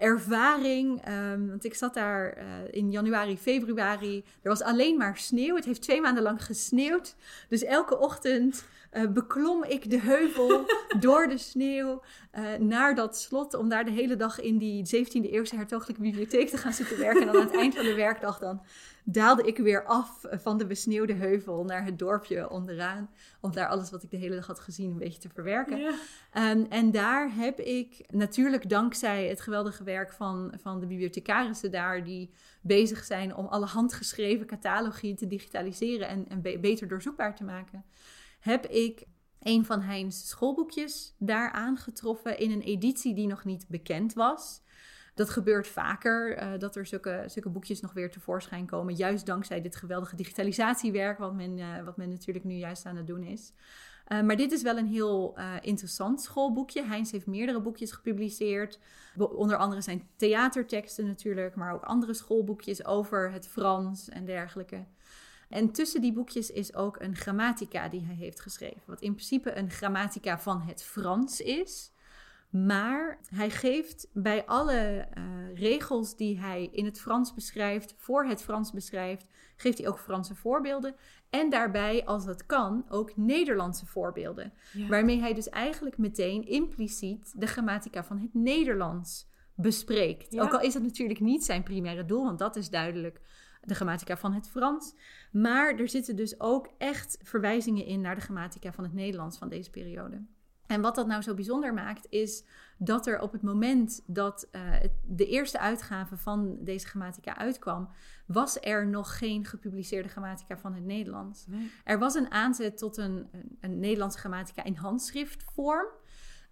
[0.00, 1.08] ervaring.
[1.08, 4.24] Um, want ik zat daar uh, in januari, februari.
[4.42, 5.54] Er was alleen maar sneeuw.
[5.54, 7.14] Het heeft twee maanden lang gesneeuwd.
[7.48, 10.66] Dus elke ochtend uh, beklom ik de heuvel
[11.00, 12.02] door de sneeuw
[12.38, 13.54] uh, naar dat slot.
[13.54, 17.20] Om daar de hele dag in die 17e eeuwse hertogelijke bibliotheek te gaan zitten werken.
[17.20, 18.62] En dan aan het eind van de werkdag dan
[19.04, 23.10] daalde ik weer af van de besneeuwde heuvel naar het dorpje onderaan.
[23.40, 25.78] Om daar alles wat ik de hele dag had gezien een beetje te verwerken.
[25.78, 25.92] Ja.
[26.50, 32.04] Um, en daar heb ik natuurlijk dankzij het geweldige werk van, van de bibliothecarissen daar...
[32.04, 32.30] die
[32.62, 37.84] bezig zijn om alle handgeschreven catalogie te digitaliseren en, en be beter doorzoekbaar te maken...
[38.40, 39.04] heb ik
[39.40, 44.62] een van Heinz schoolboekjes daar aangetroffen in een editie die nog niet bekend was...
[45.14, 48.94] Dat gebeurt vaker, uh, dat er zulke, zulke boekjes nog weer tevoorschijn komen.
[48.94, 53.06] Juist dankzij dit geweldige digitalisatiewerk, wat men, uh, wat men natuurlijk nu juist aan het
[53.06, 53.52] doen is.
[54.08, 56.84] Uh, maar dit is wel een heel interessant schoolboekje.
[56.84, 58.78] Heinz heeft meerdere boekjes gepubliceerd.
[59.16, 64.84] Onder andere zijn theaterteksten natuurlijk, maar ook andere schoolboekjes over het Frans en dergelijke.
[65.50, 68.82] En tussen die boekjes is ook een grammatica die hij heeft geschreven.
[68.86, 71.92] Wat in principe een grammatica van het Frans is.
[72.50, 75.24] Maar hij geeft bij alle uh,
[75.58, 80.34] regels die hij in het Frans beschrijft, voor het Frans beschrijft, geeft hij ook Franse
[80.34, 80.94] voorbeelden.
[81.30, 84.52] En daarbij, als dat kan, ook Nederlandse voorbeelden.
[84.72, 84.88] Ja.
[84.88, 90.32] Waarmee hij dus eigenlijk meteen impliciet de grammatica van het Nederlands bespreekt.
[90.32, 90.42] Ja.
[90.42, 93.20] Ook al is dat natuurlijk niet zijn primaire doel, want dat is duidelijk
[93.60, 94.94] de grammatica van het Frans.
[95.32, 99.48] Maar er zitten dus ook echt verwijzingen in naar de grammatica van het Nederlands van
[99.48, 100.22] deze periode.
[100.66, 102.44] En wat dat nou zo bijzonder maakt, is
[102.78, 104.72] dat er op het moment dat uh,
[105.04, 107.88] de eerste uitgave van deze grammatica uitkwam,
[108.26, 111.46] was er nog geen gepubliceerde grammatica van het Nederlands.
[111.46, 111.70] Nee.
[111.84, 115.86] Er was een aanzet tot een, een, een Nederlandse grammatica in handschriftvorm.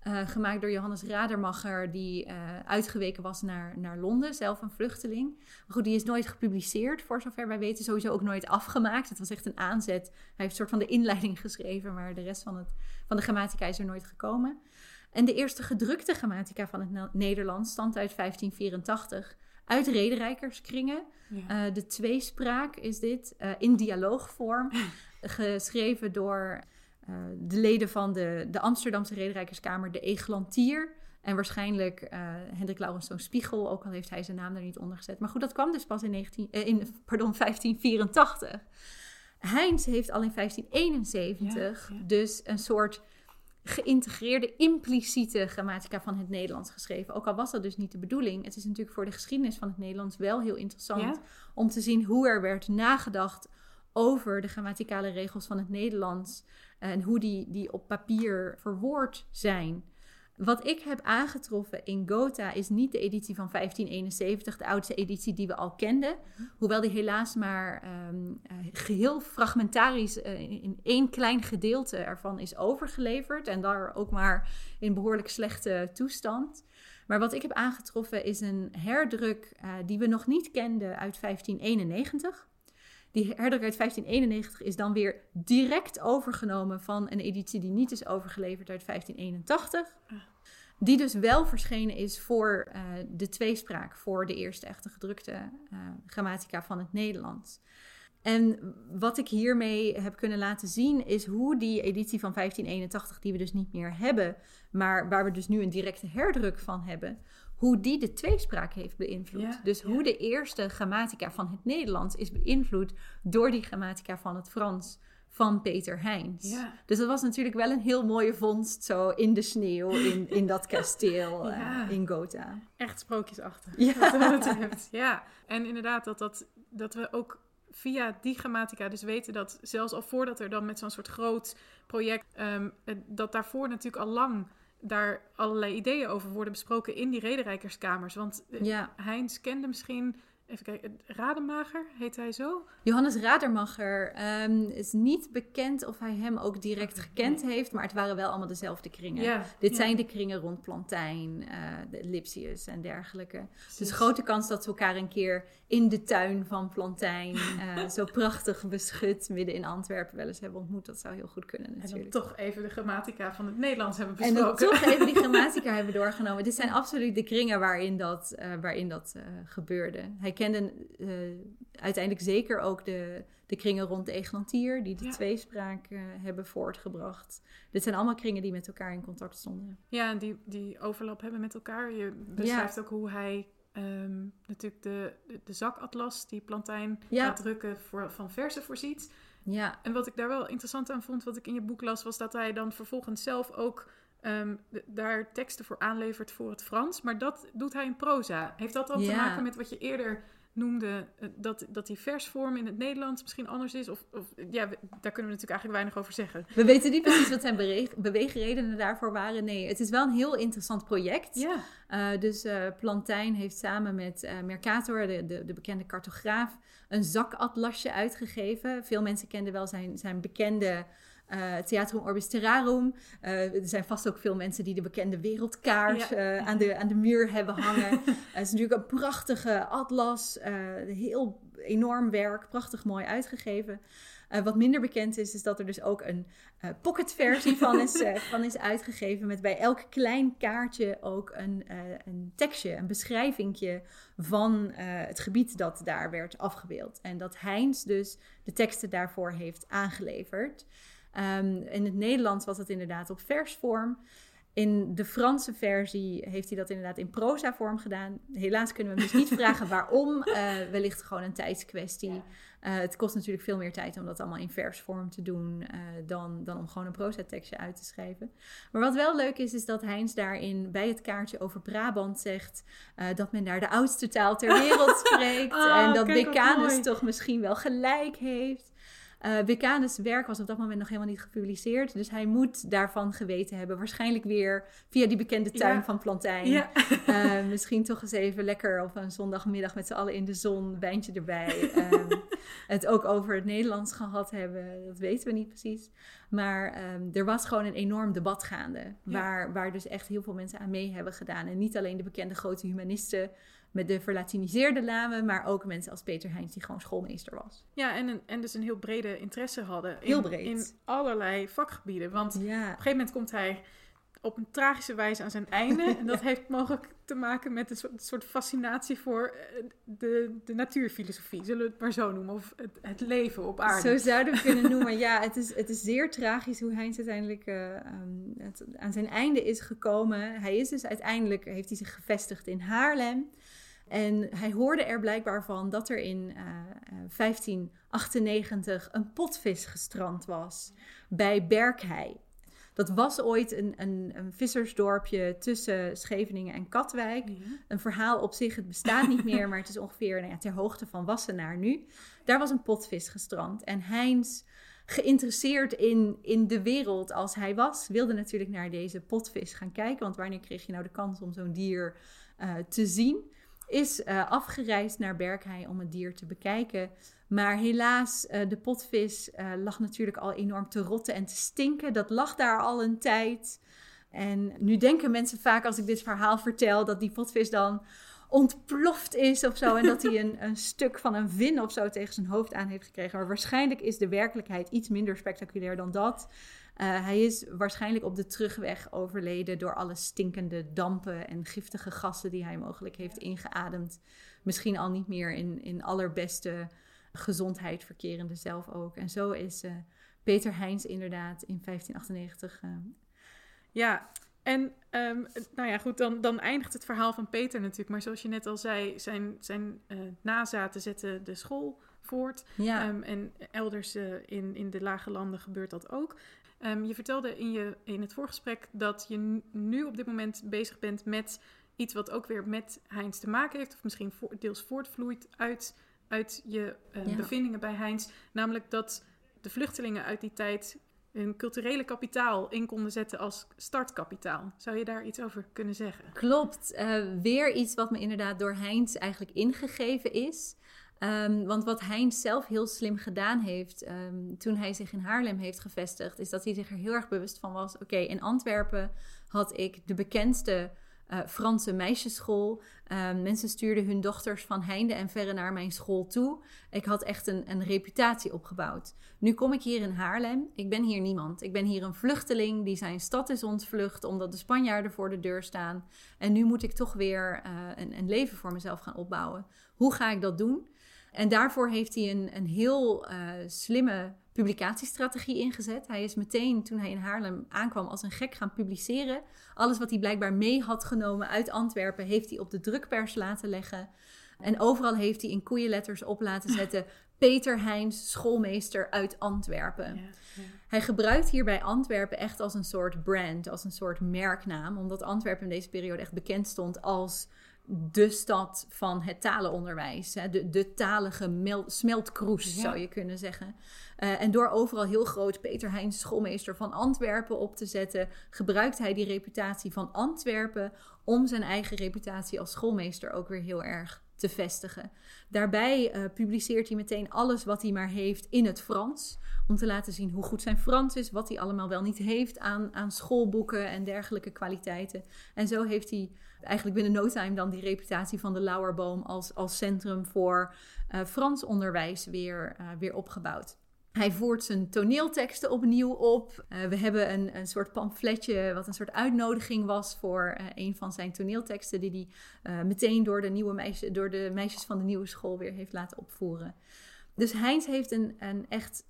[0.09, 2.35] Uh, gemaakt door Johannes Radermacher, die uh,
[2.67, 5.35] uitgeweken was naar, naar Londen, zelf een vluchteling.
[5.39, 7.85] Maar goed, die is nooit gepubliceerd, voor zover wij weten.
[7.85, 9.09] Sowieso ook nooit afgemaakt.
[9.09, 10.07] Het was echt een aanzet.
[10.07, 12.69] Hij heeft een soort van de inleiding geschreven, maar de rest van, het,
[13.07, 14.59] van de grammatica is er nooit gekomen.
[15.13, 21.03] En de eerste gedrukte grammatica van het Nederlands stamt uit 1584 uit rederijkerskringen.
[21.29, 21.67] Ja.
[21.67, 24.71] Uh, de tweespraak is dit, in dialoogvorm,
[25.21, 26.61] geschreven door
[27.11, 30.97] uh, de leden van de, de Amsterdamse Rederijkerskamer, de Eglantier.
[31.21, 32.09] En waarschijnlijk uh,
[32.55, 35.19] Hendrik Laurenszoon Spiegel, ook al heeft hij zijn naam er niet onder gezet.
[35.19, 38.65] Maar goed, dat kwam dus pas in, 19, uh, in pardon, 1584.
[39.39, 42.03] Heinz heeft al in 1571 ja, ja.
[42.07, 43.03] dus een soort
[43.65, 47.15] geïntegreerde, impliciete grammatica van het Nederlands geschreven.
[47.15, 48.45] Ook al was dat dus niet de bedoeling.
[48.45, 51.23] Het is natuurlijk voor de geschiedenis van het Nederlands wel heel interessant ja?
[51.55, 53.49] om te zien hoe er werd nagedacht
[53.93, 56.45] over de grammaticale regels van het Nederlands
[56.79, 59.85] en hoe die, die op papier verwoord zijn.
[60.39, 65.35] Wat ik heb aangetroffen in Gotha is niet de editie van 1571, de oudste editie
[65.35, 66.17] die we al kenden.
[66.59, 68.41] Hoewel die helaas maar um,
[68.73, 73.49] geheel fragmentarisch uh, in één klein gedeelte ervan is overgeleverd.
[73.49, 76.65] En daar ook maar in behoorlijk slechte toestand.
[77.07, 81.21] Maar wat ik heb aangetroffen is een herdruk uh, die we nog niet kenden uit
[81.21, 82.49] 1591.
[83.11, 88.07] Die herdruk uit 1591 is dan weer direct overgenomen van een editie die niet is
[88.07, 89.95] overgeleverd uit 1581.
[90.07, 90.19] Ah.
[90.79, 95.79] Die dus wel verschenen is voor uh, de tweespraak, voor de eerste echte gedrukte uh,
[96.07, 97.61] grammatica van het Nederlands.
[98.23, 103.33] En wat ik hiermee heb kunnen laten zien is hoe die editie van 1581, die
[103.33, 104.37] we dus niet meer hebben,
[104.71, 107.19] maar waar we dus nu een directe herdruk van hebben,
[107.59, 109.43] hoe die de tweespraak heeft beïnvloed.
[109.43, 109.89] Ja, dus ja.
[109.89, 114.99] hoe de eerste grammatica van het Nederlands is beïnvloed door die grammatica van het Frans
[115.29, 116.51] van Peter Heijns.
[116.51, 116.73] Ja.
[116.87, 120.47] Dus dat was natuurlijk wel een heel mooie vondst, zo in de sneeuw, in, in
[120.47, 122.59] dat kasteel uh, in Gotha.
[122.77, 123.73] Echt sprookjesachtig.
[123.77, 123.95] Ja.
[124.91, 127.41] ja, en inderdaad dat, dat, dat we ook
[127.71, 131.57] via die grammatica dus weten dat zelfs al voordat er dan met zo'n soort groot
[131.87, 132.73] project, um,
[133.07, 134.47] dat daarvoor natuurlijk al lang
[134.81, 138.15] daar allerlei ideeën over worden besproken in die rederijkerskamers.
[138.15, 138.93] Want ja.
[138.97, 142.63] Heinz kende misschien Even kijken, Rademacher, heet hij zo?
[142.83, 144.13] Johannes Radermacher
[144.43, 147.55] um, is niet bekend of hij hem ook direct gekend nee.
[147.55, 149.23] heeft, maar het waren wel allemaal dezelfde kringen.
[149.23, 149.77] Ja, Dit ja.
[149.77, 151.49] zijn de kringen rond Plantijn, uh,
[151.91, 153.47] de Lipsius en dergelijke.
[153.51, 153.79] Precies.
[153.79, 158.05] Dus grote kans dat ze elkaar een keer in de tuin van Plantijn, uh, zo
[158.05, 160.87] prachtig beschut midden in Antwerpen, wel eens hebben ontmoet.
[160.87, 162.05] Dat zou heel goed kunnen natuurlijk.
[162.05, 164.47] En dan toch even de grammatica van het Nederlands hebben besproken.
[164.47, 166.45] En dan toch even die grammatica hebben doorgenomen.
[166.45, 169.15] Dit zijn absoluut de kringen waarin dat, uh, waarin dat
[169.45, 170.01] gebeurde.
[170.19, 171.39] Hij kenden uh,
[171.73, 175.11] uiteindelijk zeker ook de, de kringen rond de Eglantier, die de ja.
[175.11, 177.43] tweespraak uh, hebben voortgebracht.
[177.71, 179.79] Dit zijn allemaal kringen die met elkaar in contact stonden.
[179.89, 181.93] Ja, en die, die overlap hebben met elkaar.
[181.93, 182.81] Je beschrijft ja.
[182.81, 187.25] ook hoe hij um, natuurlijk de, de, de, zakatlas die Plantijn ja.
[187.25, 189.13] gaat drukken voor, van versen voorziet.
[189.43, 189.79] Ja.
[189.83, 192.19] En wat ik daar wel interessant aan vond, wat ik in je boek las, was
[192.19, 193.91] dat hij dan vervolgens zelf ook
[194.23, 197.03] Um, daar teksten voor aanlevert voor het Frans.
[197.03, 198.55] Maar dat doet hij in proza.
[198.57, 199.09] Heeft dat dan ja.
[199.09, 200.23] te maken met wat je eerder
[200.53, 203.89] noemde, uh, dat, dat die versvorm in het Nederlands misschien anders is?
[203.89, 204.67] Of, of ja,
[205.01, 206.47] daar kunnen we natuurlijk eigenlijk weinig over zeggen.
[206.55, 207.57] We weten niet precies wat zijn
[207.97, 209.45] beweegredenen daarvoor waren.
[209.45, 211.35] Nee, het is wel een heel interessant project.
[211.39, 211.57] Ja.
[212.15, 216.59] Uh, dus uh, Plantijn heeft samen met Mercator, de, de, de, bekende cartograaf,
[216.89, 218.85] een zakatlasje uitgegeven.
[218.85, 220.85] Veel mensen kenden wel zijn, zijn bekende
[221.31, 222.95] uh, Theatrum Orbis Terrarum.
[223.23, 226.37] Uh, er zijn vast ook veel mensen die de bekende wereldkaart ja.
[226.37, 227.91] uh, aan, de, aan de muur hebben hangen.
[228.33, 230.39] Het is natuurlijk een prachtige atlas,
[230.87, 233.81] heel enorm werk, prachtig mooi uitgegeven.
[234.45, 236.27] Wat minder bekend is, is dat er dus ook een
[236.81, 239.27] pocketversie van is, van is uitgegeven.
[239.27, 241.65] Met bij elk klein kaartje ook een,
[242.05, 243.83] een tekstje, een beschrijvingje
[244.17, 246.99] van het gebied dat daar werd afgebeeld.
[247.03, 250.67] En dat Heinz dus de teksten daarvoor heeft aangeleverd.
[251.19, 253.99] Um, in het Nederlands was het inderdaad op versvorm.
[254.53, 258.19] In de Franse versie heeft hij dat inderdaad in proza vorm gedaan.
[258.33, 260.25] Helaas kunnen we hem dus niet vragen waarom.
[260.27, 260.35] Uh,
[260.71, 262.11] wellicht gewoon een tijdskwestie.
[262.11, 262.23] Uh,
[262.61, 266.45] het kost natuurlijk veel meer tijd om dat allemaal in versvorm te doen uh, dan,
[266.45, 268.31] dan om gewoon een proza tekstje uit te schrijven.
[268.73, 272.65] Maar wat wel leuk is, is dat Heinz daarin bij het kaartje over Brabant zegt
[273.15, 275.55] dat men daar de oudste taal ter wereld spreekt.
[275.55, 278.73] oh, en dat Becanus toch misschien wel gelijk heeft.
[279.27, 281.93] Uh, werk was op dat moment nog helemaal niet gepubliceerd.
[281.93, 283.79] Dus hij moet daarvan geweten hebben.
[283.79, 286.47] Waarschijnlijk weer via die bekende tuin van Plantijn.
[286.47, 286.71] Ja.
[287.09, 290.81] Uh, misschien toch eens even lekker op een zondagmiddag met z'n allen in de zon,
[290.81, 291.71] wijntje erbij.
[291.93, 292.09] Um,
[292.67, 294.87] het ook over het Nederlands gehad hebben.
[294.87, 295.91] Dat weten we niet precies.
[296.31, 298.95] Maar um, er was gewoon een enorm debat gaande.
[299.03, 301.47] Waar, waar dus echt heel veel mensen aan mee hebben gedaan.
[301.47, 303.31] En niet alleen de bekende grote humanisten
[303.71, 307.65] met de verlatiniseerde namen, maar ook mensen als Peter Heijns, die gewoon schoolmeester was.
[307.75, 309.91] Ja, en, een, en dus een heel brede interesse hadden.
[310.01, 310.47] In, heel breed.
[310.47, 312.11] In allerlei vakgebieden.
[312.11, 313.63] Want op een gegeven moment komt hij
[314.21, 315.83] op een tragische wijze aan zijn einde.
[315.99, 320.55] en dat heeft mogelijk te maken met een soort, soort fascinatie voor eh, de, de
[320.55, 323.89] natuurfilosofie, zullen we het maar zo noemen, of het, het leven op aarde.
[323.89, 324.87] Zo zouden we kunnen noemen.
[324.99, 327.77] Ja, het is, het is zeer tragisch hoe Heinz uiteindelijk uh,
[328.39, 330.41] het, aan zijn einde is gekomen.
[330.41, 333.31] Hij is dus uiteindelijk, heeft hij zich gevestigd in Haarlem.
[333.89, 340.25] En hij hoorde er blijkbaar van dat er in uh, uh, 1598 een potvis gestrand
[340.25, 340.73] was
[341.09, 342.17] bij Berkhei.
[342.79, 347.29] Dat was ooit een, een, een vissersdorpje tussen Scheveningen en Katwijk.
[347.69, 350.53] Een verhaal op zich, het bestaat niet meer, maar het is ongeveer nou ja, ter
[350.53, 351.87] hoogte van Wassenaar nu.
[352.25, 353.65] Daar was een potvis gestrand.
[353.65, 354.43] En Heinz,
[354.87, 360.05] geïnteresseerd in, in de wereld als hij was, wilde natuurlijk naar deze potvis gaan kijken.
[360.05, 361.97] Want wanneer kreeg je nou de kans om zo'n dier
[362.41, 363.31] uh, te zien?
[363.69, 366.91] Is uh, afgereisd naar Berkhei om het dier te bekijken.
[367.27, 371.93] Maar helaas, uh, de potvis uh, lag natuurlijk al enorm te rotten en te stinken.
[371.93, 373.61] Dat lag daar al een tijd.
[374.11, 377.83] En nu denken mensen vaak als ik dit verhaal vertel dat die potvis dan
[378.29, 379.77] ontploft is of zo.
[379.77, 382.69] En dat hij een, een stuk van een vin of zo tegen zijn hoofd aan
[382.69, 383.19] heeft gekregen.
[383.19, 386.29] Maar waarschijnlijk is de werkelijkheid iets minder spectaculair dan dat.
[386.81, 392.31] Uh, hij is waarschijnlijk op de terugweg overleden door alle stinkende dampen en giftige gassen
[392.31, 394.01] die hij mogelijk heeft ingeademd.
[394.43, 396.69] Misschien al niet meer in, in allerbeste
[397.13, 398.97] gezondheid verkerende zelf ook.
[398.97, 399.73] En zo is uh,
[400.23, 402.63] Peter Heijns inderdaad in 1598.
[402.63, 402.71] Uh...
[402.71, 402.77] Eh,
[403.71, 404.11] ja,
[404.43, 404.61] en
[404.91, 407.89] um, nou ja, goed, dan, dan eindigt het verhaal van Peter natuurlijk.
[407.89, 409.81] Maar zoals je net al zei, zijn, zijn
[410.21, 412.45] nazaten zetten de school voort.
[412.55, 412.89] Ja.
[412.89, 413.97] Um, en elders
[414.27, 416.17] in, in de lage landen gebeurt dat ook.
[416.61, 420.79] Um, je vertelde in, je, in het voorgesprek dat je nu op dit moment bezig
[420.79, 421.41] bent met
[421.77, 425.75] iets wat ook weer met Heinz te maken heeft, of misschien deels voortvloeit uit,
[426.09, 428.09] uit je uh, bevindingen bij Heinz.
[428.33, 429.05] Namelijk dat
[429.41, 430.79] de vluchtelingen uit die tijd
[431.13, 434.53] hun culturele kapitaal in konden zetten als startkapitaal.
[434.57, 436.05] Zou je daar iets over kunnen zeggen?
[436.13, 436.73] Klopt.
[436.73, 440.57] Uh, weer iets wat me inderdaad door Heinz eigenlijk ingegeven is.
[441.01, 445.39] Um, want wat Heinz zelf heel slim gedaan heeft um, toen hij zich in Haarlem
[445.39, 447.79] heeft gevestigd, is dat hij zich er heel erg bewust van was.
[447.79, 448.91] Oké, in Antwerpen
[449.29, 450.71] had ik de bekendste
[451.09, 452.63] uh, Franse meisjesschool.
[452.93, 456.45] Um, mensen stuurden hun dochters van heinde en verre naar mijn school toe.
[456.71, 458.95] Ik had echt een, een reputatie opgebouwd.
[459.19, 460.49] Nu kom ik hier in Haarlem.
[460.55, 461.43] Ik ben hier niemand.
[461.43, 465.21] Ik ben hier een vluchteling die zijn stad is ontvlucht omdat de Spanjaarden voor de
[465.21, 465.85] deur staan.
[466.19, 469.47] En nu moet ik toch weer uh, een, een leven voor mezelf gaan opbouwen.
[469.75, 470.67] Hoe ga ik dat doen?
[471.19, 475.87] En daarvoor heeft hij een, een heel uh, slimme publicatiestrategie ingezet.
[475.87, 479.23] Hij is meteen, toen hij in Haarlem aankwam, als een gek gaan publiceren.
[479.55, 483.49] Alles wat hij blijkbaar mee had genomen uit Antwerpen, heeft hij op de drukpers laten
[483.49, 483.89] leggen.
[484.39, 486.85] En overal heeft hij in koeienletters op laten zetten:
[487.19, 489.95] Peter Heijns, schoolmeester uit Antwerpen.
[489.95, 490.01] Ja,
[490.37, 490.43] ja.
[490.69, 495.43] Hij gebruikt hierbij Antwerpen echt als een soort brand, als een soort merknaam, omdat Antwerpen
[495.45, 497.29] in deze periode echt bekend stond als
[497.71, 500.15] de stad van het talenonderwijs.
[500.15, 500.29] Hè?
[500.29, 503.55] De, de talige smeltkroes, zou je kunnen zeggen.
[503.99, 508.79] Uh, en door overal heel groot Peter Heijns, schoolmeester van Antwerpen, op te zetten, gebruikt
[508.79, 510.73] hij die reputatie van Antwerpen
[511.05, 514.91] om zijn eigen reputatie als schoolmeester ook weer heel erg te vestigen.
[515.29, 519.19] Daarbij uh, publiceert hij meteen alles wat hij maar heeft in het Frans.
[519.49, 522.39] Om te laten zien hoe goed zijn Frans is, wat hij allemaal wel niet heeft
[522.39, 525.05] aan, aan schoolboeken en dergelijke kwaliteiten.
[525.35, 529.35] En zo heeft hij eigenlijk binnen no time dan die reputatie van de Lauwerboom als,
[529.35, 530.55] als centrum voor
[530.91, 533.57] uh, Frans onderwijs weer, uh, weer opgebouwd.
[533.93, 536.45] Hij voert zijn toneelteksten opnieuw op.
[536.49, 540.77] Uh, we hebben een, een soort pamfletje, wat een soort uitnodiging was voor uh, een
[540.77, 542.09] van zijn toneelteksten, die
[542.43, 545.53] hij uh, meteen door de, nieuwe meisjes, door de meisjes van de nieuwe school weer
[545.53, 546.55] heeft laten opvoeren.
[547.15, 548.87] Dus Heinz heeft een, een echt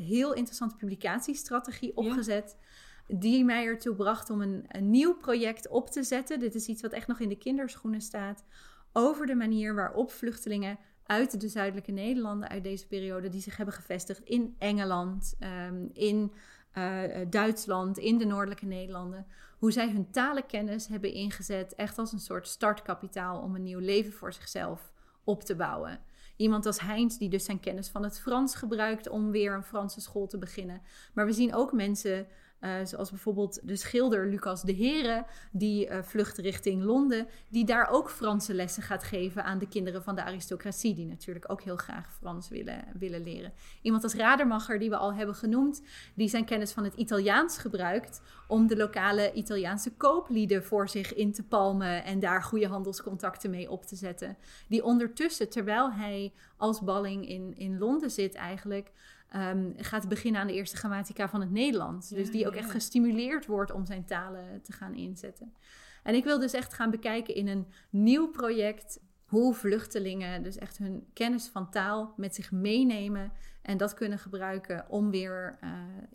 [0.00, 2.56] heel interessante publicatiestrategie opgezet.
[2.58, 3.16] Ja.
[3.16, 6.40] Die mij ertoe bracht om een, een nieuw project op te zetten.
[6.40, 8.44] Dit is iets wat echt nog in de kinderschoenen staat.
[8.92, 13.74] Over de manier waarop vluchtelingen uit de zuidelijke Nederlanden uit deze periode, die zich hebben
[13.74, 15.36] gevestigd in Engeland,
[15.68, 16.32] um, in
[16.78, 19.26] uh, Duitsland, in de noordelijke Nederlanden.
[19.58, 24.12] Hoe zij hun talenkennis hebben ingezet, echt als een soort startkapitaal om een nieuw leven
[24.12, 24.92] voor zichzelf
[25.24, 26.00] op te bouwen.
[26.36, 30.00] Iemand als Heinz, die dus zijn kennis van het Frans gebruikt om weer een Franse
[30.00, 30.82] school te beginnen.
[31.12, 32.26] Maar we zien ook mensen
[32.60, 37.88] uh, zoals bijvoorbeeld de schilder Lucas de Heren, die uh, vlucht richting Londen, die daar
[37.90, 41.76] ook Franse lessen gaat geven aan de kinderen van de aristocratie, die natuurlijk ook heel
[41.76, 43.52] graag Frans willen, willen leren.
[43.82, 45.82] Iemand als Radermacher, die we al hebben genoemd,
[46.14, 51.32] die zijn kennis van het Italiaans gebruikt om de lokale Italiaanse kooplieden voor zich in
[51.32, 54.36] te palmen en daar goede handelscontacten mee op te zetten.
[54.68, 58.90] Die ondertussen, terwijl hij als balling in, in Londen zit eigenlijk,
[59.36, 62.08] um, gaat beginnen aan de eerste grammatica van het Nederlands.
[62.08, 65.54] dus die ook echt gestimuleerd wordt om zijn talen te gaan inzetten.
[66.02, 70.78] En ik wil dus echt gaan bekijken in een nieuw project hoe vluchtelingen dus echt
[70.78, 73.32] hun kennis van taal met zich meenemen
[73.62, 75.70] en dat kunnen gebruiken om weer uh,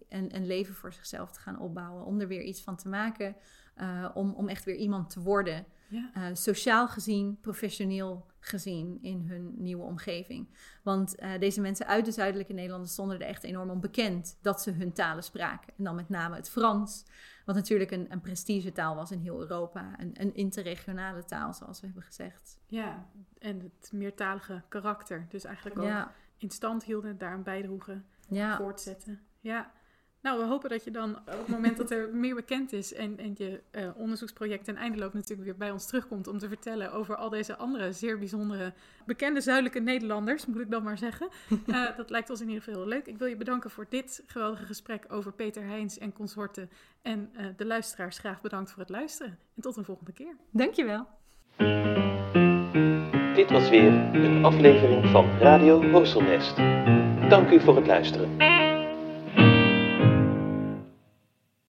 [0.09, 3.35] een, een, leven voor zichzelf te gaan opbouwen, om er weer iets van te maken,
[3.77, 5.65] uh, om, om echt weer iemand te worden.
[5.87, 6.11] Ja.
[6.17, 10.47] Uh, sociaal gezien, professioneel gezien in hun nieuwe omgeving.
[10.81, 14.71] Want uh, deze mensen uit de zuidelijke Nederlanden stonden er echt enorm onbekend dat ze
[14.71, 15.73] hun talen spraken.
[15.77, 17.05] En dan met name het Frans,
[17.45, 19.99] wat natuurlijk een, een prestigetaal was in heel Europa.
[19.99, 22.59] Een, een interregionale taal, zoals we hebben gezegd.
[22.67, 23.07] Ja,
[23.39, 25.25] en het meertalige karakter.
[25.29, 26.13] Dus eigenlijk ook ja.
[26.37, 28.57] in stand hielden, daaraan bijdroegen, ja.
[28.57, 29.21] voortzetten.
[29.39, 29.71] Ja.
[30.23, 33.17] Nou, we hopen dat je dan op het moment dat er meer bekend is en,
[33.17, 36.91] en je uh, onderzoeksproject ten einde loopt natuurlijk weer bij ons terugkomt om te vertellen
[36.91, 38.73] over al deze andere zeer bijzondere
[39.05, 41.29] bekende zuidelijke Nederlanders, moet ik dan maar zeggen.
[41.65, 43.05] Uh, dat lijkt ons in ieder geval heel leuk.
[43.05, 46.69] Ik wil je bedanken voor dit geweldige gesprek over Peter Heijns en consorten.
[47.01, 49.37] En uh, de luisteraars graag bedankt voor het luisteren.
[49.55, 50.35] En tot een volgende keer.
[50.51, 51.07] Dankjewel.
[53.35, 56.55] Dit was weer een aflevering van Radio Horselnest.
[57.29, 58.61] Dank u voor het luisteren.